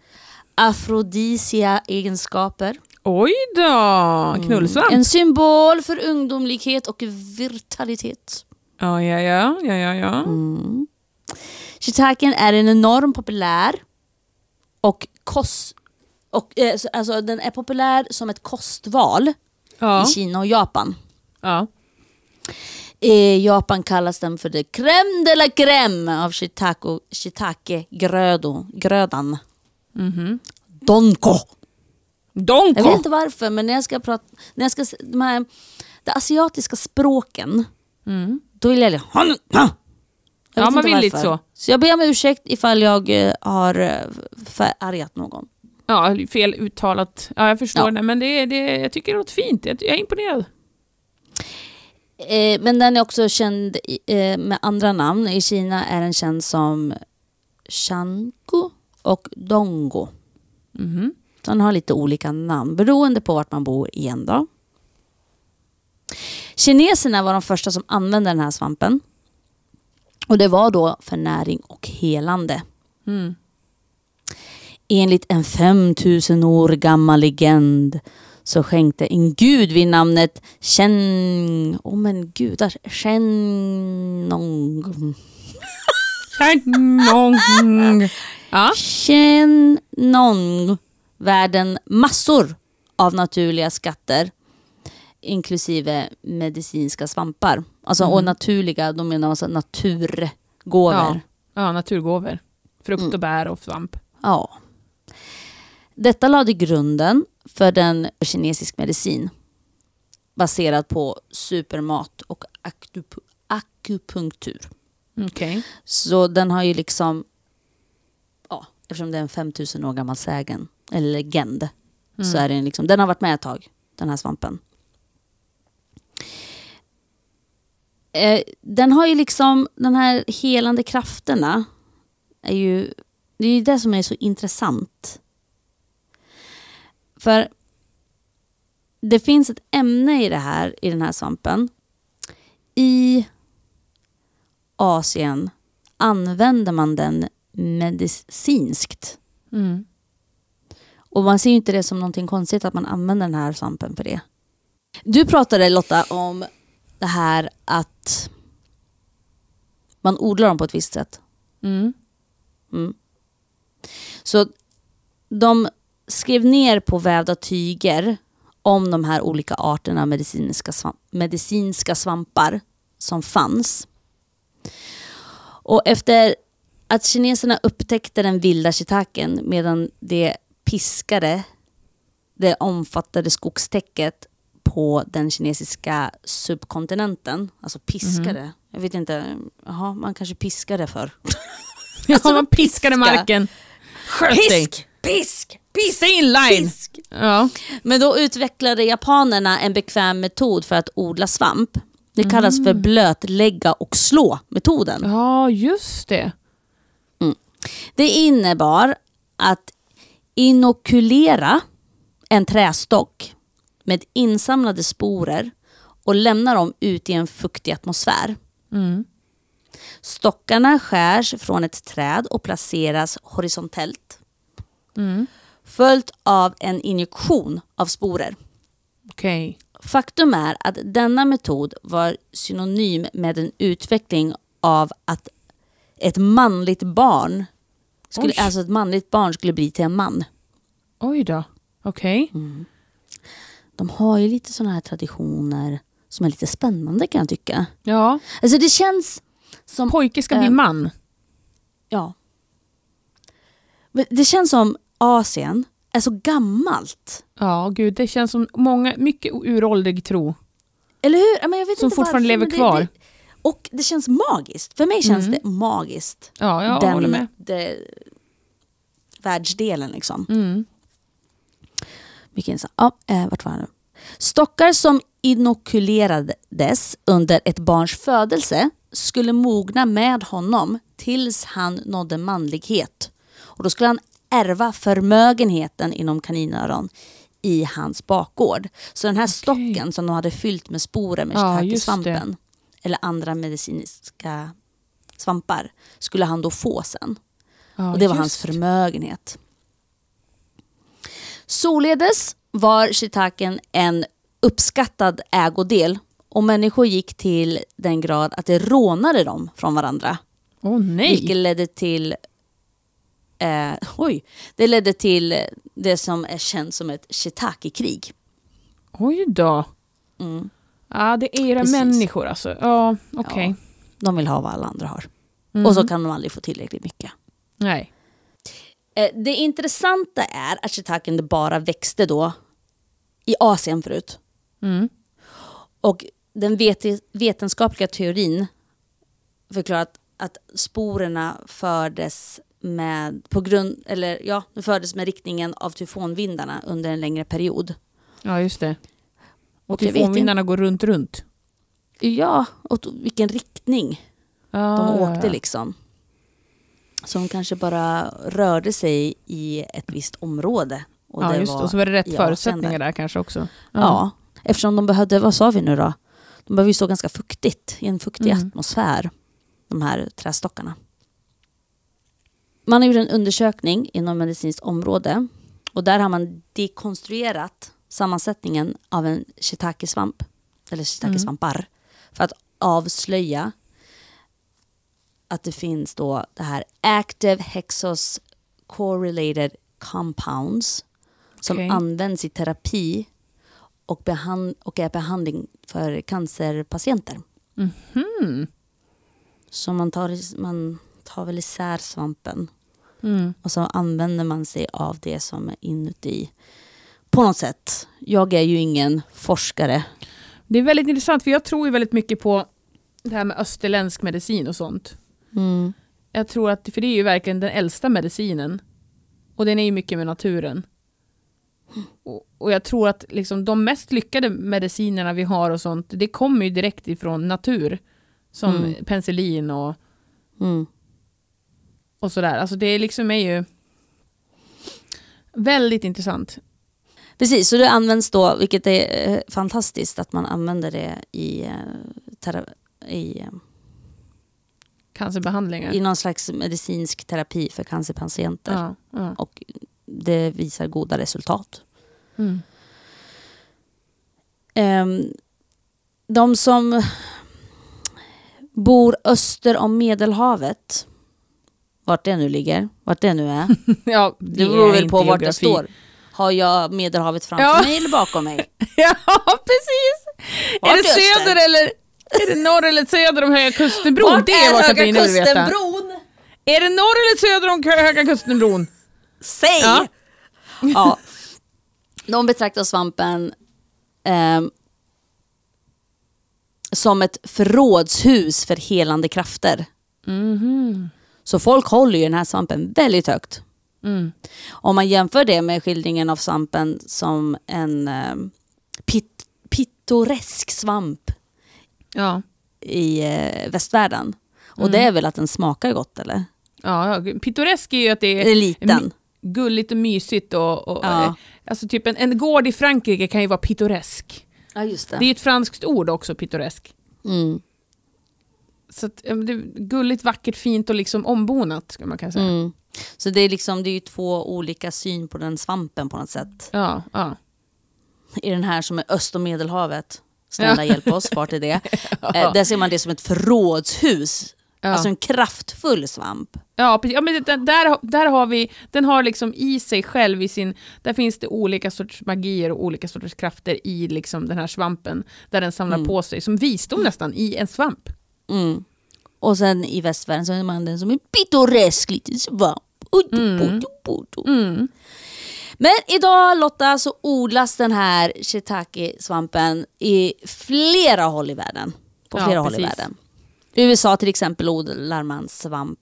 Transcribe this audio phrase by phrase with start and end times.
[0.55, 2.77] afrodisia egenskaper.
[3.03, 4.91] Oj då, knullsvamp.
[4.91, 7.03] En symbol för ungdomlighet och
[7.37, 8.45] vitalitet.
[8.79, 10.23] Ja, ja, ja, ja, ja, ja.
[10.23, 10.87] Mm.
[11.79, 13.75] Shiitaken är en enorm populär
[14.81, 15.75] och kost...
[16.29, 19.33] Och, eh, så- alltså, den är populär som ett kostval
[19.79, 20.03] ja.
[20.03, 20.95] i Kina och Japan.
[21.41, 21.67] ja.
[22.99, 29.37] I Japan kallas den för det crème de la crème av shiitake, shiitake-grödan.
[29.91, 30.39] Mhm.
[30.67, 31.35] Donko.
[32.33, 32.95] Jag vet Donko!
[32.97, 34.23] inte varför, men när jag ska prata...
[34.53, 35.45] När jag ska, de här,
[36.03, 37.63] de asiatiska språken,
[38.05, 38.39] Mm.
[38.53, 39.01] då vill jag...
[40.53, 41.29] Jag Ja, man vill lite varför.
[41.37, 41.39] så.
[41.53, 43.91] Så jag ber om ursäkt ifall jag eh, har eh,
[44.45, 45.47] förargat någon.
[45.85, 47.31] Ja, fel uttalat.
[47.35, 47.91] Ja, jag förstår Ja.
[47.91, 49.65] det, men det, det, jag tycker det låter fint.
[49.65, 50.45] Jag, jag är imponerad.
[52.17, 53.77] Eh, men den är också känd
[54.07, 55.27] eh, med andra namn.
[55.27, 56.93] I Kina är den känd som
[57.69, 58.69] Shanku
[59.01, 60.07] och Dongo.
[60.71, 61.13] Mhm.
[61.45, 64.47] Så den har lite olika namn beroende på vart man bor igen då.
[66.55, 68.99] Kineserna var de första som använde den här svampen.
[70.31, 72.61] Och det var då för näring och helande.
[73.07, 73.35] Mm.
[74.89, 77.99] Enligt en 5000 år gammal legend
[78.43, 81.79] så skänkte en gud vid namnet Shen...
[81.83, 82.73] Åh oh men gudar.
[82.89, 84.83] Shenong...
[86.37, 88.09] Tjärnong.
[88.49, 88.71] Ja.
[88.75, 90.77] Shenong
[91.17, 92.55] världen massor
[92.95, 94.31] av naturliga skatter
[95.21, 97.63] inklusive medicinska svampar.
[97.83, 100.93] Alltså, Och naturliga, de menar alltså naturgåvor.
[100.93, 101.19] Ja.
[101.53, 102.39] ja, naturgåvor.
[102.83, 103.13] Frukt Mm.
[103.13, 103.97] och bär och svamp.
[104.23, 104.49] Ja.
[105.95, 109.29] Detta lade grunden för den kinesisk medicin
[110.35, 114.69] baserad på supermat och akup- akupunktur.
[115.21, 115.63] Okej.
[115.83, 117.23] Så den har ju liksom,
[118.49, 121.67] ja, eftersom det är en 5000 år gammal sägen, eller legend,
[122.31, 124.59] så är den liksom, den har varit med ett tag, den här svampen.
[128.11, 131.63] Eh, den har ju liksom, de här helande krafterna,
[132.41, 132.93] är ju,
[133.37, 135.21] det är ju det som är så intressant.
[137.15, 137.47] För
[139.01, 141.69] det finns ett ämne i det här, i den här svampen.
[142.75, 143.27] I
[144.75, 145.49] Asien
[145.97, 149.19] använder man den medicinskt.
[149.51, 149.85] Mm.
[150.97, 153.95] Och man ser ju inte det som någonting konstigt att man använder den här svampen
[153.95, 154.21] för det.
[155.03, 156.45] Du pratade Lotta om
[156.99, 158.29] det här att
[160.01, 161.21] man odlar dem på ett visst sätt.
[161.63, 161.93] Mm.
[162.73, 162.93] Mm.
[164.23, 164.45] Så
[165.29, 165.67] de
[166.07, 168.17] skrev ner på vävda tyger
[168.61, 172.61] om de här olika arterna medicinska, svamp, medicinska svampar
[172.97, 173.87] som fanns.
[175.63, 176.35] Och efter
[176.87, 180.35] att kineserna upptäckte den vilda shiitaken medan de
[180.65, 181.43] piskade
[182.35, 184.25] det omfattade skogstäcket
[184.63, 187.51] på den kinesiska subkontinenten.
[187.61, 188.51] Alltså piskade.
[188.73, 189.25] Jag vet inte,
[189.65, 191.11] jaha, man kanske piskade för.
[192.07, 193.15] Ja, Alltså, man piskade piska.
[193.15, 193.47] marken.
[194.07, 194.35] Sköt.
[194.35, 194.87] Pisk!
[195.01, 195.59] Pisk!
[195.73, 195.97] Pisk!
[195.97, 196.63] Stay in line.
[196.63, 196.99] Pisk!
[197.09, 197.49] Ja.
[197.83, 201.69] Men då utvecklade japanerna en bekväm metod för att odla svamp.
[202.15, 205.01] Det kallas för blötlägga och slå-metoden.
[205.05, 206.31] ja, just det.
[207.95, 208.95] Det innebar
[209.37, 209.71] att
[210.35, 211.61] inokulera
[212.29, 213.35] en trästock
[213.83, 215.51] med insamlade sporer
[216.03, 218.35] och lämnar dem ut i en fuktig atmosfär.
[218.71, 219.05] Mm.
[220.01, 224.19] Stockarna skärs från ett träd och placeras horisontellt.
[224.97, 225.27] Mm.
[225.63, 228.35] Följt av en injektion av sporer.
[229.09, 229.57] Okej.
[229.79, 235.27] Faktum är att denna metod var synonym med en utveckling av att
[235.97, 237.45] ett manligt barn
[238.09, 238.39] skulle, Oj.
[238.39, 240.23] alltså ett manligt barn skulle bli till en man.
[240.99, 241.43] Oj då.
[241.83, 242.31] Okej.
[243.81, 245.79] De har ju lite sådana här traditioner
[246.09, 247.65] som är lite spännande kan jag tycka.
[247.83, 248.19] Ja.
[248.41, 249.21] Alltså det känns
[249.65, 249.89] som...
[249.91, 250.51] Pojke ska bli Eh.
[250.53, 250.89] man.
[251.89, 252.13] Ja.
[253.91, 255.63] Men Det känns som Asien
[255.93, 257.25] är så gammalt.
[257.39, 257.93] Ja, gud.
[257.93, 260.35] Det känns som många, mycket uråldrig tro.
[261.01, 261.49] Eller hur?
[261.49, 262.79] Men jag vet Som inte fortfarande varför, lever det- kvar.
[262.81, 262.87] Det,
[263.41, 264.77] och det känns magiskt.
[264.77, 265.39] För mig känns Mm.
[265.43, 266.31] det magiskt.
[266.39, 267.27] Ja, jag håller med.
[267.37, 267.77] det,
[269.21, 270.25] världsdelen liksom.
[270.29, 270.65] Mm.
[272.33, 272.73] Mycket intressant.
[272.75, 273.67] Ja, eh, vart var jag nu?
[274.17, 283.11] Stockar som inokulerades under ett barns födelse skulle mogna med honom tills han nådde manlighet.
[283.39, 286.89] Och då skulle han ärva förmögenheten inom kaninöron
[287.41, 288.69] i hans bakgård.
[288.93, 292.35] Så den här stocken som de hade fyllt med sporer med Ja, shiitake-svampen
[292.83, 294.51] eller andra medicinska
[295.17, 297.19] svampar skulle han då få sen.
[297.75, 299.37] Ja, Och det var hans förmögenhet.
[301.51, 304.05] Således var shitaken en
[304.39, 305.99] uppskattad ägodel
[306.29, 310.17] och människor gick till den grad att det rånade dem från varandra.
[310.61, 311.09] Åh nej.
[311.09, 312.15] Vilket ledde till
[313.37, 314.23] eh, oj,
[314.55, 315.35] det ledde till
[315.73, 318.13] det som är känt som ett shiitake-krig.
[318.91, 319.63] Oj då.
[320.19, 320.49] Mm.
[320.87, 321.75] Ja, det är era Precis.
[321.75, 322.57] människor alltså.
[322.61, 323.55] Ja, okej.
[323.99, 325.05] De vill ha vad alla andra har.
[325.53, 325.65] Mm.
[325.65, 327.11] Och så kan de aldrig få tillräckligt mycket.
[327.57, 327.93] Nej.
[328.95, 332.31] Eh, Det intressanta är att shitaken bara växte då
[333.25, 334.19] i Asien förut.
[334.61, 334.89] Mm.
[335.81, 338.45] Och den vet- vetenskapliga teorin
[339.53, 345.69] förklarar att, att sporerna fördes med, på grund, eller ja, de fördes med riktningen av
[345.69, 347.73] tyfonvindarna under en längre period.
[348.23, 348.75] Ja, just det.
[349.65, 351.23] Och Och tyfonvindarna går runt, runt.
[351.99, 354.01] Ja, och vilken riktning
[354.51, 355.33] Ja, de ja, åkte ja.
[355.33, 355.73] liksom.
[357.13, 360.85] De kanske bara rörde sig i ett visst område.
[361.09, 363.47] Och ja, just var Och så var det rätt i förutsättningar där kanske också.
[363.71, 364.11] Ja.
[364.43, 365.93] eftersom de behövde, vad sa vi nu då?
[366.43, 368.47] De behöver ju stå ganska fuktigt, i en fuktig Mm.
[368.47, 369.09] atmosfär,
[369.67, 370.75] de här trästockarna.
[372.65, 375.27] Man har gjort en undersökning inom medicinskt område
[375.73, 380.23] och där har man dekonstruerat sammansättningen av en shiitake-svamp,
[380.71, 381.65] eller shiitake-svampar,
[382.13, 383.51] för att avslöja
[385.31, 388.19] att det finns då det här active hexos
[388.67, 390.85] correlated compounds
[391.41, 391.69] som Okej.
[391.69, 393.05] används i terapi
[393.85, 397.21] och, behand- och är behandling för cancerpatienter.
[397.53, 398.47] Mhm.
[399.49, 402.49] Så man tar, man tar väl isär svampen
[403.03, 403.33] Mm.
[403.41, 406.31] och så använder man sig av det som är inuti.
[407.09, 407.87] På något sätt.
[407.99, 409.83] Jag är ju ingen forskare.
[410.47, 412.45] Det är väldigt intressant för jag tror ju väldigt mycket på
[413.03, 414.97] det här med österländsk medicin och sånt.
[415.35, 415.73] Mm.
[416.11, 418.61] Jag tror att, för det är ju verkligen den äldsta medicinen.
[419.35, 420.65] Och den är ju mycket med naturen.
[422.03, 426.07] Och, och jag tror att liksom de mest lyckade medicinerna vi har och sånt, det
[426.07, 427.79] kommer ju direkt ifrån natur.
[428.31, 428.85] Som Mm.
[428.85, 429.75] penicillin och,
[430.39, 430.65] Mm.
[431.99, 432.37] och sådär.
[432.37, 433.43] Alltså det liksom är ju
[435.33, 436.37] väldigt intressant.
[437.17, 442.43] Precis, så det används då, vilket är eh, fantastiskt att man använder det i, eh,
[442.87, 443.27] i, eh,
[445.03, 445.73] Cancerbehandlingar.
[445.73, 448.53] i någon slags medicinsk terapi för cancerpatienter.
[448.53, 449.15] Ja, ja.
[449.17, 449.43] Och
[449.85, 451.61] det visar goda resultat.
[452.17, 452.41] Mm.
[454.53, 455.03] Ehm,
[456.07, 456.83] de som
[458.53, 460.87] bor öster om Medelhavet,
[461.85, 463.47] vart det nu ligger, vart det nu är,
[463.85, 465.67] ja det beror väl på vart det står.
[466.13, 467.61] Har jag Medelhavet framför Ja.
[467.61, 468.45] mig eller bakom mig?
[468.77, 468.95] Ja,
[469.25, 470.27] precis!
[470.61, 471.01] Vart är det öster?
[471.01, 471.71] söder eller
[472.11, 474.11] är det norr eller söder om Höga Kustenbron?
[474.11, 475.25] Vart det är vad Höga Katarina vill veta.
[475.25, 475.91] Kustenbron?
[476.45, 478.67] Är det norr eller söder om Höga Kustenbron?
[479.21, 479.61] Säg!
[479.61, 479.87] Ja.
[480.73, 480.97] Ja.
[482.05, 483.33] De betraktar svampen
[484.03, 484.51] ehm,
[486.71, 489.65] som ett förrådshus för helande krafter.
[490.05, 490.89] Mhm.
[491.23, 493.41] Så folk håller ju den här svampen väldigt högt.
[493.83, 494.11] Mm.
[494.51, 498.15] Om man jämför det med skildringen av svampen som en eh,
[498.85, 501.11] pit, pittoresk svamp
[501.93, 502.21] Ja.
[502.59, 504.15] i eh, västvärlden.
[504.47, 504.71] Och Mm.
[504.71, 506.23] det är väl att den smakar gott eller?
[506.63, 508.91] Ja, pittoresk är ju att det Det är liten.
[509.21, 511.03] gulligt och mysigt och, och Ja.
[511.05, 511.13] eh,
[511.45, 514.27] Alltså typ en, en gård i Frankrike kan ju vara pittoresk.
[514.53, 514.97] Ja, just det.
[514.97, 516.73] Det är ett franskt ord också, pittoresk.
[517.05, 517.41] Mm.
[518.69, 522.25] Så att, det är gulligt, vackert, fint och liksom ombonat skulle man kunna säga.
[522.25, 522.51] Mm.
[522.97, 526.09] Så det är, liksom, det är ju två olika syn på den svampen på något
[526.09, 526.49] sätt.
[526.53, 527.15] Ja, ja.
[528.15, 530.01] I den här som är öst och medelhavet.
[530.31, 531.51] Snälla hjälp oss, vart är det?
[532.15, 534.35] eh, där ser man det som ett förrådshus.
[534.63, 536.37] Alltså en kraftfull svamp.
[536.55, 536.95] Ja, precis.
[536.95, 540.93] Ja, men där, där har vi, den har liksom i sig själv, i sin, där
[540.93, 545.41] finns det olika sorters magier och olika sorters krafter i liksom den här svampen, där
[545.41, 547.89] den samlar på sig, som visdom nästan, i en svamp.
[548.29, 548.63] Mm.
[549.19, 552.63] Och sen i västvärlden så är man den som en pittoresk liten svamp.
[552.91, 553.61] Udu.
[554.27, 554.67] Mm.
[555.63, 561.73] Men idag Lotta så odlas den här shiitake-svampen i flera håll i världen.
[562.09, 562.79] På Ja, flera håll i precis.
[562.79, 562.95] världen.
[563.53, 565.79] I USA till exempel odlar man svamp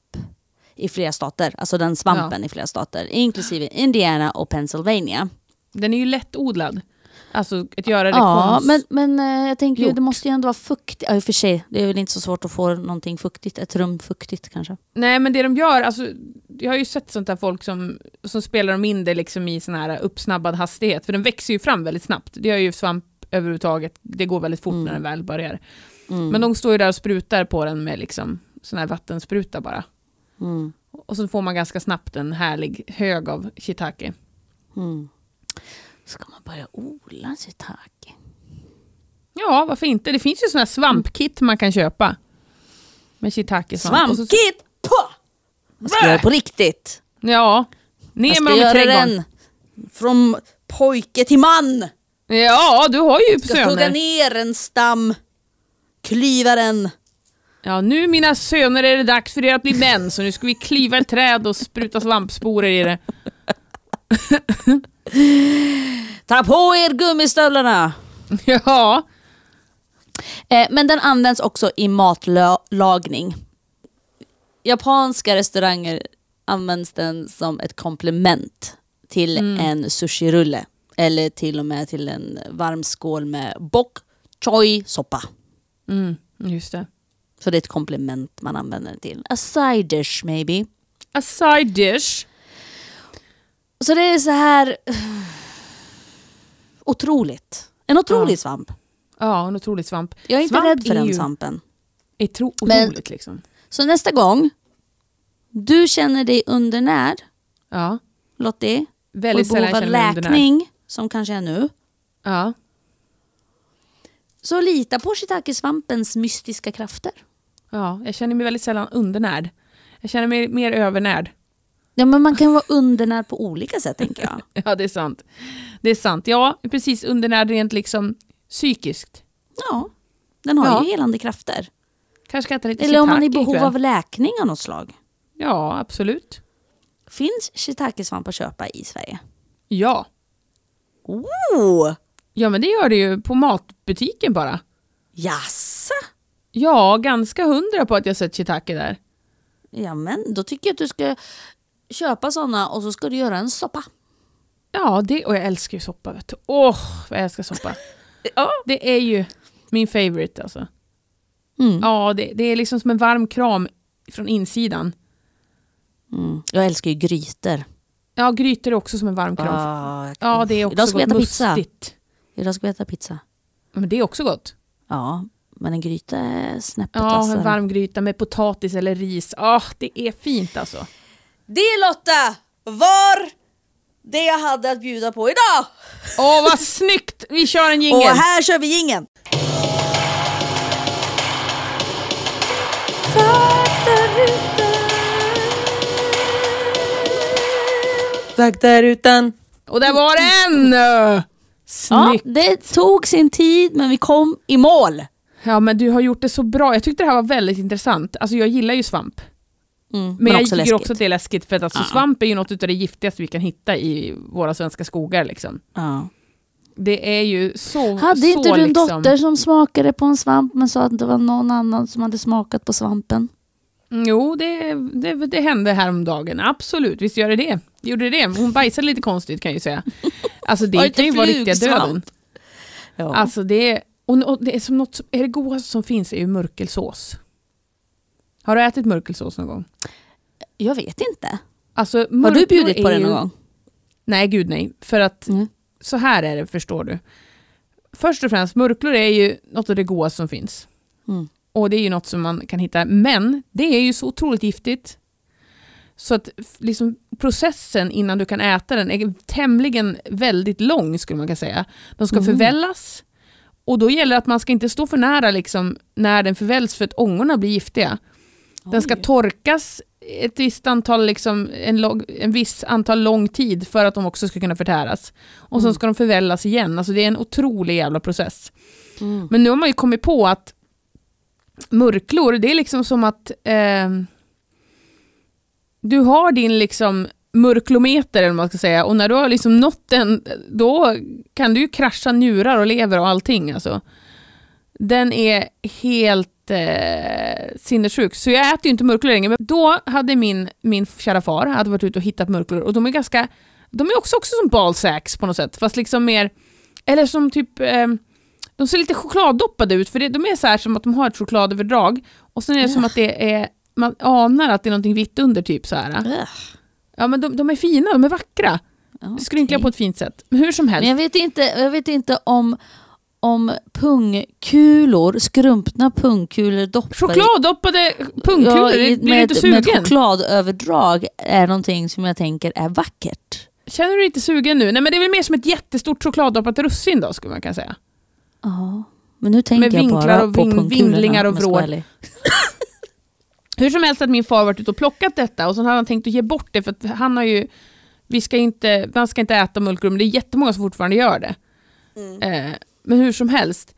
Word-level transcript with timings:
i 0.76 0.90
flera 0.90 1.12
stater. 1.12 1.56
Alltså 1.58 1.78
den 1.78 1.96
svampen 1.96 2.44
i 2.44 2.50
flera 2.50 2.68
stater. 2.68 3.06
Inklusive 3.06 3.68
Indiana 3.68 4.32
och 4.32 4.50
Pennsylvania. 4.50 5.30
Den 5.72 5.94
är 5.94 5.98
ju 5.98 6.06
lättodlad. 6.06 6.82
Alltså 7.32 7.66
att 7.78 7.88
göra 7.88 8.12
det 8.12 8.18
Ja, 8.18 8.60
konst. 8.60 8.68
men, 8.68 8.84
men 8.90 9.20
eh, 9.44 9.48
jag 9.50 9.60
tänker 9.60 9.84
ju, 9.84 9.92
det 9.92 10.02
måste 10.02 10.28
ju 10.28 10.34
ändå 10.34 10.46
vara 10.46 10.54
fuktigt. 10.54 11.04
Ja, 11.08 11.16
i 11.16 11.20
och 11.20 11.24
för 11.24 11.34
sig. 11.34 11.66
Det 11.70 11.84
är 11.84 11.88
väl 11.88 11.98
inte 11.98 12.12
så 12.12 12.22
svårt 12.22 12.46
att 12.46 12.52
få 12.52 12.74
någonting 12.76 13.18
fuktigt. 13.18 13.58
Ett 13.58 13.76
rum 13.76 14.00
fuktigt 14.00 14.50
kanske. 14.50 14.78
Nej 14.94 15.20
men 15.20 15.34
det 15.34 15.44
de 15.44 15.56
gör, 15.56 15.82
alltså, 15.82 16.08
jag 16.60 16.72
har 16.72 16.78
ju 16.78 16.86
sett 16.86 17.12
sånt 17.12 17.28
där 17.28 17.36
folk 17.36 17.64
som, 17.64 18.00
som 18.24 18.42
spelar 18.42 18.74
dem 18.74 18.86
in 18.86 19.04
det 19.04 19.14
liksom 19.16 19.48
i 19.48 19.60
sån 19.60 19.76
här 19.76 20.00
uppsnabbad 20.00 20.56
hastighet, 20.56 21.06
för 21.06 21.14
den 21.14 21.24
växer 21.24 21.54
ju 21.54 21.60
fram 21.60 21.84
väldigt 21.84 22.04
snabbt. 22.04 22.34
Det 22.34 22.50
gör 22.50 22.58
ju 22.58 22.72
svamp 22.72 23.06
överhuvudtaget, 23.32 23.94
det 24.02 24.26
går 24.26 24.40
väldigt 24.40 24.60
fort 24.60 24.74
när 24.86 24.94
den 24.94 25.04
väl 25.04 25.24
börjar. 25.24 25.60
Mm. 26.10 26.30
Men 26.30 26.42
de 26.42 26.56
står 26.56 26.72
ju 26.72 26.78
där 26.78 26.88
och 26.88 26.96
sprutar 26.96 27.46
på 27.46 27.66
den 27.66 27.84
med 27.84 28.00
liksom 28.00 28.40
sån 28.62 28.80
här 28.80 28.88
vattenspruta 28.88 29.62
bara. 29.62 29.84
Mm. 30.42 30.74
Och 30.92 31.16
så 31.16 31.28
får 31.28 31.42
man 31.42 31.56
ganska 31.56 31.80
snabbt 31.80 32.16
en 32.16 32.34
härlig 32.34 32.84
hög 32.88 33.30
av 33.30 33.50
shiitake. 33.58 34.14
Ska 36.10 36.24
man 36.30 36.42
börja 36.44 36.68
odla 36.72 37.36
shiitake? 37.40 38.14
Ja, 39.34 39.66
varför 39.70 39.86
inte? 39.86 40.12
Det 40.12 40.20
finns 40.20 40.44
ju 40.44 40.58
här 40.60 40.66
svampkit 40.66 41.42
man 41.42 41.58
kan 41.58 41.72
köpa. 41.72 42.16
Med 43.20 43.34
shiitake-svamp. 43.34 44.16
Svampkit! 44.16 44.64
Pah! 44.90 45.12
Man 45.78 45.90
ska 45.90 46.08
göra 46.08 46.20
på 46.20 46.30
riktigt. 46.30 47.02
Ja, 47.20 47.66
ner 48.14 48.42
med 48.42 48.54
dem 48.54 48.60
i 48.60 48.72
trädgården. 48.72 49.10
den 49.10 49.24
från 49.94 50.36
pojke 50.68 51.26
till 51.26 51.40
man. 51.40 51.88
Ja, 52.28 52.88
du 52.90 53.00
har 53.00 53.20
ju 53.20 53.40
Ska 53.40 53.54
hugga 53.54 53.70
söner. 53.78 53.90
ner 53.90 54.36
en 54.36 54.56
stam, 54.56 55.14
klyva 56.02 56.56
den. 56.56 56.90
Ja, 57.62 57.82
nu 57.82 58.08
mina 58.08 58.36
söner 58.36 58.84
är 58.84 58.98
det 58.98 59.04
dags 59.04 59.34
för 59.34 59.46
er 59.46 59.54
att 59.56 59.62
bli 59.64 59.74
män, 59.74 60.12
så 60.12 60.22
nu 60.22 60.32
ska 60.32 60.48
vi 60.48 60.56
kliva 60.56 60.98
ett 60.98 61.08
träd 61.08 61.48
och 61.48 61.56
spruta 61.56 62.02
svampsporer 62.02 62.70
i 62.70 62.84
det. 62.84 62.98
Ta 66.26 66.44
på 66.44 66.76
er 66.76 66.94
gummistövlarna. 66.94 67.94
Ja, 68.46 69.04
Eh, 70.50 70.68
men 70.72 70.88
den 70.88 71.00
används 71.00 71.40
också 71.40 71.72
i 71.78 71.88
matlagning. 71.88 73.36
Japanska 74.64 75.36
restauranger 75.36 76.02
används 76.46 76.92
den 76.92 77.30
som 77.30 77.60
ett 77.60 77.76
komplement 77.76 78.78
till 79.08 79.38
en 79.38 79.90
sushirulle. 79.90 80.66
Eller 80.98 81.30
till 81.30 81.60
och 81.60 81.66
med 81.66 81.88
till 81.90 82.10
en 82.10 82.40
varm 82.50 82.84
skål 82.84 83.26
med 83.26 83.58
bok 83.60 83.98
choy 84.46 84.84
soppa. 84.86 85.22
mm, 85.90 86.16
just 86.38 86.72
det. 86.72 86.88
Så 87.44 87.50
det 87.52 87.56
är 87.58 87.60
ett 87.60 87.68
komplement 87.68 88.42
man 88.42 88.56
använder 88.56 88.92
det 88.94 89.00
till. 89.00 89.24
A 89.30 89.36
side 89.38 89.86
dish 89.88 90.26
maybe. 90.26 90.66
A 91.12 91.22
side 91.22 91.68
dish. 91.74 92.26
Så 93.86 93.94
det 93.96 94.02
är 94.02 94.20
så 94.20 94.32
här 94.32 94.78
otroligt. 96.86 97.70
En 97.88 97.98
otrolig 97.98 98.34
Ja. 98.34 98.38
svamp. 98.38 98.72
Ja, 99.20 99.48
en 99.48 99.56
otrolig 99.56 99.86
svamp. 99.86 100.16
Jag 100.28 100.40
är 100.40 100.44
inte 100.44 100.54
Svamp 100.56 100.66
rädd 100.66 100.88
för 100.88 100.94
den 100.96 101.14
svampen. 101.14 101.62
Är 102.18 102.28
tro- 102.28 102.54
Men- 102.62 102.84
otroligt 102.88 103.10
liksom. 103.10 103.42
Så 103.70 103.86
nästa 103.86 104.12
gång 104.12 104.50
du 105.50 105.88
känner 105.88 106.24
dig 106.24 106.44
undernärd, 106.46 107.22
Ja, 107.70 107.98
Lottie, 108.38 108.80
och 108.80 108.86
väldigt 109.12 109.48
sällan 109.48 109.72
behov 109.72 109.84
av 109.84 109.90
läkning, 109.90 110.70
som 110.88 111.10
kanske 111.10 111.34
är 111.34 111.42
nu, 111.42 111.70
Ja. 112.24 112.54
så 114.42 114.62
lita 114.62 115.00
på 115.00 115.14
shiitake-svampens 115.16 116.16
mystiska 116.18 116.72
krafter. 116.72 117.12
ja, 117.70 118.02
jag 118.06 118.16
känner 118.16 118.36
mig 118.36 118.44
väldigt 118.44 118.62
sällan 118.64 118.88
undernärd. 118.92 119.50
Jag 120.02 120.10
känner 120.12 120.28
mig 120.28 120.48
mer 120.48 120.72
övernärd. 120.72 121.32
Ja, 122.00 122.06
men 122.06 122.22
man 122.22 122.36
kan 122.36 122.54
vara 122.54 122.64
undernärd 122.68 123.28
på 123.28 123.46
olika 123.46 123.80
sätt, 123.80 123.98
tänker 123.98 124.24
jag. 124.24 124.42
Ja, 124.66 124.76
det 124.76 124.84
är 124.84 124.88
sant. 124.88 125.24
Det 125.82 125.90
är 125.90 125.96
sant. 125.96 126.28
Ja, 126.28 126.60
precis. 126.72 127.04
Undernärd 127.04 127.50
rent 127.50 127.74
liksom 127.74 128.16
psykiskt. 128.50 129.24
Ja, 129.70 129.90
den 130.44 130.58
har 130.58 130.66
Ja. 130.66 130.84
ju 130.84 130.90
helande 130.90 131.18
krafter. 131.18 131.68
Kanske 132.28 132.48
ska 132.48 132.56
äta 132.56 132.68
lite 132.68 132.86
Eller 132.86 133.00
om 133.02 133.10
man 133.10 133.22
är 133.24 133.26
i 133.26 133.30
behov 133.30 133.56
av 133.58 133.80
läkning 133.80 134.32
av 134.42 134.48
något 134.48 134.60
slag. 134.60 134.94
Ja, 135.38 135.80
absolut. 135.80 136.42
Finns 137.10 137.52
shiitake-svamp 137.54 138.28
att 138.28 138.36
köpa 138.36 138.68
i 138.68 138.84
Sverige? 138.84 139.20
Ja. 139.68 140.06
Oh! 141.04 141.94
Ja, 142.34 142.50
men 142.50 142.62
det 142.62 142.68
gör 142.68 142.90
det 142.90 142.96
ju 142.96 143.22
på 143.22 143.36
matbutiken 143.36 144.34
bara. 144.34 144.60
Jassa? 145.14 145.94
Ja, 146.52 146.98
ganska 146.98 147.44
hundra 147.46 147.86
på 147.86 147.96
att 147.96 148.06
jag 148.06 148.16
sett 148.18 148.36
shiitake 148.36 148.74
där. 148.74 148.98
Ja, 149.72 149.96
men 149.96 150.34
då 150.34 150.44
tycker 150.44 150.70
jag 150.70 150.74
att 150.74 150.78
du 150.78 150.88
ska 150.88 151.16
köpa 151.90 152.32
sådana 152.32 152.70
och 152.70 152.84
så 152.84 152.92
ska 152.92 153.10
du 153.10 153.16
göra 153.16 153.38
en 153.38 153.50
soppa. 153.50 153.84
Ja, 154.72 155.02
det, 155.02 155.26
och 155.26 155.36
jag 155.36 155.46
älskar 155.46 155.76
ju 155.78 155.82
soppa. 155.82 156.14
Vet 156.14 156.28
du. 156.28 156.36
Åh, 156.46 156.78
vad 157.10 157.20
jag 157.20 157.24
älskar 157.24 157.44
soppa. 157.44 157.76
Ja. 158.36 158.50
Det 158.66 158.96
är 158.96 159.00
ju 159.00 159.26
min 159.70 159.88
favorite 159.88 160.44
alltså. 160.44 160.68
Mm. 161.60 161.80
Ja, 161.82 162.14
det, 162.14 162.32
det 162.36 162.44
är 162.44 162.56
liksom 162.56 162.80
som 162.80 162.92
en 162.92 162.98
varm 162.98 163.28
kram 163.28 163.68
från 164.12 164.28
insidan. 164.28 164.94
Mm. 166.12 166.42
Jag 166.52 166.66
älskar 166.66 166.92
ju 166.92 166.96
grytor. 166.98 167.64
Ja, 168.16 168.32
grytor 168.32 168.72
är 168.72 168.76
också 168.76 168.98
som 168.98 169.08
en 169.08 169.16
varm 169.16 169.36
kram. 169.36 169.56
Ah, 169.56 170.14
Ja, 170.20 170.46
det 170.46 170.56
är 170.56 170.66
också 170.66 170.74
Idag 170.74 170.90
ska 170.90 170.98
vi 170.98 171.04
gott. 171.04 171.12
äta 171.14 171.20
pizza. 171.20 171.56
Mustigt. 171.56 171.96
Idag 172.36 172.56
ska 172.56 172.68
vi 172.68 172.72
äta 172.72 172.86
pizza. 172.86 173.20
Ja, 173.74 173.80
Men 173.80 173.90
det 173.90 173.96
är 174.00 174.04
också 174.04 174.24
gott. 174.24 174.56
Ja, 174.90 175.26
men 175.56 175.74
en 175.74 175.82
gryta 175.82 176.18
är 176.18 176.60
snäppet 176.60 177.02
Ja, 177.02 177.14
en 177.24 177.28
vassare. 177.30 177.44
varm 177.44 177.68
gryta 177.68 178.02
med 178.02 178.18
potatis 178.18 178.76
eller 178.76 178.96
ris. 178.96 179.34
Ja, 179.38 179.62
det 179.78 180.00
är 180.00 180.12
fint 180.12 180.58
alltså. 180.58 180.88
Det 181.52 181.78
Lotta 181.88 182.36
var 182.64 183.30
det 184.12 184.26
jag 184.26 184.40
hade 184.40 184.72
att 184.72 184.82
bjuda 184.82 185.12
på 185.12 185.30
idag. 185.30 185.66
Åh, 186.18 186.44
vad 186.44 186.60
snyggt! 186.60 187.24
Vi 187.30 187.48
kör 187.48 187.72
en 187.72 187.78
Och 187.80 187.84
jingel. 187.84 188.08
här 188.16 188.42
kör 188.42 188.60
vi 188.60 188.68
jingeln. 188.68 189.06
Faktarutan. 198.36 199.34
Och 199.70 199.80
där 199.80 199.94
var 199.94 200.16
den! 200.16 200.72
Ja, 200.72 201.24
Snyggt. 201.66 202.24
det 202.26 202.74
tog 202.74 203.08
sin 203.08 203.30
tid 203.30 203.76
men 203.76 203.90
vi 203.90 203.98
kom 203.98 204.38
i 204.48 204.58
mål. 204.58 205.02
Ja, 205.44 205.60
men 205.60 205.78
du 205.78 205.90
har 205.90 206.00
gjort 206.02 206.22
det 206.22 206.30
så 206.30 206.44
bra. 206.44 206.74
Jag 206.76 206.84
tyckte 206.84 207.04
det 207.04 207.08
här 207.10 207.16
var 207.16 207.24
väldigt 207.24 207.58
intressant. 207.58 208.16
Alltså 208.20 208.36
jag 208.38 208.48
gillar 208.48 208.74
ju 208.74 208.84
svamp. 208.84 209.22
Mm, 209.94 210.16
Men, 210.20 210.34
jag 210.34 210.44
tycker 210.44 210.56
läskigt. 210.56 210.74
också 210.74 210.94
att 210.94 211.00
det 211.00 211.06
är 211.06 211.10
läskigt 211.10 211.46
för 211.46 211.56
att 211.56 211.64
alltså, 211.64 211.80
Ja. 211.80 211.84
svamp 211.86 212.24
är 212.24 212.28
ju 212.28 212.36
något 212.36 212.52
av 212.52 212.58
det 212.58 212.74
giftigaste 212.74 213.22
vi 213.22 213.28
kan 213.28 213.42
hitta 213.42 213.78
i 213.78 214.16
våra 214.18 214.54
svenska 214.54 214.84
skogar. 214.84 215.26
Liksom. 215.26 215.60
Ja. 215.76 216.10
Det 216.76 217.18
är 217.20 217.22
ju 217.22 217.54
så... 217.56 217.96
Hade 217.96 218.22
så, 218.22 218.28
inte 218.28 218.50
du 218.50 218.62
en 218.62 218.68
liksom... 218.68 218.88
dotter 218.88 219.18
som 219.18 219.38
smakade 219.38 219.94
på 219.94 220.06
en 220.06 220.18
svamp 220.18 220.54
men 220.54 220.70
sa 220.70 220.82
att 220.82 220.98
det 220.98 221.06
var 221.06 221.18
någon 221.18 221.52
annan 221.52 221.88
som 221.88 222.02
hade 222.02 222.18
smakat 222.18 222.66
på 222.66 222.74
svampen? 222.74 223.28
Jo, 223.90 224.36
det, 224.36 224.74
det, 224.74 225.14
det 225.14 225.42
hände 225.42 225.74
häromdagen. 225.74 226.40
Absolut, 226.40 227.02
visst 227.02 227.18
gör 227.18 227.30
det 227.30 227.36
det. 227.36 227.60
Gjorde 227.82 228.10
det? 228.10 228.26
Hon 228.26 228.52
bajsade 228.52 228.88
lite 228.88 229.02
konstigt 229.02 229.42
kan 229.42 229.50
jag 229.52 229.54
ju 229.54 229.60
säga. 229.60 229.84
Alltså 230.48 230.66
det 230.66 230.90
kan 230.96 231.06
ju 231.06 231.12
vara 231.12 231.26
riktiga 231.26 231.56
döden. 231.56 232.02
Ja. 232.96 233.16
Alltså 233.16 233.44
det 233.44 233.82
och, 234.06 234.24
och 234.24 234.38
det 234.42 234.56
är 234.56 234.60
som 234.60 234.78
något, 234.78 235.02
är 235.12 235.22
det 235.22 235.28
godaste 235.28 235.70
som 235.70 235.84
finns 235.84 236.14
är 236.14 236.18
ju 236.18 236.28
mörkelsås. 236.28 237.16
Har 238.44 238.56
du 238.56 238.64
ätit 238.64 238.86
mörkelsås 238.86 239.38
någon 239.38 239.48
gång? 239.48 239.66
jag 240.58 240.76
vet 240.76 241.02
inte. 241.10 241.40
Alltså, 241.74 241.98
Har 241.98 242.32
du 242.32 242.46
bjudit 242.46 242.82
på 242.84 242.90
det 242.90 243.00
någon 243.00 243.10
ju- 243.10 243.16
gång? 243.16 243.30
Nej, 244.06 244.28
gud 244.28 244.50
nej. 244.50 244.74
För 244.82 245.00
att 245.00 245.28
Mm. 245.28 245.48
så 245.82 245.98
här 245.98 246.24
är 246.24 246.36
det, 246.36 246.46
förstår 246.48 246.84
du. 246.84 247.00
Först 247.94 248.24
och 248.24 248.30
främst, 248.30 248.56
murklor 248.56 248.94
är 248.94 249.08
ju 249.08 249.38
något 249.52 249.70
av 249.70 249.76
det 249.76 249.84
godaste 249.84 250.18
som 250.18 250.28
finns. 250.28 250.68
Mm. 251.08 251.28
Och 251.52 251.70
det 251.70 251.78
är 251.78 251.82
ju 251.82 251.90
något 251.90 252.06
som 252.06 252.22
man 252.22 252.48
kan 252.48 252.60
hitta. 252.60 252.86
Men 252.86 253.44
det 253.52 253.64
är 253.64 253.82
ju 253.82 253.94
så 253.94 254.08
otroligt 254.08 254.44
giftigt. 254.44 254.98
Så 255.96 256.16
att 256.16 256.30
liksom, 256.60 256.96
processen 257.18 257.92
innan 257.92 258.18
du 258.18 258.26
kan 258.26 258.42
äta 258.42 258.76
den 258.76 258.92
är 258.92 259.14
tämligen 259.26 259.98
väldigt 260.10 260.62
lång 260.62 261.00
skulle 261.00 261.18
man 261.18 261.28
kunna 261.28 261.36
säga. 261.36 261.66
De 261.98 262.08
ska 262.08 262.18
Mm. 262.18 262.26
förvällas 262.26 263.04
och 263.66 263.80
då 263.80 263.90
gäller 263.90 264.16
det 264.16 264.18
att 264.18 264.26
man 264.28 264.40
ska 264.40 264.52
inte 264.52 264.70
stå 264.70 264.88
för 264.88 264.98
nära 264.98 265.32
liksom, 265.32 265.78
när 265.96 266.24
den 266.24 266.36
förväljs 266.36 266.76
för 266.76 266.86
att 266.86 266.94
ångorna 266.98 267.38
blir 267.38 267.50
giftiga. 267.50 267.98
Den 268.72 268.82
ska 268.82 268.96
torkas 268.96 269.82
ett 270.02 270.40
visst 270.40 270.68
antal, 270.68 271.06
liksom, 271.06 271.50
en, 271.54 271.82
lång, 271.82 272.04
en 272.08 272.32
viss 272.32 272.64
antal 272.64 273.04
lång 273.04 273.28
tid 273.28 273.68
för 273.68 273.86
att 273.86 273.96
de 273.96 274.06
också 274.06 274.28
ska 274.28 274.40
kunna 274.40 274.56
förtäras. 274.56 275.14
Och 275.36 275.62
sen 275.62 275.74
ska 275.74 275.86
de 275.86 275.96
förvällas 275.96 276.46
igen. 276.46 276.78
Alltså 276.78 276.94
det 276.94 277.04
är 277.04 277.08
en 277.08 277.18
otrolig 277.18 277.76
jävla 277.76 278.00
process. 278.00 278.52
Mm. 279.02 279.28
Men 279.32 279.44
nu 279.44 279.50
har 279.50 279.58
man 279.58 279.70
ju 279.70 279.74
kommit 279.74 280.02
på 280.02 280.28
att 280.28 280.54
murklor, 281.70 282.34
det 282.34 282.52
är 282.52 282.56
liksom 282.56 282.84
som 282.84 283.04
att 283.04 283.32
eh, 283.44 283.90
du 285.82 286.00
har 286.00 286.32
din 286.32 286.60
liksom 286.60 287.08
murklometer 287.34 288.20
eller 288.20 288.30
vad 288.30 288.36
man 288.36 288.50
ska 288.50 288.58
säga 288.58 288.86
och 288.86 288.96
när 288.96 289.10
du 289.10 289.16
har 289.16 289.30
liksom 289.30 289.60
nått 289.60 289.84
den, 289.90 290.24
då 290.50 290.96
kan 291.34 291.54
du 291.54 291.60
ju 291.60 291.68
krascha 291.68 292.12
njurar 292.12 292.58
och 292.58 292.68
lever 292.68 293.00
och 293.00 293.08
allting. 293.08 293.52
Alltså. 293.52 293.82
Den 294.80 295.14
är 295.14 295.50
helt 295.82 296.30
eh, 296.52 297.58
sinnessjuk. 297.60 298.16
Så 298.16 298.32
jag 298.32 298.48
äter 298.48 298.66
ju 298.66 298.70
inte 298.70 298.84
murklor 298.84 299.12
längre. 299.12 299.30
Men 299.30 299.38
då 299.40 299.80
hade 299.86 300.16
min, 300.16 300.50
min 300.62 300.86
kära 300.86 301.22
far 301.22 301.48
hade 301.48 301.70
varit 301.70 301.84
ute 301.84 302.00
och 302.00 302.04
hittat 302.04 302.30
murklor 302.30 302.62
och 302.62 302.74
de 302.74 302.86
är 302.86 302.90
ganska, 302.90 303.28
de 303.70 303.88
är 303.88 303.98
också, 303.98 304.16
också 304.16 304.32
som 304.42 304.50
balsacks 304.50 305.18
på 305.18 305.26
något 305.26 305.36
sätt. 305.36 305.58
Fast 305.58 305.76
liksom 305.76 306.06
mer, 306.06 306.30
eller 306.86 307.06
som 307.06 307.32
typ, 307.32 307.60
eh, 307.60 307.88
de 308.56 308.68
ser 308.68 308.78
lite 308.78 308.94
chokladdoppade 308.94 309.76
ut 309.76 309.90
för 309.90 310.00
det, 310.00 310.10
de 310.10 310.26
är 310.26 310.36
så 310.36 310.48
här 310.48 310.58
som 310.58 310.78
att 310.78 310.84
de 310.84 310.94
har 310.94 311.08
ett 311.08 311.18
chokladöverdrag 311.18 312.06
och 312.34 312.44
sen 312.44 312.58
är 312.58 312.62
det 312.62 312.70
som 312.70 312.86
att 312.86 312.96
det 312.96 313.34
är, 313.34 313.48
man 313.76 313.96
anar 314.00 314.50
att 314.50 314.64
det 314.64 314.70
är 314.70 314.72
någonting 314.72 314.94
vitt 314.94 315.20
under 315.20 315.42
typ 315.42 315.68
så 315.68 315.76
här. 315.76 316.00
Ugh. 316.00 316.30
Ja 316.98 317.08
men 317.08 317.22
de, 317.22 317.38
de 317.38 317.50
är 317.50 317.56
fina, 317.56 317.92
de 317.94 318.04
är 318.04 318.10
vackra. 318.10 318.60
Inte 319.02 319.56
Okej. 319.56 319.62
på 319.62 319.68
ett 319.68 319.76
fint 319.76 319.98
sätt. 319.98 320.26
Men 320.30 320.40
hur 320.40 320.52
som 320.52 320.68
helst. 320.68 320.82
Men 320.82 320.90
jag 320.90 320.98
vet 320.98 321.16
inte, 321.16 321.42
jag 321.42 321.72
vet 321.72 321.88
inte 321.88 322.20
om, 322.24 322.58
om 323.20 323.52
pungkulor, 323.74 325.20
skrumpna 325.20 325.92
pungkulor 325.92 326.66
doppade 326.66 326.96
Chokladdoppade 326.96 327.94
pungkulor, 328.24 328.72
i- 328.74 328.98
blir 328.98 329.16
du 329.16 329.22
inte 329.22 329.36
med, 329.48 329.52
med 329.52 329.66
sugen? 329.66 329.84
chokladöverdrag 329.84 331.06
är 331.18 331.48
någonting 331.48 331.90
som 331.90 332.06
jag 332.06 332.18
tänker 332.18 332.54
är 332.56 332.70
vackert. 332.70 333.48
Känner 333.68 333.90
du 333.92 333.98
dig 333.98 334.06
inte 334.06 334.22
sugen 334.22 334.58
nu? 334.58 334.72
Nej 334.72 334.82
men 334.82 334.92
det 334.92 334.98
är 334.98 335.02
väl 335.02 335.12
mer 335.12 335.24
som 335.24 335.36
ett 335.36 335.46
jättestort 335.46 336.04
chokladdoppat 336.04 336.60
russin 336.60 337.00
då 337.02 337.14
skulle 337.14 337.32
man 337.32 337.42
kunna 337.42 337.54
säga. 337.54 337.76
Ja, 338.44 338.84
men 339.20 339.32
nu 339.32 339.42
tänker 339.42 339.60
Med 339.70 339.74
jag 339.74 339.80
vinklar 339.80 340.02
bara 340.08 340.24
och 340.24 340.34
på 340.34 340.42
ving- 340.42 340.52
pungkulorna. 340.52 340.70
vindlingar 340.92 341.26
och 341.26 341.36
vrår. 341.36 341.62
ärlig. 341.62 341.84
Hur 343.58 343.70
som 343.70 343.84
helst 343.84 344.02
att 344.02 344.10
min 344.10 344.24
far 344.24 344.46
varit 344.46 344.60
ute 344.60 344.72
och 344.72 344.78
plockat 344.78 345.16
detta 345.16 345.48
och 345.48 345.56
sen 345.56 345.66
hade 345.66 345.76
han 345.78 345.86
tänkt 345.86 346.08
att 346.08 346.14
ge 346.14 346.22
bort 346.22 346.48
det 346.52 346.62
för 346.62 346.72
att 346.72 346.84
han 346.98 347.18
har 347.18 347.24
ju, 347.24 347.48
vi 348.08 348.22
ska 348.22 348.38
inte, 348.38 348.90
man 348.96 349.08
ska 349.08 349.22
inte 349.22 349.36
äta 349.36 349.60
mulkrum, 349.60 349.98
det 349.98 350.04
är 350.04 350.16
jättemånga 350.16 350.54
som 350.54 350.64
fortfarande 350.64 350.96
gör 350.96 351.20
det. 351.20 351.36
Eh, 352.28 352.52
men 352.90 353.00
hur 353.00 353.12
som 353.12 353.30
helst, 353.30 353.76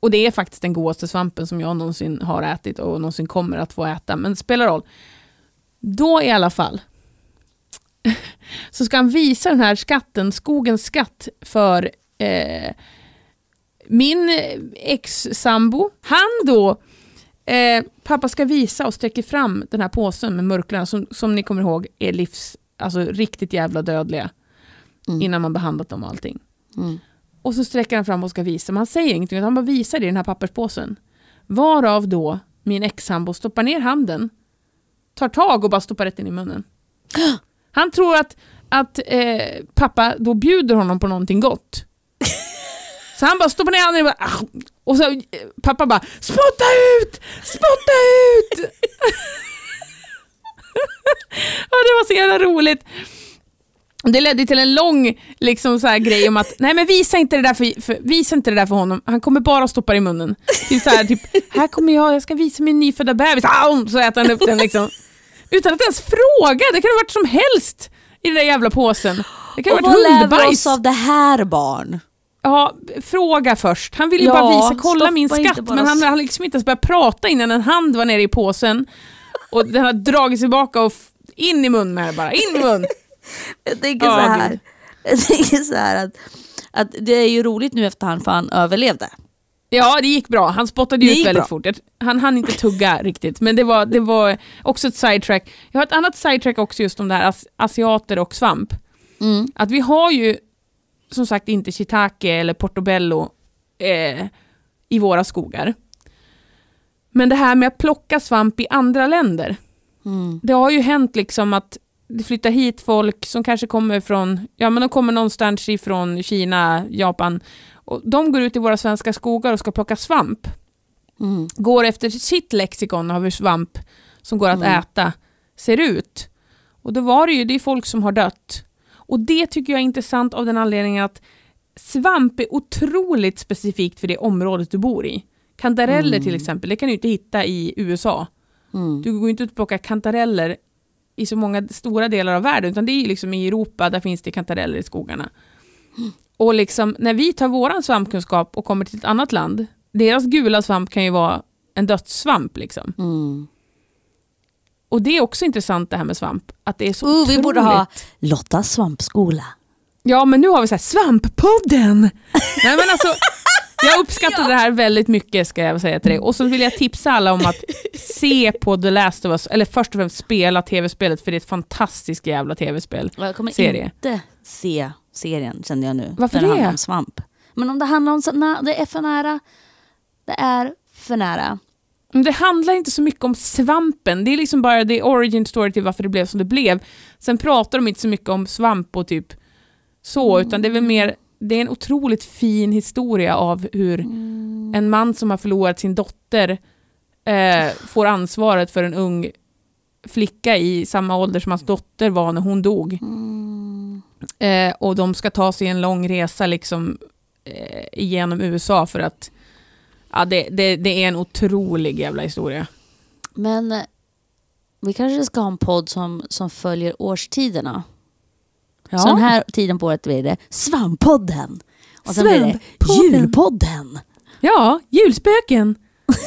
och 0.00 0.10
det 0.10 0.26
är 0.26 0.30
faktiskt 0.30 0.62
den 0.62 0.72
godaste 0.72 1.08
svampen 1.08 1.46
som 1.46 1.60
jag 1.60 1.76
någonsin 1.76 2.22
har 2.22 2.42
ätit 2.42 2.78
och 2.78 3.00
någonsin 3.00 3.26
kommer 3.26 3.56
att 3.58 3.72
få 3.72 3.86
äta, 3.86 4.16
men 4.16 4.32
det 4.32 4.36
spelar 4.36 4.66
roll. 4.66 4.82
Då 5.80 6.22
i 6.22 6.30
alla 6.30 6.50
fall 6.50 6.80
så 8.70 8.84
ska 8.84 8.96
han 8.96 9.08
visa 9.08 9.50
den 9.50 9.60
här 9.60 9.74
skatten, 9.74 10.32
skogens 10.32 10.84
skatt, 10.84 11.28
för 11.40 11.90
eh, 12.18 12.72
min 13.86 14.30
ex-sambo. 14.76 15.90
Han 16.00 16.46
då 16.46 16.80
Eh, 17.46 17.84
pappa 18.02 18.28
ska 18.28 18.44
visa 18.44 18.86
och 18.86 18.94
sträcker 18.94 19.22
fram 19.22 19.64
den 19.70 19.80
här 19.80 19.88
påsen 19.88 20.36
med 20.36 20.44
murklorna 20.44 20.86
som, 20.86 21.06
som 21.10 21.34
ni 21.34 21.42
kommer 21.42 21.62
ihåg 21.62 21.86
är 21.98 22.12
livs, 22.12 22.56
alltså 22.76 23.00
riktigt 23.00 23.52
jävla 23.52 23.82
dödliga 23.82 24.30
Mm. 25.08 25.22
innan 25.22 25.42
man 25.42 25.52
behandlat 25.52 25.88
dem 25.88 26.02
och 26.04 26.08
allting. 26.08 26.38
Mm. 26.76 26.98
Och 27.44 27.54
så 27.54 27.64
sträcker 27.64 27.96
han 27.96 28.04
fram 28.04 28.24
och 28.24 28.30
ska 28.30 28.42
visa, 28.42 28.72
men 28.72 28.76
han 28.76 28.86
säger 28.86 29.14
ingenting 29.14 29.38
utan 29.38 29.44
han 29.44 29.54
bara 29.54 29.64
visar 29.64 29.98
det 29.98 30.04
i 30.04 30.06
den 30.06 30.16
här 30.16 30.24
papperspåsen. 30.24 30.96
Varav 31.46 32.08
då 32.08 32.38
min 32.62 32.82
ex-sambo 32.82 33.34
stoppar 33.34 33.62
ner 33.62 33.80
handen, 33.80 34.30
tar 35.14 35.28
tag 35.28 35.64
och 35.64 35.70
bara 35.70 35.80
stoppar 35.80 36.04
rätt 36.04 36.18
in 36.18 36.26
i 36.26 36.30
munnen. 36.30 36.64
Han 37.72 37.90
tror 37.90 38.16
att, 38.16 38.36
att 38.68 39.00
eh, 39.06 39.64
pappa 39.74 40.14
då 40.18 40.34
bjuder 40.34 40.74
honom 40.74 41.00
på 41.00 41.06
någonting 41.06 41.40
gott. 41.40 41.84
Så 43.18 43.26
han 43.26 43.38
bara 43.38 43.48
stoppar 43.48 43.72
ner 43.72 43.84
handen 43.84 44.06
och 44.06 44.12
bara, 44.18 44.26
"Ah." 44.28 44.62
och 44.84 44.96
så 44.96 45.10
eh, 45.10 45.18
pappa 45.62 45.86
bara 45.86 46.00
spotta 46.20 46.64
ut, 47.02 47.20
spotta 47.42 47.94
ut. 48.38 48.70
ja, 51.70 51.76
det 51.86 51.94
var 51.98 52.06
så 52.06 52.12
jävla 52.12 52.38
roligt. 52.38 52.84
Det 54.12 54.20
ledde 54.20 54.46
till 54.46 54.58
en 54.58 54.74
lång 54.74 55.20
liksom, 55.40 55.80
så 55.80 55.86
här, 55.86 55.98
grej 55.98 56.28
om 56.28 56.36
att 56.36 56.52
nej 56.58 56.74
men 56.74 56.86
visa 56.86 57.16
inte, 57.18 57.36
det 57.36 57.42
där 57.42 57.54
för, 57.54 57.80
för, 57.80 57.98
visa 58.00 58.36
inte 58.36 58.50
det 58.50 58.56
där 58.56 58.66
för 58.66 58.74
honom, 58.74 59.02
han 59.06 59.20
kommer 59.20 59.40
bara 59.40 59.68
stoppa 59.68 59.92
det 59.92 59.96
i 59.96 60.00
munnen. 60.00 60.34
Typ 60.68 60.82
så 60.82 60.90
här, 60.90 61.04
typ, 61.04 61.20
här 61.50 61.66
kommer 61.68 61.92
jag, 61.92 62.14
jag 62.14 62.22
ska 62.22 62.34
visa 62.34 62.62
min 62.62 62.80
nyfödda 62.80 63.14
bebis, 63.14 63.44
Au! 63.44 63.86
så 63.88 63.98
äter 63.98 64.20
han 64.22 64.30
upp 64.30 64.40
den 64.46 64.58
liksom. 64.58 64.88
Utan 65.50 65.74
att 65.74 65.80
ens 65.80 66.00
fråga, 66.00 66.64
det 66.72 66.80
kan 66.82 66.90
ha 66.90 66.96
varit 66.98 67.10
som 67.10 67.24
helst 67.24 67.90
i 68.22 68.28
den 68.28 68.34
där 68.34 68.42
jävla 68.42 68.70
påsen. 68.70 69.24
Det 69.56 69.62
kan 69.62 69.72
ha 69.72 69.78
Och 69.78 69.84
varit 69.84 69.94
vad 69.94 70.02
lär 70.02 70.10
vi 70.16 70.20
hundbajs. 70.20 70.66
oss 70.66 70.72
av 70.72 70.82
det 70.82 70.90
här 70.90 71.44
barn? 71.44 72.00
Ja, 72.42 72.74
fråga 73.02 73.56
först. 73.56 73.94
Han 73.94 74.10
ville 74.10 74.22
ju 74.22 74.28
Ja, 74.28 74.34
bara 74.34 74.56
visa, 74.56 74.82
kolla 74.82 75.10
min 75.10 75.28
skatt, 75.28 75.58
men 75.68 75.86
han 75.86 76.02
hade 76.02 76.16
liksom 76.16 76.44
inte 76.44 76.56
ens 76.56 76.64
börjat 76.64 76.80
prata 76.80 77.28
innan 77.28 77.50
en 77.50 77.60
hand 77.60 77.96
var 77.96 78.04
nere 78.04 78.22
i 78.22 78.28
påsen. 78.28 78.86
Och 79.50 79.66
den 79.68 79.84
har 79.84 79.92
dragit 79.92 80.38
sig 80.38 80.44
tillbaka 80.44 80.80
och 80.82 80.92
in 81.36 81.64
i 81.64 81.68
mun 81.68 81.94
med 81.94 82.06
det 82.08 82.12
bara, 82.16 82.32
in 82.32 82.56
i 82.56 82.58
mun. 82.60 82.86
Jag 83.64 83.80
tänker 83.80 84.06
så 84.06 84.12
här, 84.12 84.48
gud. 84.50 84.58
jag 85.04 85.18
tänker 85.20 85.56
så 85.56 85.74
här 85.74 86.04
att, 86.04 86.16
att 86.70 86.88
det 87.00 87.12
är 87.12 87.28
ju 87.28 87.42
roligt 87.42 87.72
nu 87.72 87.86
efterhand 87.86 88.24
för 88.24 88.30
han 88.30 88.50
överlevde. 88.50 89.08
Ja, 89.70 89.98
det 90.00 90.08
gick 90.08 90.28
bra. 90.28 90.48
Han 90.48 90.66
spottade 90.66 91.06
ut 91.06 91.26
väldigt 91.26 91.34
bra. 91.34 91.44
fort. 91.46 91.66
Han 92.00 92.20
hann 92.20 92.36
inte 92.38 92.52
tugga 92.52 92.98
riktigt, 93.02 93.40
men 93.40 93.56
det 93.56 93.64
var, 93.64 93.86
det 93.86 94.00
var 94.00 94.38
också 94.62 94.88
ett 94.88 94.94
sidetrack. 94.96 95.52
Jag 95.72 95.80
har 95.80 95.86
ett 95.86 95.92
annat 95.92 96.16
sidetrack 96.16 96.58
också 96.58 96.82
just 96.82 97.00
om 97.00 97.08
det 97.08 97.14
här 97.14 97.28
as- 97.28 97.46
asiater 97.56 98.18
och 98.18 98.34
svamp. 98.34 98.72
Mm. 99.20 99.48
Att 99.54 99.70
vi 99.70 99.80
har 99.80 100.10
ju 100.10 100.36
som 101.10 101.26
sagt 101.26 101.48
inte 101.48 101.72
shiitake 101.72 102.30
eller 102.32 102.54
portobello 102.54 103.30
eh, 103.78 104.26
i 104.88 104.98
våra 104.98 105.24
skogar. 105.24 105.74
Men 107.10 107.28
det 107.28 107.36
här 107.36 107.54
med 107.54 107.66
att 107.66 107.78
plocka 107.78 108.20
svamp 108.20 108.60
i 108.60 108.66
andra 108.70 109.06
länder. 109.06 109.56
Mm. 110.04 110.40
Det 110.42 110.52
har 110.52 110.70
ju 110.70 110.80
hänt 110.80 111.16
liksom 111.16 111.52
att 111.54 111.78
det 112.08 112.24
flyttar 112.24 112.50
hit 112.50 112.80
folk 112.80 113.26
som 113.26 113.44
kanske 113.44 113.66
kommer 113.66 114.00
från, 114.00 114.48
ja 114.56 114.70
men 114.70 114.80
de 114.80 114.88
kommer 114.88 115.12
någonstans 115.12 115.68
ifrån 115.68 116.22
Kina, 116.22 116.84
Japan. 116.90 117.40
Och 117.74 118.00
de 118.04 118.32
går 118.32 118.42
ut 118.42 118.56
i 118.56 118.58
våra 118.58 118.76
svenska 118.76 119.12
skogar 119.12 119.52
och 119.52 119.58
ska 119.58 119.72
plocka 119.72 119.96
svamp. 119.96 120.48
Mm. 121.20 121.48
Går 121.56 121.84
efter 121.84 122.10
sitt 122.10 122.52
lexikon 122.52 123.10
av 123.10 123.22
hur 123.22 123.30
svamp 123.30 123.78
som 124.22 124.38
går 124.38 124.48
att 124.48 124.56
Mm. 124.56 124.78
äta 124.78 125.12
ser 125.56 125.80
ut. 125.80 126.28
Och 126.82 126.92
då 126.92 127.00
var 127.00 127.26
det 127.26 127.32
ju, 127.32 127.44
det 127.44 127.54
är 127.54 127.58
folk 127.58 127.86
som 127.86 128.02
har 128.02 128.12
dött. 128.12 128.64
Och 128.94 129.20
det 129.20 129.46
tycker 129.46 129.72
jag 129.72 129.80
är 129.80 129.84
intressant 129.84 130.34
av 130.34 130.46
den 130.46 130.56
anledningen 130.56 131.04
att 131.04 131.22
svamp 131.76 132.40
är 132.40 132.54
otroligt 132.54 133.38
specifikt 133.38 134.00
för 134.00 134.08
det 134.08 134.16
området 134.16 134.70
du 134.70 134.78
bor 134.78 135.06
i. 135.06 135.24
Kantareller 135.56 136.20
till 136.20 136.34
exempel, 136.34 136.70
det 136.70 136.76
kan 136.76 136.86
du 136.86 136.92
inte 136.92 137.08
hitta 137.08 137.44
i 137.44 137.74
USA. 137.76 138.26
Mm. 138.74 139.02
Du 139.02 139.20
går 139.20 139.30
inte 139.30 139.42
ut 139.42 139.50
och 139.50 139.56
plockar 139.56 139.78
kantareller 139.78 140.56
i 141.16 141.26
så 141.26 141.36
många 141.36 141.68
stora 141.68 142.08
delar 142.08 142.34
av 142.34 142.42
världen, 142.42 142.70
utan 142.70 142.86
det 142.86 142.92
är 142.92 143.08
liksom 143.08 143.34
i 143.34 143.48
Europa, 143.48 143.90
där 143.90 144.00
finns 144.00 144.22
det 144.22 144.30
kantareller 144.30 144.78
i 144.78 144.82
skogarna. 144.82 145.30
Och 146.36 146.54
liksom, 146.54 146.96
när 146.98 147.14
vi 147.14 147.32
tar 147.32 147.48
våran 147.48 147.82
svampkunskap 147.82 148.56
och 148.56 148.64
kommer 148.64 148.84
till 148.84 148.98
ett 148.98 149.04
annat 149.04 149.32
land, 149.32 149.66
deras 149.92 150.24
gula 150.24 150.62
svamp 150.62 150.90
kan 150.90 151.04
ju 151.04 151.10
vara 151.10 151.42
en 151.74 151.86
dödssvamp. 151.86 152.56
Liksom. 152.56 152.92
Mm. 152.98 153.46
Och 154.88 155.02
det 155.02 155.16
är 155.16 155.20
också 155.20 155.44
intressant 155.44 155.90
det 155.90 155.96
här 155.96 156.04
med 156.04 156.16
svamp, 156.16 156.52
att 156.64 156.78
det 156.78 156.88
är 156.88 156.92
så 156.92 157.06
Oh, 157.06 157.12
vi 157.12 157.22
otroligt... 157.22 157.42
borde 157.42 157.60
ha 157.60 157.86
Lottas 158.18 158.72
svampskola. 158.72 159.44
Ja, 160.02 160.24
men 160.24 160.40
nu 160.40 160.48
har 160.48 160.60
vi 160.60 160.68
så 160.68 160.74
här, 160.74 160.78
svamppodden! 160.78 162.00
Nej 162.64 162.76
men 162.76 162.84
alltså, 162.92 163.08
jag 163.82 164.00
uppskattar 164.00 164.48
det 164.48 164.54
här 164.54 164.70
väldigt 164.70 165.08
mycket 165.08 165.48
ska 165.48 165.62
jag 165.62 165.80
säga 165.80 166.00
till 166.00 166.10
dig. 166.10 166.18
Och 166.18 166.36
så 166.36 166.44
vill 166.44 166.60
jag 166.60 166.72
tipsa 166.76 167.12
alla 167.12 167.32
om 167.32 167.46
att 167.46 167.64
se 167.94 168.52
på 168.52 168.76
The 168.76 168.90
Last 168.90 169.24
of 169.24 169.30
Us, 169.30 169.46
eller 169.46 169.64
först 169.64 169.94
och 169.94 169.98
främst 169.98 170.16
spela 170.16 170.62
tv-spelet, 170.62 171.20
för 171.20 171.30
det 171.30 171.34
är 171.34 171.40
ett 171.40 171.48
fantastiskt 171.48 172.26
jävla 172.26 172.54
tv-spel. 172.54 173.10
Jag 173.16 173.36
kommer 173.36 173.52
Serie. 173.52 173.84
inte 173.84 174.20
se 174.42 174.90
serien 175.12 175.62
kände 175.66 175.86
jag 175.86 175.96
nu. 175.96 176.14
Varför 176.18 176.40
det? 176.40 176.46
handlar 176.46 176.68
om 176.68 176.78
svamp. 176.78 177.20
Men 177.54 177.70
om 177.70 177.78
det 177.78 177.84
handlar 177.84 178.12
om 178.12 178.22
na, 178.32 178.62
det 178.62 178.80
är 178.80 178.86
för 178.86 179.00
nära. 179.00 179.40
Det 180.26 180.32
är 180.38 180.72
för 180.94 181.16
nära. 181.16 181.58
Det 182.12 182.30
handlar 182.30 182.74
inte 182.74 182.90
så 182.90 183.02
mycket 183.02 183.24
om 183.24 183.34
svampen, 183.34 184.24
det 184.24 184.30
är 184.30 184.36
liksom 184.36 184.62
bara 184.62 184.84
the 184.84 185.02
origin 185.02 185.46
story 185.46 185.72
till 185.72 185.82
varför 185.82 186.02
det 186.02 186.08
blev 186.08 186.26
som 186.26 186.38
det 186.38 186.44
blev. 186.44 186.84
Sen 187.18 187.38
pratar 187.38 187.78
de 187.78 187.88
inte 187.88 188.00
så 188.00 188.08
mycket 188.08 188.28
om 188.28 188.46
svamp 188.46 188.96
och 188.96 189.06
typ 189.06 189.26
så, 190.02 190.40
utan 190.40 190.62
det 190.62 190.68
är 190.68 190.72
väl 190.72 190.82
mer, 190.82 191.14
det 191.48 191.54
är 191.54 191.60
en 191.60 191.68
otroligt 191.68 192.24
fin 192.24 192.72
historia 192.72 193.36
av 193.36 193.66
hur 193.72 194.00
en 194.74 194.90
man 194.90 195.14
som 195.14 195.30
har 195.30 195.36
förlorat 195.36 195.80
sin 195.80 195.94
dotter 195.94 196.58
eh, 197.24 197.72
får 197.86 198.06
ansvaret 198.06 198.70
för 198.70 198.82
en 198.82 198.94
ung 198.94 199.30
flicka 200.08 200.56
i 200.56 200.86
samma 200.86 201.16
ålder 201.16 201.40
som 201.40 201.52
hans 201.52 201.62
dotter 201.62 202.10
var 202.10 202.32
när 202.32 202.40
hon 202.40 202.62
dog. 202.62 202.98
Mm. 203.02 204.02
Eh, 204.38 204.74
och 204.80 204.96
de 204.96 205.14
ska 205.14 205.30
ta 205.30 205.52
sig 205.52 205.66
en 205.66 205.80
lång 205.80 206.08
resa 206.08 206.46
liksom 206.46 206.98
eh, 207.44 207.88
genom 207.92 208.40
USA 208.40 208.86
för 208.86 209.00
att 209.00 209.30
ja, 210.12 210.24
det, 210.24 210.48
det, 210.50 210.76
det 210.76 211.04
är 211.04 211.08
en 211.08 211.16
otrolig 211.16 212.00
jävla 212.00 212.22
historia. 212.22 212.66
Men 213.34 213.72
eh, 213.72 213.82
vi 214.80 214.92
kanske 214.92 215.24
ska 215.24 215.40
ha 215.40 215.48
en 215.48 215.58
podd 215.58 215.88
som, 215.88 216.22
som 216.28 216.50
följer 216.50 217.02
årstiderna. 217.02 217.82
Ja. 218.90 218.98
Så 218.98 219.08
den 219.08 219.18
här 219.18 219.44
tiden 219.52 219.78
på 219.78 219.86
året 219.86 220.02
blir 220.02 220.22
det 220.22 220.36
Svamppodden. 220.50 221.60
Och 222.08 222.14
sen 222.14 222.24
blir 222.24 222.40
det 222.40 222.58
Svamppodden. 222.86 223.12
Julpodden. 223.20 223.98
Ja, 224.40 224.80
julspöken. 224.90 225.74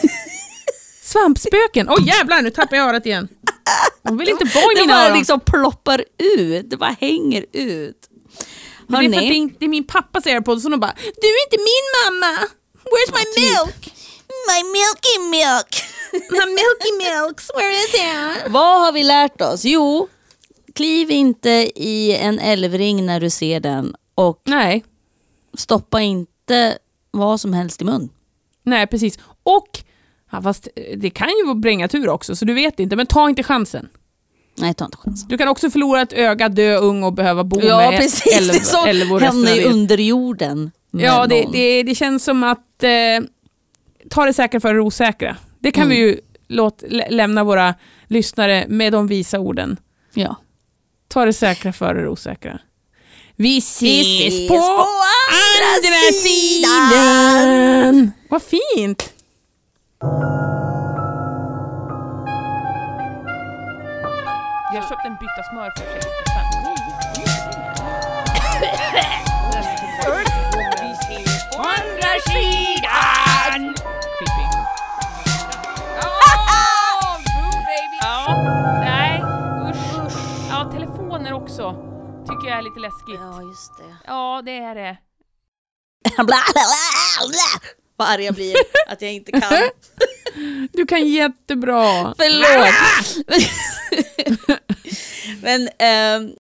Svampspöken. 1.04 1.90
Åh 1.90 2.08
jävlar, 2.08 2.42
nu 2.42 2.50
tappar 2.50 2.78
jag 2.78 2.90
örat 2.90 3.06
igen. 3.06 3.28
Hon 4.04 4.18
vill 4.18 4.30
inte 4.30 4.46
vara 4.46 4.64
i 4.72 4.76
Det 4.76 4.82
mina 4.82 4.94
bara 4.94 5.06
öron. 5.08 5.18
liksom 5.18 5.40
ploppar 5.40 6.04
ut. 6.38 6.70
Det 6.70 6.78
bara 6.78 6.96
hänger 7.00 7.46
ut. 7.54 8.10
Men 8.88 9.00
det 9.00 9.06
är 9.06 9.10
för 9.10 9.18
att 9.18 9.24
det 9.30 9.38
är, 9.38 9.50
det 9.60 9.68
min 9.68 9.84
pappas 9.88 10.26
airpods 10.26 10.66
och 10.66 10.72
hon 10.72 10.80
bara 10.80 10.94
Du 11.22 11.28
är 11.28 11.46
inte 11.46 11.58
min 11.58 11.86
mamma! 12.06 12.38
Where's 12.84 13.12
my 13.14 13.42
milk? 13.42 13.94
my 14.50 14.64
milky 14.64 15.30
milk. 15.30 15.84
My 16.32 16.46
milky 16.46 16.92
milks, 16.98 17.50
where 17.56 17.72
is 17.84 17.94
it? 17.96 18.52
Vad 18.52 18.80
har 18.80 18.92
vi 18.92 19.04
lärt 19.04 19.42
oss? 19.42 19.66
Jo, 19.66 20.08
kliv 20.78 21.12
inte 21.12 21.50
i 21.76 22.16
en 22.18 22.40
älvring 22.40 23.06
när 23.06 23.20
du 23.20 23.30
ser 23.30 23.60
den 23.60 23.96
och 24.16 24.42
Nej, 24.46 24.84
stoppa 25.54 26.02
inte 26.02 26.78
vad 27.12 27.40
som 27.42 27.54
helst 27.54 27.82
i 27.82 27.86
mun. 27.86 28.10
nej 28.64 28.88
precis. 28.88 29.20
Och, 29.44 29.68
ja, 30.32 30.42
fast 30.42 30.68
det 30.98 31.10
kan 31.10 31.28
ju 31.30 31.54
bringa 31.56 31.88
tur 31.88 32.10
också 32.10 32.36
så 32.36 32.46
du 32.46 32.54
vet 32.54 32.80
inte, 32.80 32.96
men 32.96 33.06
ta 33.06 33.30
inte 33.30 33.44
chansen. 33.44 33.90
Nej, 34.58 34.74
ta 34.74 34.86
inte 34.86 34.98
chansen. 34.98 35.28
Du 35.30 35.38
kan 35.38 35.48
också 35.48 35.70
förlora 35.70 36.02
ett 36.02 36.14
öga, 36.14 36.50
dö 36.50 36.76
ung 36.78 37.04
och 37.04 37.14
behöva 37.14 37.44
bo 37.44 37.60
Ja, 37.64 37.90
med 37.92 38.00
precis. 38.00 38.38
älv, 38.38 38.48
det 38.54 38.58
är 38.60 38.64
som 38.64 38.88
älvor 38.88 39.20
henne 39.20 39.56
i 39.56 39.64
under 39.66 39.98
jorden. 39.98 40.72
Ja, 40.92 41.28
det, 41.28 41.48
det, 41.52 41.84
det 41.84 41.96
känns 41.96 42.24
som 42.24 42.44
att 42.44 42.84
eh, 42.84 42.90
ta 44.10 44.26
det 44.26 44.34
säkra 44.34 44.60
för 44.60 44.74
det 44.74 44.82
osäkra. 44.82 45.38
Det 45.60 45.72
kan 45.72 45.84
Mm. 45.84 45.96
vi 45.98 46.02
ju 46.04 46.18
låt, 46.48 46.84
lä- 46.88 47.10
lämna 47.10 47.44
våra 47.44 47.76
lyssnare 48.08 48.66
med 48.70 48.94
de 48.94 49.08
visa 49.08 49.40
orden. 49.40 49.78
Ja. 50.14 50.36
Ta 51.08 51.26
det 51.26 51.34
säkra 51.34 51.74
för 51.74 51.94
det 51.94 52.10
osäkra. 52.10 52.60
Vi 53.36 53.58
ses, 53.58 53.82
Vi 53.82 54.28
ses 54.28 54.48
på, 54.48 54.54
på 54.54 54.62
andra, 54.62 55.68
andra 55.76 56.12
sidan! 56.24 58.12
Vad 58.30 58.42
fint! 58.44 59.14
Jag 64.74 64.82
har 64.82 64.90
köpt 64.90 65.06
en 65.06 65.16
bytta 65.20 65.44
smör 65.52 65.72
för 65.78 66.02
60 66.02 66.27
Tycker 82.48 82.56
jag 82.56 82.60
är 82.60 82.70
lite 82.70 82.80
läskigt. 82.80 83.20
Ja, 83.20 83.42
just 83.42 83.78
det. 83.78 83.98
Ja, 84.06 84.42
det 84.46 84.58
är 84.58 84.76
det. 84.76 84.98
bla, 86.16 86.24
bla, 86.26 86.64
bla. 87.28 87.72
Vad 87.96 88.08
arg 88.08 88.24
jag 88.24 88.36
blir 88.36 88.56
att 88.88 89.02
jag 89.02 89.14
inte 89.14 89.32
kan. 89.32 89.42
Du 90.74 90.86
kan 90.86 91.08
jättebra. 91.08 92.14
Förlåt. 92.18 93.28
Men 95.42 95.70
ehm, 95.80 96.32